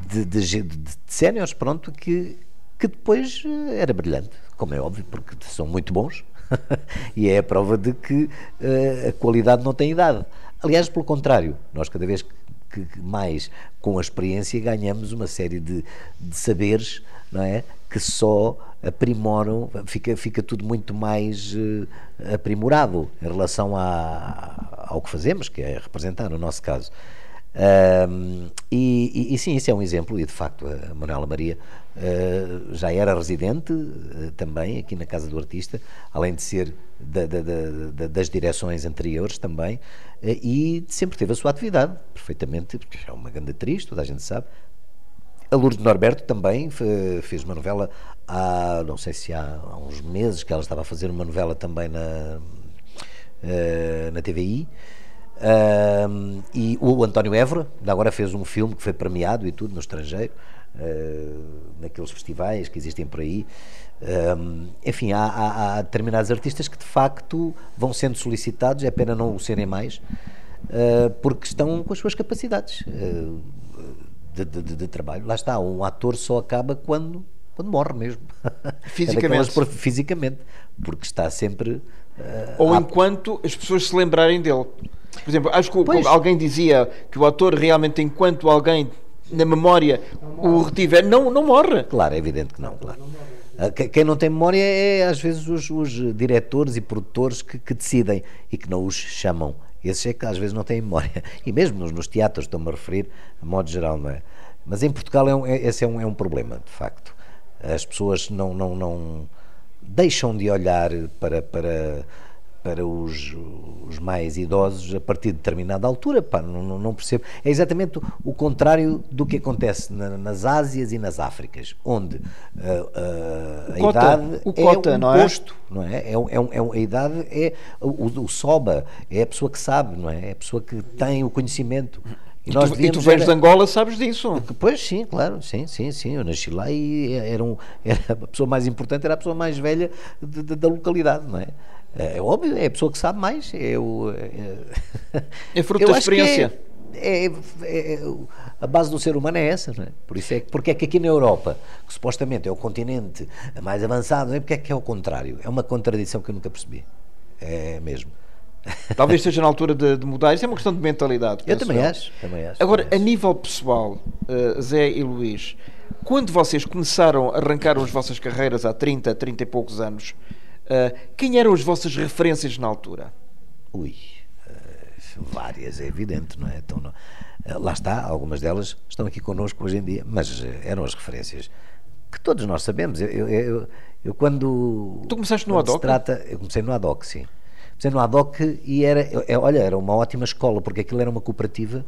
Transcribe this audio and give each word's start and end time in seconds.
de, 0.09 0.25
de, 0.25 0.41
de, 0.41 0.63
de 0.63 0.91
séniores, 1.07 1.53
pronto, 1.53 1.91
que 1.93 2.39
que 2.83 2.89
depois 2.89 3.45
eh, 3.47 3.79
era 3.79 3.93
brilhante, 3.93 4.31
como 4.57 4.75
é 4.75 4.81
óbvio, 4.81 5.05
porque 5.09 5.37
são 5.43 5.65
muito 5.65 5.93
bons 5.93 6.25
e 7.15 7.29
é 7.29 7.39
a 7.39 7.43
prova 7.43 7.79
de 7.79 7.93
que 7.93 8.25
uh, 8.25 9.09
a 9.09 9.13
qualidade 9.13 9.63
não 9.63 9.73
tem 9.73 9.93
idade. 9.93 10.27
Aliás, 10.61 10.89
pelo 10.89 11.05
contrário, 11.05 11.57
nós 11.73 11.89
cada 11.89 12.05
vez 12.05 12.23
que, 12.23 12.85
que 12.85 13.01
mais 13.01 13.53
com 13.81 13.99
a 13.99 14.01
experiência 14.01 14.59
ganhamos 14.59 15.13
uma 15.13 15.29
série 15.29 15.61
de, 15.61 15.85
de 16.21 16.37
saberes, 16.37 17.05
não 17.31 17.45
é? 17.45 17.63
Que 17.89 18.01
só 18.01 18.59
aprimoram, 18.83 19.71
fica, 19.87 20.17
fica 20.17 20.43
tudo 20.43 20.65
muito 20.65 20.93
mais 20.93 21.55
uh, 21.55 21.87
aprimorado 22.35 23.09
em 23.23 23.29
relação 23.29 23.77
a, 23.77 24.87
ao 24.89 25.01
que 25.01 25.09
fazemos, 25.09 25.49
que 25.49 25.63
é 25.63 25.79
representar, 25.79 26.29
no 26.29 26.37
nosso 26.37 26.61
caso. 26.61 26.91
E, 28.73 29.13
e, 29.15 29.35
e, 29.35 29.39
sim, 29.39 29.55
isso 29.55 29.71
é 29.71 29.75
um 29.75 29.83
exemplo, 29.83 30.19
e 30.19 30.25
de 30.25 30.33
facto 30.33 30.67
a 30.67 30.95
Manuela 30.95 31.27
Maria 31.27 31.59
uh, 31.97 32.75
já 32.75 32.93
era 32.93 33.15
residente 33.15 33.73
uh, 33.73 34.33
também 34.37 34.79
aqui 34.79 34.97
na 34.97 35.07
Casa 35.07 35.29
do 35.29 35.39
Artista, 35.39 35.81
além 36.13 36.35
de 36.35 36.43
ser 36.43 36.75
da, 36.99 37.27
da, 37.27 37.41
da, 37.43 38.07
das 38.09 38.31
direções 38.31 38.85
anteriores 38.85 39.39
também, 39.39 39.77
uh, 39.77 39.81
e 40.23 40.85
sempre 40.89 41.19
teve 41.19 41.33
a 41.33 41.35
sua 41.35 41.51
atividade, 41.51 41.97
perfeitamente, 42.15 42.79
porque 42.79 42.99
é 43.07 43.13
uma 43.13 43.31
grande 43.31 43.51
atriz, 43.51 43.85
toda 43.85 44.03
a 44.03 44.05
gente 44.05 44.23
sabe. 44.23 44.47
A 45.51 45.57
Lourdes 45.57 45.85
Norberto 45.85 46.25
também 46.25 46.71
fez 46.71 47.45
uma 47.45 47.55
novela 47.55 47.91
há, 48.27 48.83
não 48.87 48.97
sei 48.97 49.13
se 49.13 49.35
há, 49.35 49.61
há 49.63 49.77
uns 49.77 50.01
meses 50.01 50.43
que 50.43 50.51
ela 50.51 50.63
estava 50.63 50.81
a 50.81 50.85
fazer 50.85 51.11
uma 51.11 51.27
novela 51.27 51.55
também 51.55 51.89
na, 51.89 52.41
na 54.11 54.23
TVI. 54.23 54.67
E 56.55 56.79
o 56.81 57.05
António 57.05 57.35
Évora, 57.35 57.67
agora 57.87 58.11
fez 58.11 58.33
um 58.33 58.47
filme 58.47 58.75
que 58.75 58.83
foi 58.83 58.95
premiado 58.95 59.47
e 59.47 59.53
tudo 59.53 59.75
no 59.75 59.81
estrangeiro, 59.81 60.33
naqueles 61.81 62.11
festivais 62.11 62.69
que 62.69 62.79
existem 62.79 63.07
por 63.07 63.21
aí. 63.21 63.47
Uh, 64.01 64.69
enfim, 64.85 65.13
há, 65.13 65.25
há, 65.25 65.79
há, 65.79 65.83
determinados 65.83 66.31
artistas 66.31 66.67
que 66.67 66.77
de 66.77 66.85
facto 66.85 67.55
vão 67.77 67.93
sendo 67.93 68.17
solicitados, 68.17 68.83
é 68.83 68.91
pena 68.91 69.15
não 69.15 69.37
o 69.37 69.39
serem 69.39 69.67
mais, 69.67 70.01
ah, 70.71 71.11
porque 71.21 71.47
estão 71.47 71.83
com 71.83 71.93
as 71.93 71.99
suas 71.99 72.15
capacidades 72.15 72.85
ah, 72.89 73.41
de, 74.35 74.45
de, 74.45 74.77
de, 74.77 74.89
trabalho. 74.89 75.27
Lá 75.27 75.35
está, 75.35 75.59
um 75.59 75.85
ator 75.85 76.17
só 76.17 76.39
acaba 76.39 76.75
quando, 76.75 77.25
quando 77.55 77.71
morre 77.71 77.93
mesmo. 77.93 78.23
Fisicamente. 78.87 79.61
É 79.61 79.65
fisicamente, 79.67 80.39
porque 80.83 81.05
está 81.05 81.29
sempre. 81.31 81.83
Ou 82.59 82.75
enquanto 82.75 83.41
as 83.45 83.55
pessoas 83.55 83.87
se 83.87 83.97
lembrarem 83.97 84.41
dele. 84.41 84.65
Por 85.25 85.29
exemplo, 85.31 85.51
acho 85.53 85.71
que 85.71 85.85
pois. 85.85 86.07
alguém 86.07 86.37
dizia 86.37 86.91
que 87.11 87.19
o 87.19 87.27
ator 87.27 87.55
realmente, 87.55 88.01
enquanto 88.01 88.49
alguém 88.49 88.91
na 89.33 89.45
memória 89.45 90.01
o 90.39 90.63
retiver, 90.63 91.07
não, 91.07 91.31
não 91.31 91.47
morre. 91.47 91.83
Claro, 91.85 92.15
é 92.15 92.19
evidente 92.19 92.55
que 92.55 92.61
não, 92.61 92.77
claro. 92.77 93.01
Ah, 93.59 93.71
quem 93.71 94.05
não 94.05 94.17
tem 94.17 94.31
memória 94.31 94.59
é 94.59 95.05
às 95.05 95.21
vezes 95.21 95.47
os, 95.47 95.71
os 95.71 96.17
diretores 96.17 96.77
e 96.77 96.81
produtores 96.81 97.43
que, 97.43 97.59
que, 97.59 97.75
decidem 97.75 98.23
e 98.51 98.57
que 98.57 98.69
não 98.69 98.85
os 98.85 98.95
chamam. 98.95 99.55
Esses 99.85 100.07
é 100.07 100.13
que 100.13 100.25
às 100.25 100.39
vezes 100.39 100.53
não 100.53 100.65
têm 100.65 100.81
memória. 100.81 101.23
E 101.45 101.53
mesmo 101.53 101.79
nos, 101.79 101.93
nos 101.93 102.07
teatros, 102.07 102.47
estou-me 102.47 102.69
a 102.69 102.71
referir, 102.71 103.09
a 103.41 103.45
modo 103.45 103.69
geral, 103.69 103.99
não 103.99 104.11
é? 104.11 104.23
Mas 104.65 104.83
em 104.83 104.91
Portugal 104.91 105.29
é 105.29 105.35
um, 105.35 105.47
é, 105.47 105.57
esse 105.57 105.85
é 105.85 105.89
um, 105.89 106.01
é 106.01 106.07
um 106.07 106.15
problema, 106.15 106.61
de 106.65 106.71
facto. 106.71 107.15
As 107.63 107.85
pessoas 107.85 108.31
não, 108.31 108.55
não, 108.55 108.77
não 108.77 109.29
deixam 109.81 110.37
de 110.37 110.51
olhar 110.51 110.91
para, 111.19 111.43
para 111.43 112.05
para 112.63 112.87
os, 112.87 113.35
os, 113.89 113.99
mais 113.99 114.37
idosos 114.37 114.95
a 114.95 115.01
partir 115.01 115.33
de 115.33 115.39
determinada 115.39 115.87
altura. 115.87 116.23
Pá, 116.23 116.41
não, 116.41 116.79
não, 116.79 116.95
percebo. 116.95 117.25
É 117.45 117.51
exatamente 117.51 118.01
o, 118.25 118.33
contrário 118.33 119.03
do 119.11 119.27
que 119.27 119.37
acontece 119.37 119.93
na, 119.93 120.17
nas 120.17 120.45
Ásias 120.45 120.93
e 120.93 120.99
nas 120.99 121.19
Áfricas, 121.19 121.75
onde 121.85 122.17
uh, 122.17 122.21
uh, 122.21 123.75
a 123.75 123.79
cota, 123.79 123.99
idade 123.99 124.41
o 124.45 124.53
cota, 124.53 124.91
é 124.91 124.95
um 124.95 124.99
não 124.99 125.15
é? 125.15 125.23
posto, 125.23 125.57
não 125.71 125.83
é? 125.83 125.97
É, 125.97 126.13
é, 126.13 126.59
é, 126.59 126.73
a 126.73 126.79
idade 126.79 127.27
é 127.31 127.53
o, 127.81 128.07
o, 128.21 128.29
soba, 128.29 128.85
é 129.11 129.23
a 129.23 129.27
pessoa 129.27 129.51
que 129.51 129.59
sabe, 129.59 129.99
não 129.99 130.09
é? 130.09 130.29
É 130.29 130.33
a 130.33 130.37
pessoa 130.37 130.63
que 130.63 130.81
tem 130.83 131.25
o 131.25 131.31
conhecimento. 131.31 132.01
E, 132.45 132.51
e, 132.51 132.53
tu, 132.53 132.81
e 132.81 132.91
tu 132.91 133.01
vens 133.01 133.23
era... 133.23 133.25
de 133.25 133.31
Angola, 133.31 133.67
sabes 133.67 133.97
disso? 133.97 134.43
Pois 134.59 134.81
sim, 134.81 135.05
claro, 135.05 135.41
sim, 135.43 135.67
sim, 135.67 135.93
sim. 135.93 136.17
Eu 136.17 136.25
nasci 136.25 136.51
lá 136.51 136.71
e 136.71 137.13
era, 137.13 137.43
um, 137.43 137.57
era 137.85 138.01
a 138.11 138.27
pessoa 138.27 138.49
mais 138.49 138.67
importante, 138.67 139.05
era 139.05 139.15
a 139.15 139.17
pessoa 139.17 139.35
mais 139.35 139.59
velha 139.59 139.91
de, 140.21 140.43
de, 140.43 140.57
da 140.57 140.69
localidade, 140.69 141.27
não 141.27 141.39
é? 141.39 141.49
É, 141.97 142.19
é 142.19 142.23
óbvio, 142.23 142.57
é 142.57 142.67
a 142.67 142.71
pessoa 142.71 142.91
que 142.91 142.99
sabe 142.99 143.19
mais. 143.19 143.53
É, 143.55 143.79
o, 143.79 144.11
é, 144.11 145.21
é 145.55 145.63
fruto 145.63 145.87
da 145.87 145.99
experiência. 145.99 146.59
É, 146.95 147.27
é, 147.27 147.95
é, 147.95 148.15
a 148.61 148.67
base 148.67 148.91
do 148.91 148.99
ser 148.99 149.17
humano 149.17 149.39
é 149.39 149.47
essa, 149.47 149.73
não 149.77 149.85
é? 149.85 149.89
Por 150.07 150.17
isso 150.17 150.35
é 150.35 150.41
que, 150.41 150.51
porque 150.51 150.71
é 150.71 150.75
que 150.75 150.85
aqui 150.85 150.99
na 150.99 151.09
Europa, 151.09 151.57
que 151.87 151.93
supostamente 151.93 152.49
é 152.49 152.53
o 152.53 152.57
continente 152.57 153.27
mais 153.63 153.83
avançado, 153.83 154.31
não 154.31 154.37
é? 154.37 154.41
Porque 154.41 154.55
é 154.55 154.59
que 154.59 154.71
é 154.71 154.75
o 154.75 154.81
contrário? 154.81 155.39
É 155.43 155.49
uma 155.49 155.63
contradição 155.63 156.21
que 156.21 156.31
eu 156.31 156.35
nunca 156.35 156.51
percebi. 156.51 156.85
É 157.41 157.81
mesmo. 157.81 158.11
Talvez 158.97 159.21
esteja 159.21 159.41
na 159.41 159.49
altura 159.49 159.75
de, 159.75 159.97
de 159.97 160.07
mudar. 160.07 160.35
Isso 160.35 160.45
é 160.45 160.49
uma 160.49 160.55
questão 160.55 160.73
de 160.73 160.81
mentalidade. 160.81 161.43
Eu 161.47 161.57
também 161.57 161.83
acho, 161.83 162.13
também 162.21 162.47
acho. 162.47 162.63
Agora, 162.63 162.85
também 162.85 162.99
a 162.99 163.01
acho. 163.01 163.05
nível 163.05 163.35
pessoal, 163.35 163.99
eh, 164.29 164.61
Zé 164.61 164.91
e 164.91 165.03
Luís, 165.03 165.57
quando 166.05 166.33
vocês 166.33 166.65
começaram, 166.65 167.35
arrancaram 167.35 167.83
as 167.83 167.91
vossas 167.91 168.19
carreiras 168.19 168.65
há 168.65 168.73
30, 168.73 169.15
30 169.15 169.43
e 169.43 169.47
poucos 169.47 169.81
anos, 169.81 170.15
eh, 170.67 170.95
quem 171.17 171.39
eram 171.39 171.53
as 171.53 171.63
vossas 171.63 171.95
referências 171.97 172.57
na 172.59 172.67
altura? 172.67 173.13
Ui, 173.73 173.95
eh, 174.47 174.55
várias, 175.17 175.81
é 175.81 175.87
evidente, 175.87 176.39
não 176.39 176.49
é? 176.49 176.59
Então, 176.59 176.79
não- 176.79 176.93
eh, 177.45 177.55
lá 177.59 177.73
está, 177.73 178.03
algumas 178.05 178.41
delas 178.41 178.77
estão 178.89 179.07
aqui 179.07 179.21
connosco 179.21 179.65
hoje 179.65 179.79
em 179.79 179.83
dia, 179.85 180.05
mas 180.07 180.45
eram 180.65 180.85
as 180.85 180.95
referências 180.95 181.51
que 182.11 182.21
todos 182.21 182.45
nós 182.47 182.63
sabemos. 182.63 183.01
Eu, 183.01 183.09
eu, 183.09 183.29
eu- 183.29 183.69
eu 184.05 184.15
quando. 184.15 185.03
Tu 185.09 185.15
começaste 185.17 185.49
no 185.49 185.59
ADOC? 185.59 185.81
Trata, 185.81 186.25
eu 186.29 186.39
comecei 186.39 186.63
no 186.63 186.73
ADOC, 186.73 187.07
sim. 187.07 187.27
Comecei 187.71 187.91
no 187.91 187.99
ADOC 187.99 188.61
e 188.65 188.85
era, 188.85 189.09
olha, 189.41 189.59
era 189.61 189.77
uma 189.79 189.95
ótima 189.95 190.25
escola, 190.25 190.61
porque 190.61 190.81
aquilo 190.83 191.01
era 191.01 191.11
uma 191.11 191.21
cooperativa 191.21 191.85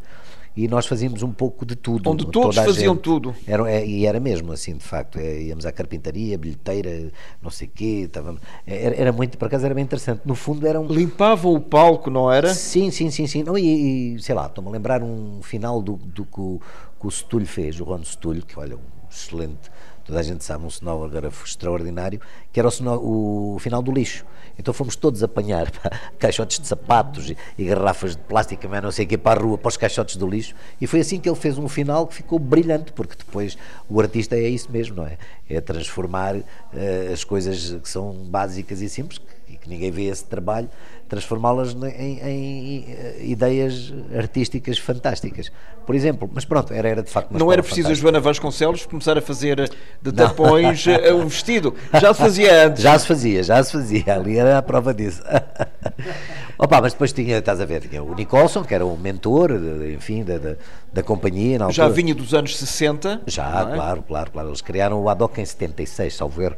e 0.57 0.69
nós 0.69 0.87
fazíamos 0.87 1.23
um 1.23 1.33
pouco 1.33 1.67
de 1.67 1.75
tudo. 1.75 2.09
Onde 2.09 2.27
todos 2.27 2.55
faziam 2.57 2.95
gente. 2.95 3.03
tudo. 3.03 3.35
Era, 3.47 3.71
é, 3.71 3.85
e 3.85 4.07
era 4.07 4.21
mesmo 4.21 4.53
assim, 4.53 4.77
de 4.77 4.85
facto. 4.85 5.19
É, 5.19 5.43
íamos 5.43 5.67
à 5.67 5.73
carpintaria, 5.73 6.39
bilheteira, 6.39 7.11
não 7.43 7.51
sei 7.51 7.67
o 7.67 7.71
quê. 7.71 8.03
Estávamos, 8.07 8.41
era, 8.67 8.95
era 8.95 9.13
muito, 9.13 9.37
por 9.37 9.47
acaso 9.47 9.65
era 9.65 9.75
bem 9.75 9.83
interessante. 9.83 10.23
No 10.25 10.35
fundo 10.35 10.67
era 10.67 10.81
um, 10.81 10.87
Limpavam 10.87 11.55
o 11.55 11.61
palco, 11.61 12.09
não 12.11 12.31
era? 12.31 12.55
Sim, 12.55 12.91
sim, 12.91 13.11
sim, 13.11 13.27
sim. 13.27 13.43
Não, 13.43 13.59
e, 13.59 14.15
e, 14.15 14.23
sei 14.23 14.35
lá, 14.35 14.47
estou-me 14.47 14.71
a 14.71 14.73
lembrar 14.73 15.03
um 15.03 15.43
final 15.43 15.83
do, 15.83 15.97
do 15.97 16.25
que, 16.25 16.41
o, 16.41 16.61
que 17.01 17.07
o 17.07 17.11
Setulho 17.11 17.47
fez, 17.47 17.81
o 17.81 17.85
Ron 17.85 18.05
Setulho, 18.05 18.45
que 18.45 18.59
olha, 18.59 18.77
um 18.77 18.95
excelente, 19.11 19.71
toda 20.05 20.21
a 20.21 20.23
gente 20.23 20.45
sabe, 20.45 20.65
um 20.65 20.71
cenógrafo 20.71 21.45
extraordinário, 21.47 22.21
que 22.53 22.59
era 22.61 22.69
o, 22.69 22.71
cenó- 22.71 22.99
o 23.03 23.57
final 23.61 23.83
do 23.83 23.91
lixo. 23.93 24.25
Então 24.59 24.73
fomos 24.73 24.95
todos 24.95 25.23
apanhar 25.23 25.71
caixotes 26.19 26.61
de 26.61 26.67
sapatos 26.67 27.31
e, 27.31 27.37
e 27.59 27.65
garrafas 27.65 28.15
de 28.15 28.23
plástico, 28.23 28.69
mas 28.69 28.83
não 28.83 28.93
sei 28.93 29.05
o 29.05 29.09
que, 29.09 29.19
para 29.19 29.41
a 29.41 29.43
rua, 29.43 29.59
para 29.59 29.69
os 29.69 29.77
caixotes 29.77 30.17
do 30.17 30.27
lixo. 30.29 30.55
E 30.81 30.87
foi 30.87 31.01
assim 31.01 31.19
que 31.19 31.29
ele 31.29 31.37
fez 31.37 31.59
um 31.59 31.69
final 31.69 32.07
que 32.07 32.15
ficou 32.15 32.39
brilhante, 32.39 32.93
porque 32.93 33.17
depois 33.17 33.59
o 33.89 34.01
artista 34.01 34.37
é 34.37 34.49
isso 34.49 34.71
mesmo, 34.71 34.97
não 34.97 35.07
é? 35.07 35.19
É 35.49 35.61
transformar 35.61 36.37
eh, 36.73 37.11
as 37.13 37.25
coisas 37.25 37.77
que 37.83 37.89
são 37.89 38.13
básicas 38.13 38.81
e 38.81 38.89
simples, 38.89 39.19
que, 39.19 39.44
que 39.47 39.69
ninguém 39.69 39.91
vê 39.91 40.05
esse 40.05 40.25
trabalho, 40.25 40.69
transformá-las 41.09 41.75
em, 41.75 42.19
em, 42.21 42.85
eh, 42.89 43.17
ideias 43.23 43.93
artísticas 44.17 44.79
fantásticas. 44.79 45.51
Por 45.87 45.95
exemplo, 45.95 46.29
mas 46.33 46.45
pronto, 46.45 46.73
era, 46.73 46.89
era 46.89 47.03
de 47.03 47.11
facto 47.11 47.31
Não 47.33 47.53
era 47.53 47.63
preciso 47.63 47.91
a. 47.91 47.95
Joana 47.95 48.21
Vasconcelos 48.21 48.87
começar 48.87 49.17
a 49.17 49.23
fazer 49.23 49.71
de 50.03 50.13
tapões 50.13 50.87
eh, 50.87 51.13
um 51.15 51.27
vestido. 51.27 51.75
Já 52.01 52.13
se 52.15 52.21
fazia 52.21 52.67
antes. 52.67 52.83
Já 52.83 52.99
se 52.99 53.07
fazia, 53.07 53.43
já 53.43 53.63
se 53.63 53.73
fazia, 53.73 54.15
ali 54.15 54.39
era 54.39 54.59
a 54.59 54.63
prova 54.63 54.93
disso. 54.95 55.23
Opa, 56.59 56.81
mas 56.81 56.93
depois 56.93 57.13
tinha, 57.13 57.39
estás 57.39 57.61
a 57.61 57.65
ver, 57.65 57.81
tinha 57.83 58.03
o 58.03 58.15
Nicholson, 58.15 58.63
que 58.65 58.75
era 58.75 58.87
o 58.87 58.97
mentor, 58.97 59.59
de- 59.59 59.95
enfim, 59.95 60.23
da, 60.23 60.57
da, 60.95 61.03
companhia. 61.03 61.59
Na 61.59 61.71
Já 61.71 61.89
vinha 61.89 62.15
dos 62.15 62.33
anos 62.33 62.57
60. 62.57 63.23
Já, 63.27 63.45
é? 63.45 63.75
claro, 63.75 64.03
claro, 64.03 64.31
claro. 64.31 64.49
Eles 64.49 64.61
criaram 64.61 65.03
o 65.03 65.09
ADOC 65.09 65.41
em 65.41 65.45
76, 65.45 66.15
salvo 66.15 66.41
erro. 66.41 66.57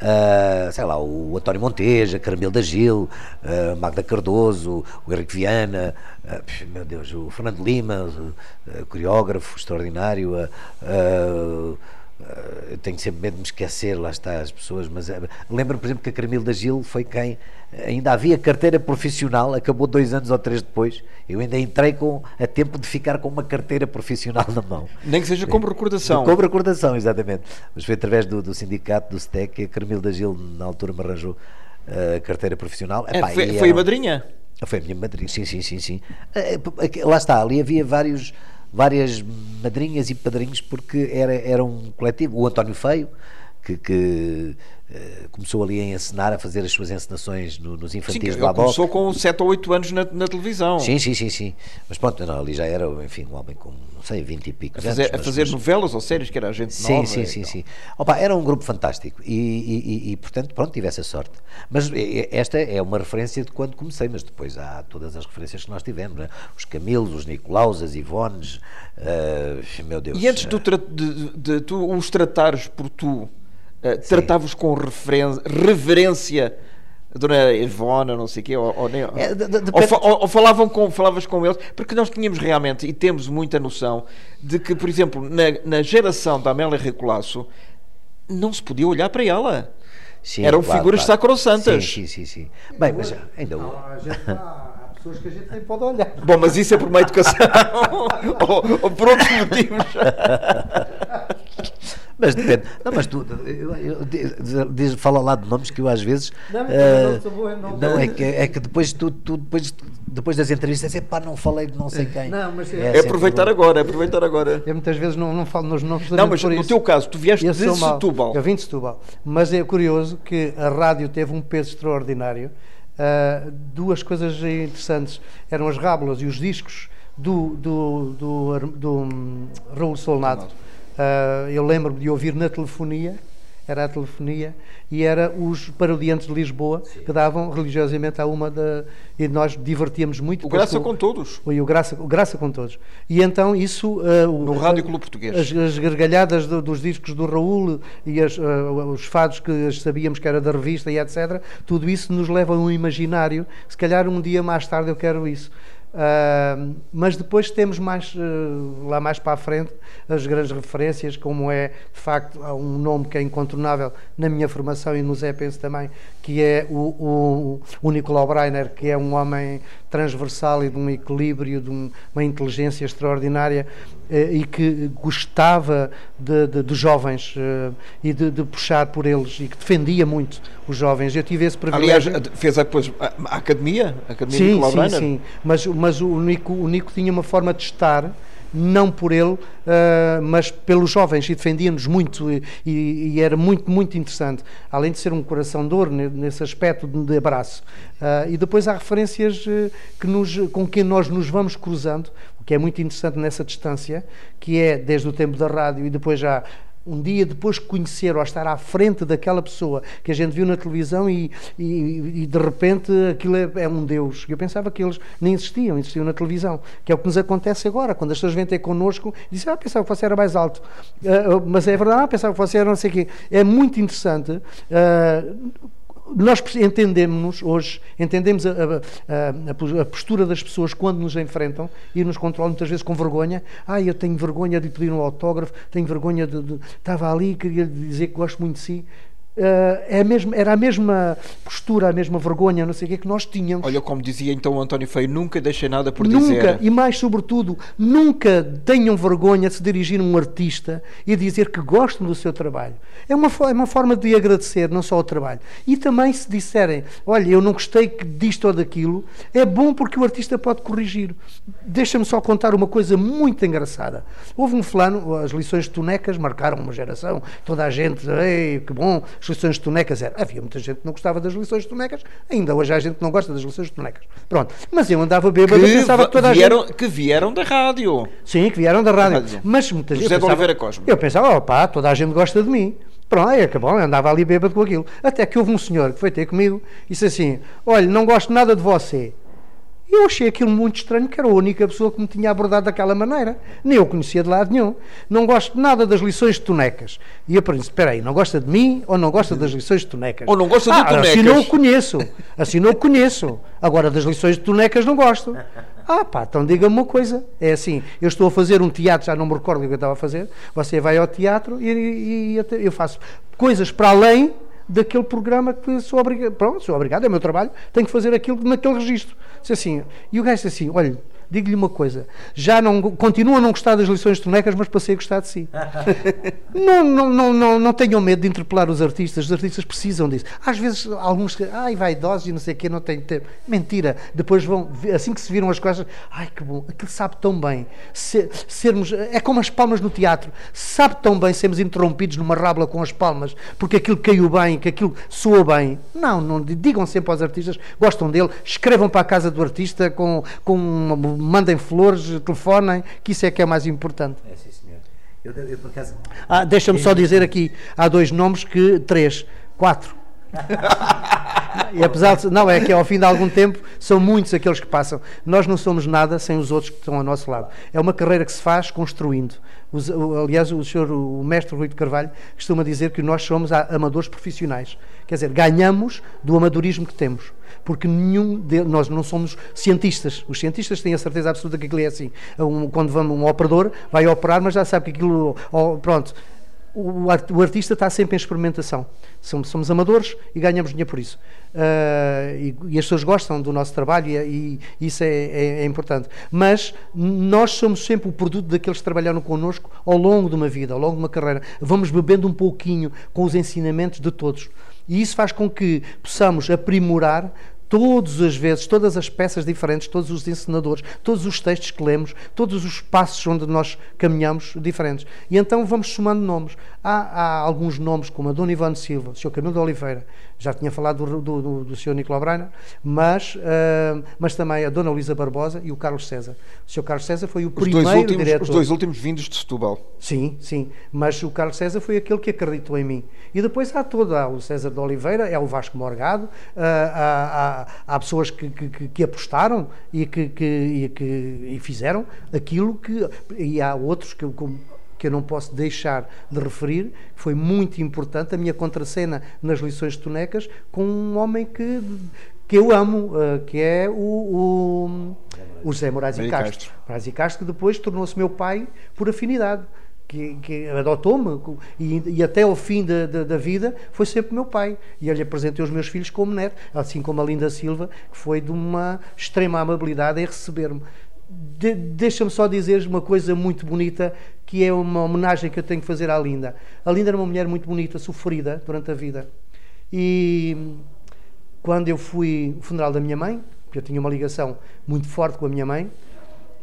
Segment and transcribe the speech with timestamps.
[0.00, 3.08] Ah, sei lá, o António Monteja, Caramelo da Gil,
[3.42, 5.94] ah, Magda Cardoso, o Henrique Viana,
[6.46, 8.08] pff, meu Deus, o Fernando Lima,
[8.88, 10.48] coreógrafo extraordinário.
[12.20, 15.78] Ah, eu tenho sempre medo de me esquecer, lá está, as pessoas, mas ah, lembro,
[15.78, 17.38] por exemplo, que a Caramelo da Gil foi quem
[17.86, 21.02] ainda havia carteira profissional, acabou dois anos ou três depois.
[21.28, 24.88] Eu ainda entrei com, a tempo de ficar com uma carteira profissional na mão.
[25.04, 26.24] Nem que seja como recordação.
[26.24, 27.42] Como recordação, exatamente.
[27.74, 31.00] Mas foi através do, do sindicato, do STEC, que a Carmilda Gil, na altura, me
[31.00, 31.36] arranjou
[31.86, 33.04] eh, a carteira profissional.
[33.08, 34.24] É, Epá, foi, foi a madrinha.
[34.64, 35.78] Foi a minha madrinha, sim, sim, sim.
[35.78, 36.00] sim.
[36.34, 38.32] Eh, eh, Lá está, ali havia vários,
[38.72, 39.22] várias
[39.62, 42.38] madrinhas e padrinhos, porque era, era um coletivo.
[42.38, 43.08] O António Feio,
[43.62, 44.56] que, que,
[45.30, 48.46] começou ali a encenar, a fazer as suas encenações no- nos Sim, infantis ele do
[48.46, 48.56] ADOC.
[48.64, 50.78] começou com 7 ou 8 anos na, na televisão.
[50.78, 51.54] Sim, sim, sim, sim.
[51.88, 54.78] Mas pronto, não, ali já era, enfim, um homem com, não sei, 20 e pico
[54.78, 56.92] A anos, fazer, a mas- fazer mas- novelas ou séries, que era a gente Sim,
[56.94, 57.06] nova.
[57.06, 57.64] sim, sim, sim.
[57.98, 61.32] Opa, era um grupo fantástico e, e- e- e, portanto, pronto, tive essa sorte.
[61.70, 65.64] Mas eh, esta é uma referência de quando comecei, mas depois há todas as referências
[65.64, 66.30] que nós tivemos, né?
[66.56, 68.58] os Camilos, os Nicolaus, as Ivones,
[68.96, 70.18] eh, meu Deus.
[70.18, 73.28] E antes eh, de, de- de tu os tratares por tu,
[73.82, 76.56] eh, tratavas com reverência
[77.14, 80.20] a Dona Ivona, não sei o quê, ou, ou, nem- É, de- de- ou ou-
[80.22, 84.04] ou falavam com, falavas com eles, porque nós tínhamos realmente, e temos muita noção,
[84.42, 87.46] de que, por exemplo, na, na geração da Amélia Recolasso,
[88.28, 89.72] não se podia olhar para ela.
[90.22, 91.12] sim, eram claro, figuras claro.
[91.20, 91.82] sacrossantas.
[91.84, 92.50] Sim, sim, sim, sim.
[92.78, 96.12] Bem, mas ainda Há, gente- há pessoas que a gente nem pode olhar.
[96.22, 97.32] Bom, mas isso é por uma educação
[98.46, 99.78] ou, ou por outros motivos.
[102.18, 102.62] Mas depende.
[102.84, 106.32] Não, mas tu eu, eu, diz- fala lá de nomes que eu às vezes.
[106.52, 107.20] Não, mas eh,
[107.80, 109.72] não é que, é que depois tu, tu depois,
[110.06, 112.28] depois das entrevistas é pá, não falei de não sei quem.
[112.28, 113.50] Não, mas é- É aproveitar bom.
[113.52, 114.62] agora, é aproveitar agora.
[114.66, 116.68] Eu muitas vezes não, não falo nos nomes Não, mas por no isso.
[116.68, 117.58] teu caso, tu vieste Eu de.
[117.76, 118.34] Setúbal.
[118.34, 119.00] Eu vim de Setúbal.
[119.24, 122.50] Mas é curioso que a rádio teve um peso extraordinário.
[122.98, 123.44] Ah,
[123.74, 129.46] duas coisas interessantes eram as rábulas e os discos do, do, do, Ar- do, hum,
[129.76, 130.46] Raul Solnado.
[130.98, 133.16] Ah, eu lembro-me de ouvir na telefonia,
[133.66, 134.54] era a telefonia,
[134.90, 138.84] e era os parodiantes de Lisboa que davam religiosamente a uma da.
[139.18, 140.46] E nós divertíamos muito.
[140.46, 141.36] O Graça com- com todos.
[141.44, 142.78] Foi o Graça, o Graça com todos.
[143.10, 144.00] E então isso.
[144.00, 145.36] ah, o- No Rádio Clube Português.
[145.36, 150.18] As, as gargalhadas do- dos discos do Raul e as, ah, os fados que sabíamos
[150.18, 151.42] que era da revista e etc.
[151.66, 153.44] Tudo isso nos leva a um imaginário.
[153.68, 155.50] Se calhar um dia mais tarde eu quero isso.
[155.94, 156.56] Ah,
[156.92, 159.72] mas depois temos mais ah, lá mais para a frente
[160.08, 164.94] as grandes referências, como é de facto um nome que é incontornável na minha formação
[164.96, 165.90] e no Zé penso também,
[166.22, 169.60] que é o, o, o Nicolau Breiner, que é um homem
[169.90, 173.66] transversal e de um equilíbrio, de um- uma inteligência extraordinária
[174.10, 177.70] e que gostava de, de- de jovens eh,
[178.02, 181.14] e de, de puxar por eles e que defendia muito os jovens.
[181.14, 182.32] Eu tive esse Aliás, privilégio.
[182.36, 185.20] fez depois a, a academia, a academia Sim, Nicolau sim, sim.
[185.44, 188.10] Mas, mas o, Nico, o Nico tinha uma forma de estar
[188.52, 189.38] não por ele, uh,
[190.22, 194.42] mas pelos jovens, e defendia-nos muito, e, e, era muito, muito interessante,
[194.72, 197.62] além de ser um coração de ouro nesse aspecto de abraço.
[198.00, 199.44] Uh, e depois há referências
[200.00, 202.10] que nos, com quem nós nos vamos cruzando,
[202.48, 204.02] que é muito interessante nessa distância,
[204.40, 206.42] que é desde o tempo da rádio e depois já
[206.86, 210.46] um dia depois de conhecer ou estar à frente daquela pessoa que a gente viu
[210.46, 214.24] na televisão e, e, e de repente aquilo é, é, um Deus.
[214.26, 217.68] Eu pensava que eles nem existiam, existiam na televisão, que é o que nos acontece
[217.68, 220.34] agora, quando as pessoas vêm ter connosco e dizem, ah, pensava que você era mais
[220.34, 220.62] alto.
[221.02, 223.08] Uh, mas é verdade, ah, pensava que você era não sei o quê.
[223.30, 224.32] É muito interessante.
[224.32, 225.68] Uh,
[226.18, 232.16] nós entendemos hoje, entendemos a, a, a, postura das pessoas quando nos enfrentam e nos
[232.16, 233.40] controlam muitas vezes com vergonha.
[233.64, 237.64] Ah, eu tenho vergonha de pedir um autógrafo, tenho vergonha de, de estava ali, queria
[237.64, 238.84] dizer que gosto muito de si.
[239.38, 242.98] Uh, é a mesma, era a mesma postura, a mesma vergonha, não sei o que,
[242.98, 243.64] que nós tínhamos.
[243.64, 246.34] Olha, como dizia então o António Feio, nunca deixei nada por nunca, dizer.
[246.34, 251.52] Nunca, e mais sobretudo, nunca tenham vergonha de se dirigir a um artista e dizer
[251.52, 252.74] que gostam do seu trabalho.
[253.08, 255.38] É uma, é uma forma de agradecer, não só o trabalho.
[255.64, 260.02] E também se disserem, olha, eu não gostei disto ou daquilo, é bom porque o
[260.02, 261.14] artista pode corrigir.
[261.64, 264.04] Deixa-me só contar uma coisa muito engraçada.
[264.36, 268.72] Houve um fulano, as lições de tonecas marcaram uma geração, toda a gente, ei, que
[268.72, 270.14] bom, lições de tonecas era.
[270.20, 273.02] Havia muita gente que não gostava das lições de tonecas, ainda hoje há gente que
[273.02, 274.04] não gosta das lições de tonecas.
[274.28, 274.54] Pronto.
[274.70, 276.74] Mas eu andava bêbado e pensava que toda vieram, a gente.
[276.74, 278.08] Que vieram da rádio.
[278.24, 279.20] Sim, que vieram da rádio.
[279.20, 279.40] rádio.
[279.44, 280.04] Mas muita gente.
[280.04, 280.84] José de Oliveira Cosme.
[280.86, 282.76] Eu pensava, opá, toda a gente gosta de mim.
[283.08, 284.84] Pronto, aí acabou, andava ali bêbado com aquilo.
[285.02, 288.32] Até que houve um senhor que foi ter comigo e disse assim: Olha, não gosto
[288.32, 289.14] nada de você.
[289.90, 292.66] E eu achei aquilo muito estranho, que era a única pessoa que me tinha abordado
[292.66, 293.38] daquela maneira.
[293.64, 294.74] Nem eu conhecia de lado nenhum.
[295.08, 297.00] Não gosto nada das lições de tonecas.
[297.26, 299.86] E eu pergunto, espera aí, não gosta de mim ou não gosta das lições de
[299.86, 300.28] tonecas?
[300.28, 301.10] Ou não gosta ah, de tonecas?
[301.10, 301.98] Assim não o conheço.
[302.36, 303.40] Assim não o conheço.
[303.62, 305.34] Agora, das lições de tonecas não gosto.
[305.86, 307.24] Ah pá, então diga-me uma coisa.
[307.40, 309.74] É assim, eu estou a fazer um teatro, já não me recordo o que eu
[309.76, 310.28] estava a fazer.
[310.54, 312.98] Você vai ao teatro e, e, e eu faço
[313.38, 314.34] coisas para além
[314.68, 318.12] daquele programa que sou obrigado, pronto, sou obrigado, é o meu trabalho, tenho que fazer
[318.12, 319.16] aquilo naquele registro.
[319.40, 320.98] Disse assim, e o gajo disse assim, olha,
[321.30, 324.94] digo-lhe uma coisa, já não, continuo a não gostar das lições de tonecas, mas passei
[324.94, 325.48] a gostar de si.
[326.54, 330.24] não, não, não, não, não tenham medo de interpelar os artistas, os artistas precisam disso.
[330.44, 333.26] Às vezes, alguns, ai, vai idosos e não sei o quê, não tem tempo.
[333.46, 337.38] Mentira, depois vão, assim que se viram as coisas, ai, que bom, aquilo sabe tão
[337.38, 337.66] bem.
[337.92, 342.66] Ser, sermos, é como as palmas no teatro, sabe tão bem sermos interrompidos numa rábula
[342.66, 345.78] com as palmas, porque aquilo caiu bem, que aquilo soa bem.
[345.94, 350.22] Não, não digam sempre aos artistas, gostam dele, escrevam para a casa do artista com,
[350.44, 354.20] com uma mandem flores, telefonem, que isso é que é mais importante.
[354.30, 354.78] É, sim, senhor.
[355.24, 355.94] Eu, eu, por acaso...
[356.28, 359.96] Ah, Deixa-me só dizer aqui, há dois nomes que, três, quatro.
[361.72, 364.66] e apesar de, não, é que ao fim de algum tempo são muitos aqueles que
[364.66, 365.00] passam.
[365.24, 367.48] Nós não somos nada sem os outros que estão ao nosso lado.
[367.72, 369.34] É uma carreira que se faz construindo.
[369.72, 374.08] Os, aliás, o senhor, o mestre Rui de Carvalho, costuma dizer que nós somos amadores
[374.08, 374.78] profissionais.
[375.06, 377.32] Quer dizer, ganhamos do amadorismo que temos
[377.68, 380.24] porque nenhum de nós não somos cientistas.
[380.26, 382.10] Os cientistas têm a certeza absoluta que aquilo é assim.
[382.38, 385.36] Um, quando vamos, um operador vai operar, mas já sabe que aquilo.
[385.52, 386.14] Oh, pronto.
[386.74, 387.04] O,
[387.34, 388.86] o, artista está sempre em experimentação.
[389.20, 391.18] Somos, somos amadores e ganhamos dinheiro por isso.
[391.54, 395.64] Uh, e, e, as pessoas gostam do nosso trabalho e, e isso é, é, é,
[395.66, 396.08] importante.
[396.30, 400.72] Mas nós somos sempre o produto daqueles que trabalharam connosco ao longo de uma vida,
[400.72, 401.42] ao longo de uma carreira.
[401.60, 404.48] Vamos bebendo um pouquinho com os ensinamentos de todos.
[404.88, 407.30] E isso faz com que possamos aprimorar
[407.68, 412.14] todas as vezes, todas as peças diferentes, todos os encenadores, todos os textos que lemos,
[412.34, 415.06] todos os passos onde nós caminhamos diferentes.
[415.30, 416.56] E então vamos somando nomes.
[416.82, 419.30] Há, há alguns nomes, como a Dona Ivone Silva, o Sr.
[419.30, 420.06] Camilo de Oliveira,
[420.38, 421.94] já tinha falado do, do, do, do Sr.
[421.94, 422.48] Nicolau Brainer,
[422.82, 426.36] mas, uh, mas também a Dona Luísa Barbosa e o Carlos César.
[426.66, 426.82] O Sr.
[426.82, 428.42] Carlos César foi o os primeiro dois últimos, diretor.
[428.44, 429.80] Os dois últimos vindos de Setúbal.
[429.98, 430.70] Sim, sim.
[430.92, 433.04] Mas o Carlos César foi aquele que acreditou em mim.
[433.34, 437.66] E depois há todo, há o César de Oliveira, é o Vasco Morgado, uh, há,
[437.86, 442.74] há, há, pessoas que, que, que, apostaram e que, que, e que e fizeram aquilo
[442.74, 443.08] que.
[443.36, 444.26] E há outros que.
[444.28, 444.58] Como,
[444.98, 449.94] que eu não posso deixar de referir, foi muito importante, a minha contracena nas lições
[449.94, 451.80] de tonecas, com um homem que,
[452.48, 455.16] que eu amo, uh, que é o, o,
[455.62, 456.70] o José Moraes e Castro.
[456.86, 459.62] Moraes e Castro, que depois tornou-se meu pai por afinidade.
[460.08, 461.38] Que, que adotou-me
[461.78, 464.78] e, e, até ao fim da, da, da, vida foi sempre meu pai.
[465.02, 468.16] E eu lhe apresentei os meus filhos como neto, assim como a Linda Silva, que
[468.16, 470.80] foi de uma extrema amabilidade em receber-me.
[471.28, 474.14] De, Deixa-me só dizer uma coisa muito bonita
[474.46, 476.56] que é uma homenagem que eu tenho que fazer à Linda.
[476.84, 479.28] A Linda era uma mulher muito bonita, sofrida durante a vida.
[479.92, 480.76] E
[481.62, 485.36] quando eu fui ao funeral da minha mãe, porque eu tinha uma ligação muito forte
[485.38, 485.90] com a minha mãe,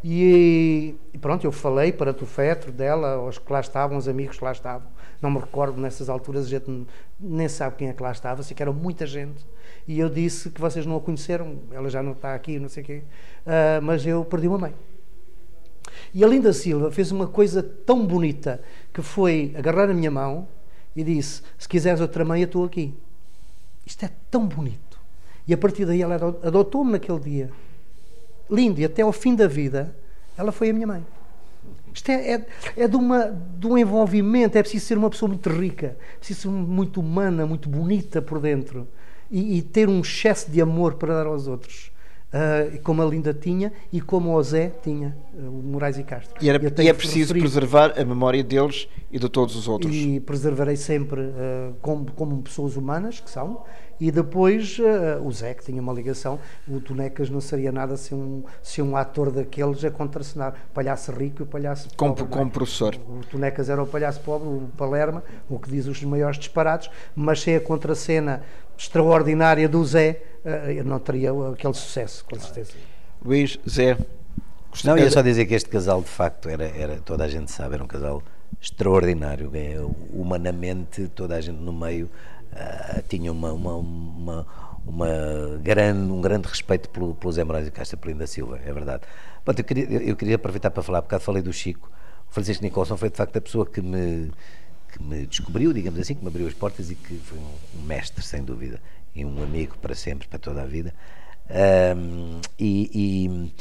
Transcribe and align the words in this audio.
E, 0.03 0.95
e 1.13 1.17
pronto, 1.17 1.45
eu 1.45 1.51
falei 1.51 1.91
para 1.91 2.11
o 2.11 2.25
Fetro 2.27 2.71
dela, 2.71 3.19
os 3.27 3.39
que 3.39 3.51
lá 3.51 3.59
estavam, 3.59 3.97
os 3.97 4.07
amigos 4.07 4.37
que 4.37 4.43
lá 4.43 4.51
estavam. 4.51 4.87
Não 5.19 5.31
me 5.31 5.39
recordo 5.39 5.81
nessas 5.81 6.09
alturas, 6.09 6.45
a 6.45 6.49
gente 6.49 6.85
nem 7.19 7.47
sabe 7.49 7.75
quem 7.77 7.89
é 7.89 7.93
que 7.93 8.03
lá 8.03 8.11
estava, 8.11 8.43
sei 8.43 8.55
que 8.55 8.61
era 8.61 8.71
muita 8.71 9.07
gente. 9.07 9.43
E 9.87 9.99
eu 9.99 10.09
disse 10.09 10.49
que 10.49 10.59
vocês 10.59 10.85
não 10.85 10.95
a 10.95 11.01
conheceram, 11.01 11.59
ela 11.71 11.89
já 11.89 12.01
não 12.01 12.13
está 12.13 12.33
aqui, 12.33 12.57
não 12.57 12.67
sei 12.67 12.81
o 12.81 12.85
quê, 12.85 13.03
uh, 13.45 13.81
mas 13.83 14.05
eu 14.05 14.25
perdi 14.25 14.47
uma 14.47 14.57
mãe. 14.57 14.73
E 16.13 16.23
a 16.23 16.27
Linda 16.27 16.51
Silva 16.53 16.91
fez 16.91 17.11
uma 17.11 17.27
coisa 17.27 17.61
tão 17.61 18.05
bonita 18.05 18.61
que 18.91 19.01
foi 19.01 19.53
agarrar 19.55 19.89
a 19.89 19.93
minha 19.93 20.09
mão 20.09 20.47
e 20.95 21.03
disse: 21.03 21.43
Se 21.57 21.69
quiseres 21.69 22.01
outra 22.01 22.25
mãe, 22.25 22.41
eu 22.41 22.45
estou 22.45 22.65
aqui. 22.65 22.95
Isto 23.85 24.05
é 24.05 24.11
tão 24.31 24.47
bonito. 24.47 24.99
E 25.47 25.53
a 25.53 25.57
partir 25.57 25.85
daí 25.85 26.01
ela 26.01 26.15
adotou-me 26.15 26.93
naquele 26.93 27.19
dia. 27.19 27.51
Lindo, 28.49 28.81
e 28.81 28.85
até 28.85 29.03
ao 29.03 29.11
fim 29.11 29.35
da 29.35 29.47
vida, 29.47 29.95
ela 30.35 30.51
foi 30.51 30.71
a 30.71 30.73
minha 30.73 30.87
mãe. 30.87 31.05
Isto 31.93 32.09
é, 32.09 32.33
é, 32.33 32.45
é 32.77 32.87
de, 32.87 32.95
uma, 32.95 33.27
de 33.27 33.67
um 33.67 33.77
envolvimento, 33.77 34.57
é 34.57 34.61
preciso 34.61 34.85
ser 34.85 34.97
uma 34.97 35.09
pessoa 35.09 35.29
muito 35.29 35.49
rica, 35.49 35.95
é 36.15 36.17
preciso 36.17 36.41
ser 36.41 36.47
muito 36.49 36.99
humana, 36.99 37.45
muito 37.45 37.69
bonita 37.69 38.21
por 38.21 38.39
dentro 38.39 38.87
e, 39.29 39.57
e 39.57 39.61
ter 39.61 39.89
um 39.89 40.01
excesso 40.01 40.49
de 40.49 40.61
amor 40.61 40.95
para 40.95 41.13
dar 41.13 41.27
aos 41.27 41.47
outros 41.47 41.91
uh, 42.35 42.79
como 42.81 43.01
a 43.01 43.05
Linda 43.05 43.33
tinha 43.33 43.71
e 43.91 44.01
como 44.01 44.35
o 44.35 44.43
Zé 44.43 44.71
tinha, 44.83 45.15
uh, 45.33 45.47
o 45.47 45.63
Moraes 45.63 45.97
e 45.97 46.03
Castro. 46.03 46.35
E, 46.41 46.49
era, 46.49 46.61
e 46.61 46.87
é 46.87 46.93
preciso 46.93 47.33
referir, 47.33 47.41
preservar 47.41 47.99
a 47.99 48.03
memória 48.03 48.43
deles 48.43 48.87
e 49.11 49.17
de 49.17 49.29
todos 49.29 49.55
os 49.55 49.67
outros. 49.67 49.93
E 49.95 50.19
preservarei 50.19 50.75
sempre 50.75 51.21
uh, 51.21 51.75
como, 51.81 52.11
como 52.11 52.41
pessoas 52.41 52.75
humanas, 52.75 53.19
que 53.19 53.29
são, 53.29 53.63
e 53.97 54.11
depois 54.11 54.77
o 55.23 55.31
Zé, 55.31 55.53
que 55.53 55.63
tinha 55.63 55.81
uma 55.81 55.93
ligação, 55.93 56.37
o 56.67 56.81
Tonecas 56.81 57.29
não 57.29 57.39
seria 57.39 57.71
nada 57.71 57.95
se 57.95 58.13
um, 58.13 58.43
se 58.61 58.81
um 58.81 58.97
ator 58.97 59.31
daqueles 59.31 59.85
a 59.85 59.89
contracenar. 59.89 60.53
Palhaço 60.73 61.13
rico 61.13 61.43
e 61.43 61.45
palhaço 61.45 61.87
como, 61.95 62.13
pobre. 62.13 62.29
Como 62.29 62.47
é? 62.47 62.51
professor. 62.51 62.95
O, 63.07 63.19
o 63.19 63.23
Tonecas 63.23 63.69
era 63.69 63.81
o 63.81 63.87
palhaço 63.87 64.19
pobre, 64.19 64.49
o 64.49 64.69
Palerma, 64.75 65.23
o 65.49 65.57
que 65.57 65.71
diz 65.71 65.87
os 65.87 66.03
maiores 66.03 66.37
disparados, 66.37 66.91
mas 67.15 67.39
sem 67.39 67.55
a 67.55 67.61
contracena 67.61 68.43
extraordinária 68.77 69.67
do 69.67 69.83
Zé, 69.85 70.21
uh, 70.43 70.71
eu 70.71 70.83
não 70.83 70.99
teria 70.99 71.31
aquele 71.51 71.73
sucesso, 71.73 72.25
com 72.25 72.39
certeza. 72.39 72.73
Luís, 73.23 73.59
Zé. 73.67 73.97
Não, 74.83 74.97
ia 74.97 75.09
só 75.09 75.21
dizer 75.21 75.45
que 75.45 75.53
este 75.53 75.69
casal, 75.69 76.01
de 76.01 76.09
facto, 76.09 76.49
era, 76.49 76.65
era 76.65 76.97
toda 76.97 77.23
a 77.23 77.27
gente 77.27 77.49
sabe, 77.51 77.75
era 77.75 77.83
um 77.83 77.87
casal 77.87 78.21
extraordinário. 78.61 79.49
É, 79.53 79.77
humanamente, 80.11 81.07
toda 81.07 81.35
a 81.35 81.41
gente 81.41 81.59
no 81.59 81.71
meio 81.71 82.09
uh, 82.51 83.01
tinha 83.07 83.31
uma, 83.31 83.53
uma, 83.53 83.75
uma, 83.75 84.47
uma, 84.85 85.07
grande, 85.61 86.11
um 86.11 86.21
grande 86.21 86.47
respeito 86.47 86.89
pelo, 86.89 87.15
pelo 87.15 87.31
Zé 87.31 87.43
Moraes 87.43 87.67
e 87.67 87.71
Castro 87.71 87.97
Pelinho 87.97 88.19
da 88.19 88.27
Silva, 88.27 88.59
é 88.65 88.73
verdade. 88.73 89.03
Bom, 89.45 89.53
eu, 89.57 89.63
queria, 89.63 89.85
eu 90.03 90.15
queria 90.15 90.35
aproveitar 90.35 90.71
para 90.71 90.83
falar, 90.83 91.01
porque 91.01 91.17
falei 91.19 91.41
do 91.41 91.53
Chico. 91.53 91.89
O 92.29 92.33
Francisco 92.33 92.63
Nicolson 92.63 92.97
foi 92.97 93.09
de 93.09 93.15
facto 93.15 93.37
a 93.37 93.41
pessoa 93.41 93.65
que 93.65 93.81
me, 93.81 94.31
que 94.95 95.03
me 95.03 95.25
descobriu, 95.25 95.73
digamos 95.73 95.99
assim, 95.99 96.15
que 96.15 96.21
me 96.21 96.29
abriu 96.29 96.47
as 96.47 96.53
portas 96.53 96.89
e 96.89 96.95
que 96.95 97.17
foi 97.17 97.37
um, 97.37 97.81
mestre, 97.83 98.23
sem 98.23 98.41
dúvida, 98.41 98.81
e 99.13 99.25
um 99.25 99.43
amigo 99.43 99.77
para 99.77 99.93
sempre, 99.93 100.27
para 100.27 100.39
toda 100.39 100.61
a 100.61 100.65
vida. 100.65 100.93
Um, 101.49 102.39
e, 102.57 102.89
e, 102.93 103.53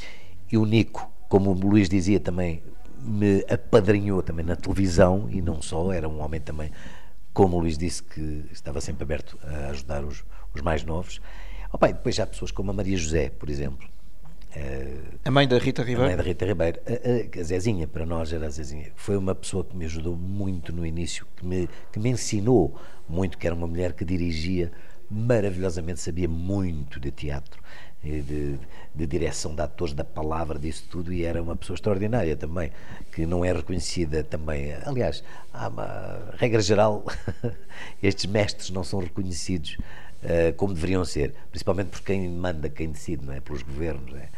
e 0.52 0.56
o 0.56 0.64
Nico, 0.64 1.10
como 1.28 1.50
o 1.50 1.54
Luís 1.54 1.88
dizia 1.88 2.20
também, 2.20 2.62
me 3.00 3.44
apadrinhou 3.50 4.22
também 4.22 4.46
na 4.46 4.54
televisão 4.54 5.28
e 5.30 5.42
não 5.42 5.60
só, 5.60 5.92
era 5.92 6.08
um 6.08 6.22
homem 6.22 6.40
também 6.40 6.70
como 7.32 7.56
o 7.56 7.60
Luís 7.60 7.76
disse, 7.76 8.00
que 8.00 8.44
estava 8.52 8.80
sempre 8.80 9.02
aberto 9.02 9.36
a 9.42 9.70
ajudar 9.70 10.04
os, 10.04 10.24
os 10.54 10.62
mais 10.62 10.84
novos. 10.84 11.20
Opa, 11.72 11.88
depois 11.88 12.14
já 12.14 12.22
há 12.22 12.26
pessoas 12.28 12.52
como 12.52 12.70
a 12.70 12.74
Maria 12.74 12.96
José, 12.96 13.28
por 13.28 13.50
exemplo. 13.50 13.88
A 15.24 15.30
mãe 15.30 15.48
da 15.48 15.58
Rita 15.58 15.82
Ribeiro? 15.82 16.02
A 16.02 16.06
mãe 16.06 16.16
da 16.16 16.22
Rita 16.22 16.44
Ribeiro. 16.44 16.80
A, 16.86 17.38
a, 17.38 17.40
a 17.40 17.42
Zezinha, 17.42 17.86
para 17.86 18.06
nós 18.06 18.32
era 18.32 18.46
a 18.46 18.50
Zezinha. 18.50 18.92
Foi 18.94 19.16
uma 19.16 19.34
pessoa 19.34 19.64
que 19.64 19.76
me 19.76 19.84
ajudou 19.84 20.16
muito 20.16 20.72
no 20.72 20.84
início, 20.84 21.26
que 21.36 21.44
me, 21.44 21.68
que 21.92 21.98
me 21.98 22.10
ensinou 22.10 22.78
muito, 23.08 23.38
que 23.38 23.46
era 23.46 23.54
uma 23.54 23.66
mulher 23.66 23.92
que 23.92 24.04
dirigia 24.04 24.70
maravilhosamente, 25.10 26.00
sabia 26.00 26.28
muito 26.28 26.98
de 26.98 27.10
teatro 27.10 27.60
de, 28.04 28.58
de, 28.94 29.06
direção 29.06 29.54
de 29.54 29.62
atores, 29.62 29.94
da 29.94 30.04
palavra, 30.04 30.58
disso 30.58 30.84
tudo, 30.90 31.12
e 31.12 31.24
era 31.24 31.42
uma 31.42 31.56
pessoa 31.56 31.74
extraordinária 31.74 32.36
também, 32.36 32.70
que 33.12 33.24
não 33.24 33.44
é 33.44 33.52
reconhecida 33.52 34.22
também. 34.22 34.74
Aliás, 34.84 35.24
há 35.52 35.68
uma 35.68 36.32
regra 36.36 36.60
geral, 36.60 37.04
estes 38.02 38.26
mestres 38.26 38.70
não 38.70 38.84
são 38.84 39.00
reconhecidos 39.00 39.78
uh, 40.24 40.52
como 40.56 40.74
deveriam 40.74 41.04
ser, 41.04 41.34
principalmente 41.50 41.88
por 41.88 42.00
quem 42.00 42.28
manda, 42.28 42.68
quem 42.68 42.90
decide, 42.90 43.24
não 43.24 43.32
é? 43.32 43.40
pelos 43.40 43.62
governos. 43.62 44.12
Não 44.12 44.18
é? 44.18 44.28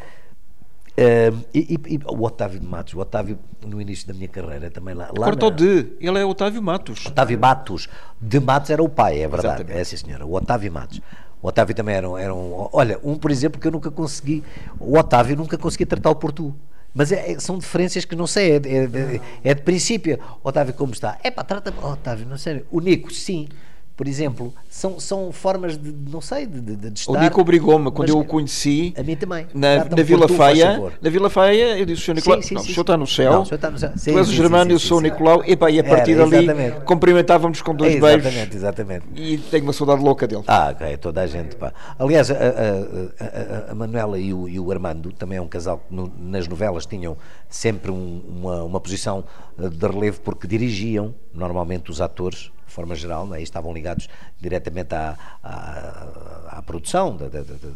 Uh, 0.98 1.44
e, 1.52 1.74
e, 1.74 1.94
e, 1.94 2.00
o 2.06 2.24
Otávio 2.24 2.58
de 2.58 2.66
Matos, 2.66 2.94
o 2.94 2.98
Otávio 2.98 3.38
no 3.64 3.80
início 3.80 4.08
da 4.08 4.14
minha 4.14 4.28
carreira 4.28 4.70
também 4.70 4.94
lá. 4.94 5.10
lá 5.16 5.26
Cortou 5.26 5.50
na... 5.50 5.56
de, 5.56 5.92
ele 6.00 6.18
é 6.18 6.24
Otávio 6.24 6.62
Matos. 6.62 7.04
Otávio 7.06 7.38
Matos, 7.38 7.88
de 8.20 8.40
Matos 8.40 8.70
era 8.70 8.82
o 8.82 8.88
pai, 8.88 9.20
é 9.20 9.28
verdade, 9.28 9.62
Exatamente. 9.62 9.78
é 9.78 9.84
sim 9.84 9.96
senhora, 9.96 10.24
o 10.24 10.34
Otávio 10.34 10.72
Matos. 10.72 11.00
O 11.42 11.48
Otávio 11.48 11.74
também 11.74 11.94
era 11.94 12.08
um, 12.08 12.16
era 12.16 12.34
um. 12.34 12.68
Olha, 12.72 12.98
um, 13.04 13.16
por 13.16 13.30
exemplo, 13.30 13.60
que 13.60 13.68
eu 13.68 13.72
nunca 13.72 13.90
consegui. 13.90 14.42
O 14.80 14.96
Otávio 14.98 15.36
nunca 15.36 15.58
consegui 15.58 15.84
tratar 15.84 16.10
o 16.10 16.14
por 16.14 16.32
tu. 16.32 16.56
Mas 16.94 17.12
é, 17.12 17.32
é, 17.32 17.38
são 17.38 17.58
diferenças 17.58 18.06
que 18.06 18.16
não 18.16 18.26
sei, 18.26 18.52
é, 18.52 18.56
é, 18.56 19.20
é 19.44 19.54
de 19.54 19.60
princípio. 19.60 20.18
Otávio, 20.42 20.72
como 20.72 20.94
está? 20.94 21.18
É 21.22 21.30
pá, 21.30 21.44
trata. 21.44 21.74
Otávio, 21.86 22.26
não 22.26 22.38
sei. 22.38 22.64
O 22.70 22.80
Nico, 22.80 23.12
sim 23.12 23.48
por 23.96 24.06
exemplo, 24.06 24.52
são, 24.68 25.00
são 25.00 25.32
formas 25.32 25.78
de, 25.78 25.90
não 25.90 26.20
sei, 26.20 26.44
de, 26.44 26.60
de, 26.60 26.76
de 26.76 27.00
estar. 27.00 27.12
O 27.12 27.18
Nico 27.18 27.40
obrigou-me, 27.40 27.90
quando 27.90 28.10
eu 28.10 28.18
o 28.18 28.24
conheci. 28.26 28.92
A 28.94 29.02
mim 29.02 29.16
também. 29.16 29.46
Na, 29.54 29.86
na 29.86 30.02
Vila 30.02 30.28
Feia. 30.28 30.92
Na 31.00 31.08
Vila 31.08 31.30
Feia, 31.30 31.78
eu 31.78 31.86
disse: 31.86 32.02
o 32.02 32.04
Senhor 32.04 32.16
Nicolau, 32.16 32.42
sim, 32.42 32.48
sim, 32.48 32.54
não, 32.56 32.60
sim, 32.60 32.68
o 32.68 32.74
senhor 32.74 32.82
está 32.82 32.96
no 32.98 33.06
céu. 33.06 33.32
Não, 33.32 33.42
o 33.42 33.46
senhor 33.46 33.56
está 33.56 33.70
no 33.70 33.78
céu. 33.78 33.92
Sim, 33.96 34.12
tu 34.12 34.18
és 34.18 34.28
o 34.28 34.32
Germano, 34.32 34.70
eu 34.70 34.78
sou 34.78 34.98
o 34.98 35.00
Nicolau. 35.00 35.42
E, 35.46 35.56
pá, 35.56 35.70
e 35.70 35.80
a 35.80 35.84
partir 35.84 36.12
Era, 36.12 36.26
dali 36.26 36.72
cumprimentávamos 36.84 37.62
com 37.62 37.74
dois 37.74 37.94
exatamente, 37.94 38.22
beijos. 38.22 38.54
Exatamente, 38.54 39.06
exatamente. 39.06 39.06
E 39.14 39.38
tenho 39.38 39.64
uma 39.64 39.72
saudade 39.72 40.02
louca 40.02 40.26
dele. 40.26 40.44
Ah, 40.46 40.68
ok, 40.72 40.96
toda 40.98 41.22
a 41.22 41.26
gente. 41.26 41.56
Pá. 41.56 41.72
Aliás, 41.98 42.30
a, 42.30 42.34
a, 42.34 43.68
a, 43.68 43.72
a 43.72 43.74
Manuela 43.74 44.18
e 44.18 44.34
o, 44.34 44.46
e 44.46 44.60
o, 44.60 44.70
Armando, 44.70 45.10
também 45.10 45.38
é 45.38 45.40
um 45.40 45.48
casal 45.48 45.78
que 45.78 45.94
no, 45.94 46.12
nas 46.18 46.46
novelas 46.46 46.84
tinham 46.84 47.16
sempre 47.48 47.90
um, 47.90 48.22
uma, 48.28 48.62
uma 48.62 48.80
posição 48.80 49.24
de 49.58 49.86
relevo 49.86 50.20
porque 50.20 50.46
dirigiam 50.46 51.14
normalmente 51.32 51.90
os 51.90 52.02
atores 52.02 52.50
forma 52.66 52.94
geral, 52.94 53.32
é? 53.34 53.42
estavam 53.42 53.72
ligados 53.72 54.08
diretamente 54.40 54.94
à, 54.94 55.16
à, 55.42 56.58
à 56.58 56.62
produção, 56.62 57.16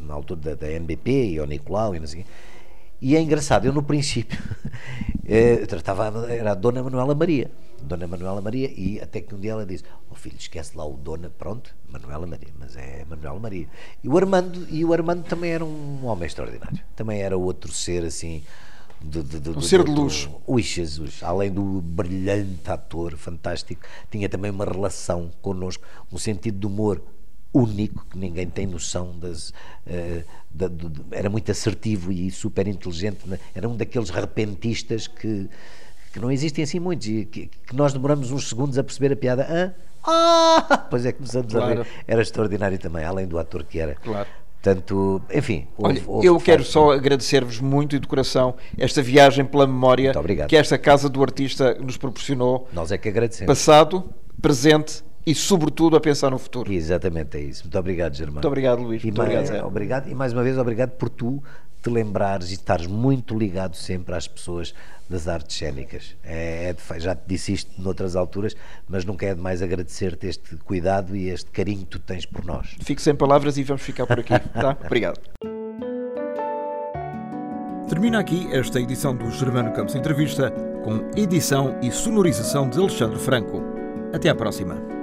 na 0.01 0.15
altura 0.15 0.57
da, 0.57 0.71
NBP 0.71 1.33
e 1.33 1.39
ao 1.39 1.47
Nicolau 1.47 1.95
e 1.95 2.07
sei 2.07 2.25
e 3.03 3.17
é 3.17 3.21
engraçado, 3.21 3.65
eu 3.65 3.73
no 3.73 3.83
princípio 3.83 4.39
eh, 5.27 5.65
tratava, 5.65 6.31
era 6.31 6.53
a 6.53 6.55
Dona 6.55 6.83
Manuela 6.83 7.15
Maria, 7.15 7.51
Dona 7.83 8.07
Manuela 8.07 8.43
Maria, 8.43 8.71
e 8.77 9.01
até 9.01 9.23
que 9.23 9.35
um 9.35 9.41
dia 9.41 9.53
ela 9.53 9.65
disse: 9.65 9.85
Oh 10.11 10.15
filho, 10.15 10.37
esquece 10.39 10.77
lá 10.77 10.85
o 10.85 10.99
Dona, 10.99 11.31
pronto, 11.31 11.75
Manuela 11.89 12.27
Maria, 12.27 12.51
mas 12.59 12.77
é 12.77 13.07
Manuela 13.09 13.39
Maria. 13.39 13.67
E 14.05 14.09
o 14.09 14.19
Armando, 14.19 14.67
e 14.69 14.85
o 14.85 14.93
Armando 14.93 15.25
também 15.25 15.51
era 15.51 15.65
um 15.65 16.05
homem 16.05 16.27
extraordinário, 16.27 16.81
também 16.95 17.23
era 17.23 17.39
outro 17.39 17.73
ser 17.73 18.05
assim 18.05 18.43
um 19.57 19.61
ser 19.61 19.83
de 19.85 19.91
luz. 19.91 20.29
Ui, 20.47 20.63
Jesus, 20.63 21.23
além 21.23 21.51
do 21.51 21.81
brilhante 21.81 22.71
ator, 22.71 23.17
fantástico, 23.17 23.83
tinha 24.11 24.29
também 24.29 24.51
uma 24.51 24.65
relação 24.65 25.31
connosco, 25.41 25.85
um 26.13 26.19
sentido 26.19 26.59
de 26.59 26.67
humor 26.67 27.03
único, 27.53 28.05
que 28.07 28.19
ninguém 28.19 28.49
tem 28.49 28.67
noção 28.67 29.19
das. 29.19 29.51
Uh, 29.87 30.25
de, 30.51 30.69
de, 30.69 31.03
era 31.13 31.31
muito 31.31 31.51
assertivo 31.51 32.13
e 32.13 32.31
super 32.31 32.67
inteligente, 32.69 33.27
né? 33.27 33.39
era 33.55 33.69
um 33.69 33.77
daqueles 33.77 34.11
repentistas 34.11 35.07
que, 35.07 35.49
que 36.13 36.21
não 36.21 36.31
existem 36.31 36.65
assim 36.65 36.79
muitos 36.79 37.07
e 37.07 37.25
que, 37.25 37.47
que 37.47 37.75
nós 37.75 37.93
demoramos 37.93 38.31
uns 38.31 38.49
segundos 38.49 38.79
a 38.79 38.85
perceber 38.85 39.13
a 39.13 39.17
piada. 39.17 39.47
Ah, 39.49 39.73
ah! 40.05 40.87
Pois 40.91 41.05
é, 41.07 41.13
começamos 41.13 41.53
claro. 41.53 41.81
a 41.81 41.83
ver. 41.83 41.87
Era 42.07 42.23
extraordinário 42.23 42.79
também, 42.79 43.05
além 43.05 43.27
do 43.27 43.39
ator 43.39 43.65
que 43.65 43.79
era. 43.79 43.95
Claro. 43.95 44.29
Portanto, 44.63 45.23
enfim. 45.33 45.67
Olha, 45.79 46.03
eu 46.23 46.39
quero 46.39 46.63
só 46.63 46.93
agradecer-vos 46.93 47.61
muito 47.61 47.99
de 47.99 48.07
coração 48.07 48.55
esta 48.77 49.01
viagem 49.01 49.45
pela 49.45 49.67
memória 49.67 50.13
que 50.47 50.55
esta 50.55 50.77
Casa 50.77 51.09
do 51.09 51.23
Artista 51.23 51.75
nos 51.75 51.97
proporcionou. 51.97 52.69
Nós 52.71 52.93
é 52.93 52.99
que 52.99 53.09
agradecemos. 53.09 53.47
Passado, 53.47 54.05
presente 54.41 55.03
e, 55.27 55.35
sobretudo, 55.35 55.97
a 55.97 56.01
pensar 56.01 56.31
no 56.31 56.39
futuro. 56.39 56.71
Exatamente, 56.71 57.39
é 57.39 57.41
isso. 57.41 57.65
Muito 57.65 57.79
obrigado, 57.79 58.15
Germano. 58.15 58.35
Muito 58.35 58.49
obrigado, 58.49 58.83
Luís. 58.83 59.03
E 59.03 59.07
muito 59.07 59.19
mais, 59.19 59.31
obrigado, 59.31 59.67
obrigado. 59.67 60.11
E 60.11 60.15
mais 60.15 60.33
uma 60.35 60.43
vez, 60.43 60.59
obrigado 60.59 60.91
por 60.91 61.09
tu 61.09 61.43
te 61.81 61.91
lembrares 61.91 62.51
e 62.51 62.55
estares 62.55 62.87
muito 62.87 63.39
ligado 63.39 63.77
sempre 63.77 64.15
às 64.15 64.29
pessoas 64.29 64.75
das 65.09 65.27
artes 65.27 65.57
cénicas. 65.57 66.15
É, 66.23 66.69
é 66.69 66.73
de, 66.73 67.01
já 67.01 67.15
te 67.15 67.23
disse 67.27 67.53
isto 67.53 67.71
noutras 67.83 68.15
alturas, 68.15 68.55
mas 68.89 69.05
nunca 69.05 69.27
é 69.27 69.35
demais 69.35 69.61
agradecer-te 69.61 70.29
este 70.29 70.57
cuidado 70.57 71.17
e 71.17 71.29
este 71.29 71.51
carinho 71.51 71.81
que 71.81 71.87
tu 71.87 71.99
tens 71.99 72.25
por 72.25 72.45
nós. 72.45 72.77
Fico 72.81 73.01
sem 73.01 73.15
palavras 73.15 73.59
e 73.59 73.65
vamos 73.65 73.83
ficar 73.83 74.07
por 74.07 74.21
aqui. 74.21 74.39
tá? 74.39 74.77
Obrigado. 74.87 75.21
Termina 77.89 78.21
aqui 78.21 78.49
esta 78.53 78.81
edição 78.81 79.17
do 79.17 79.29
Germano 79.33 79.73
Campos 79.73 79.97
Entrevista, 79.97 80.53
com 80.85 81.11
edição 81.21 81.77
e 81.83 81.91
sonorização 81.91 82.69
de 82.69 82.79
Alexandre 82.79 83.19
Franco. 83.19 83.61
Até 84.15 84.29
à 84.29 84.35
próxima. 84.35 85.00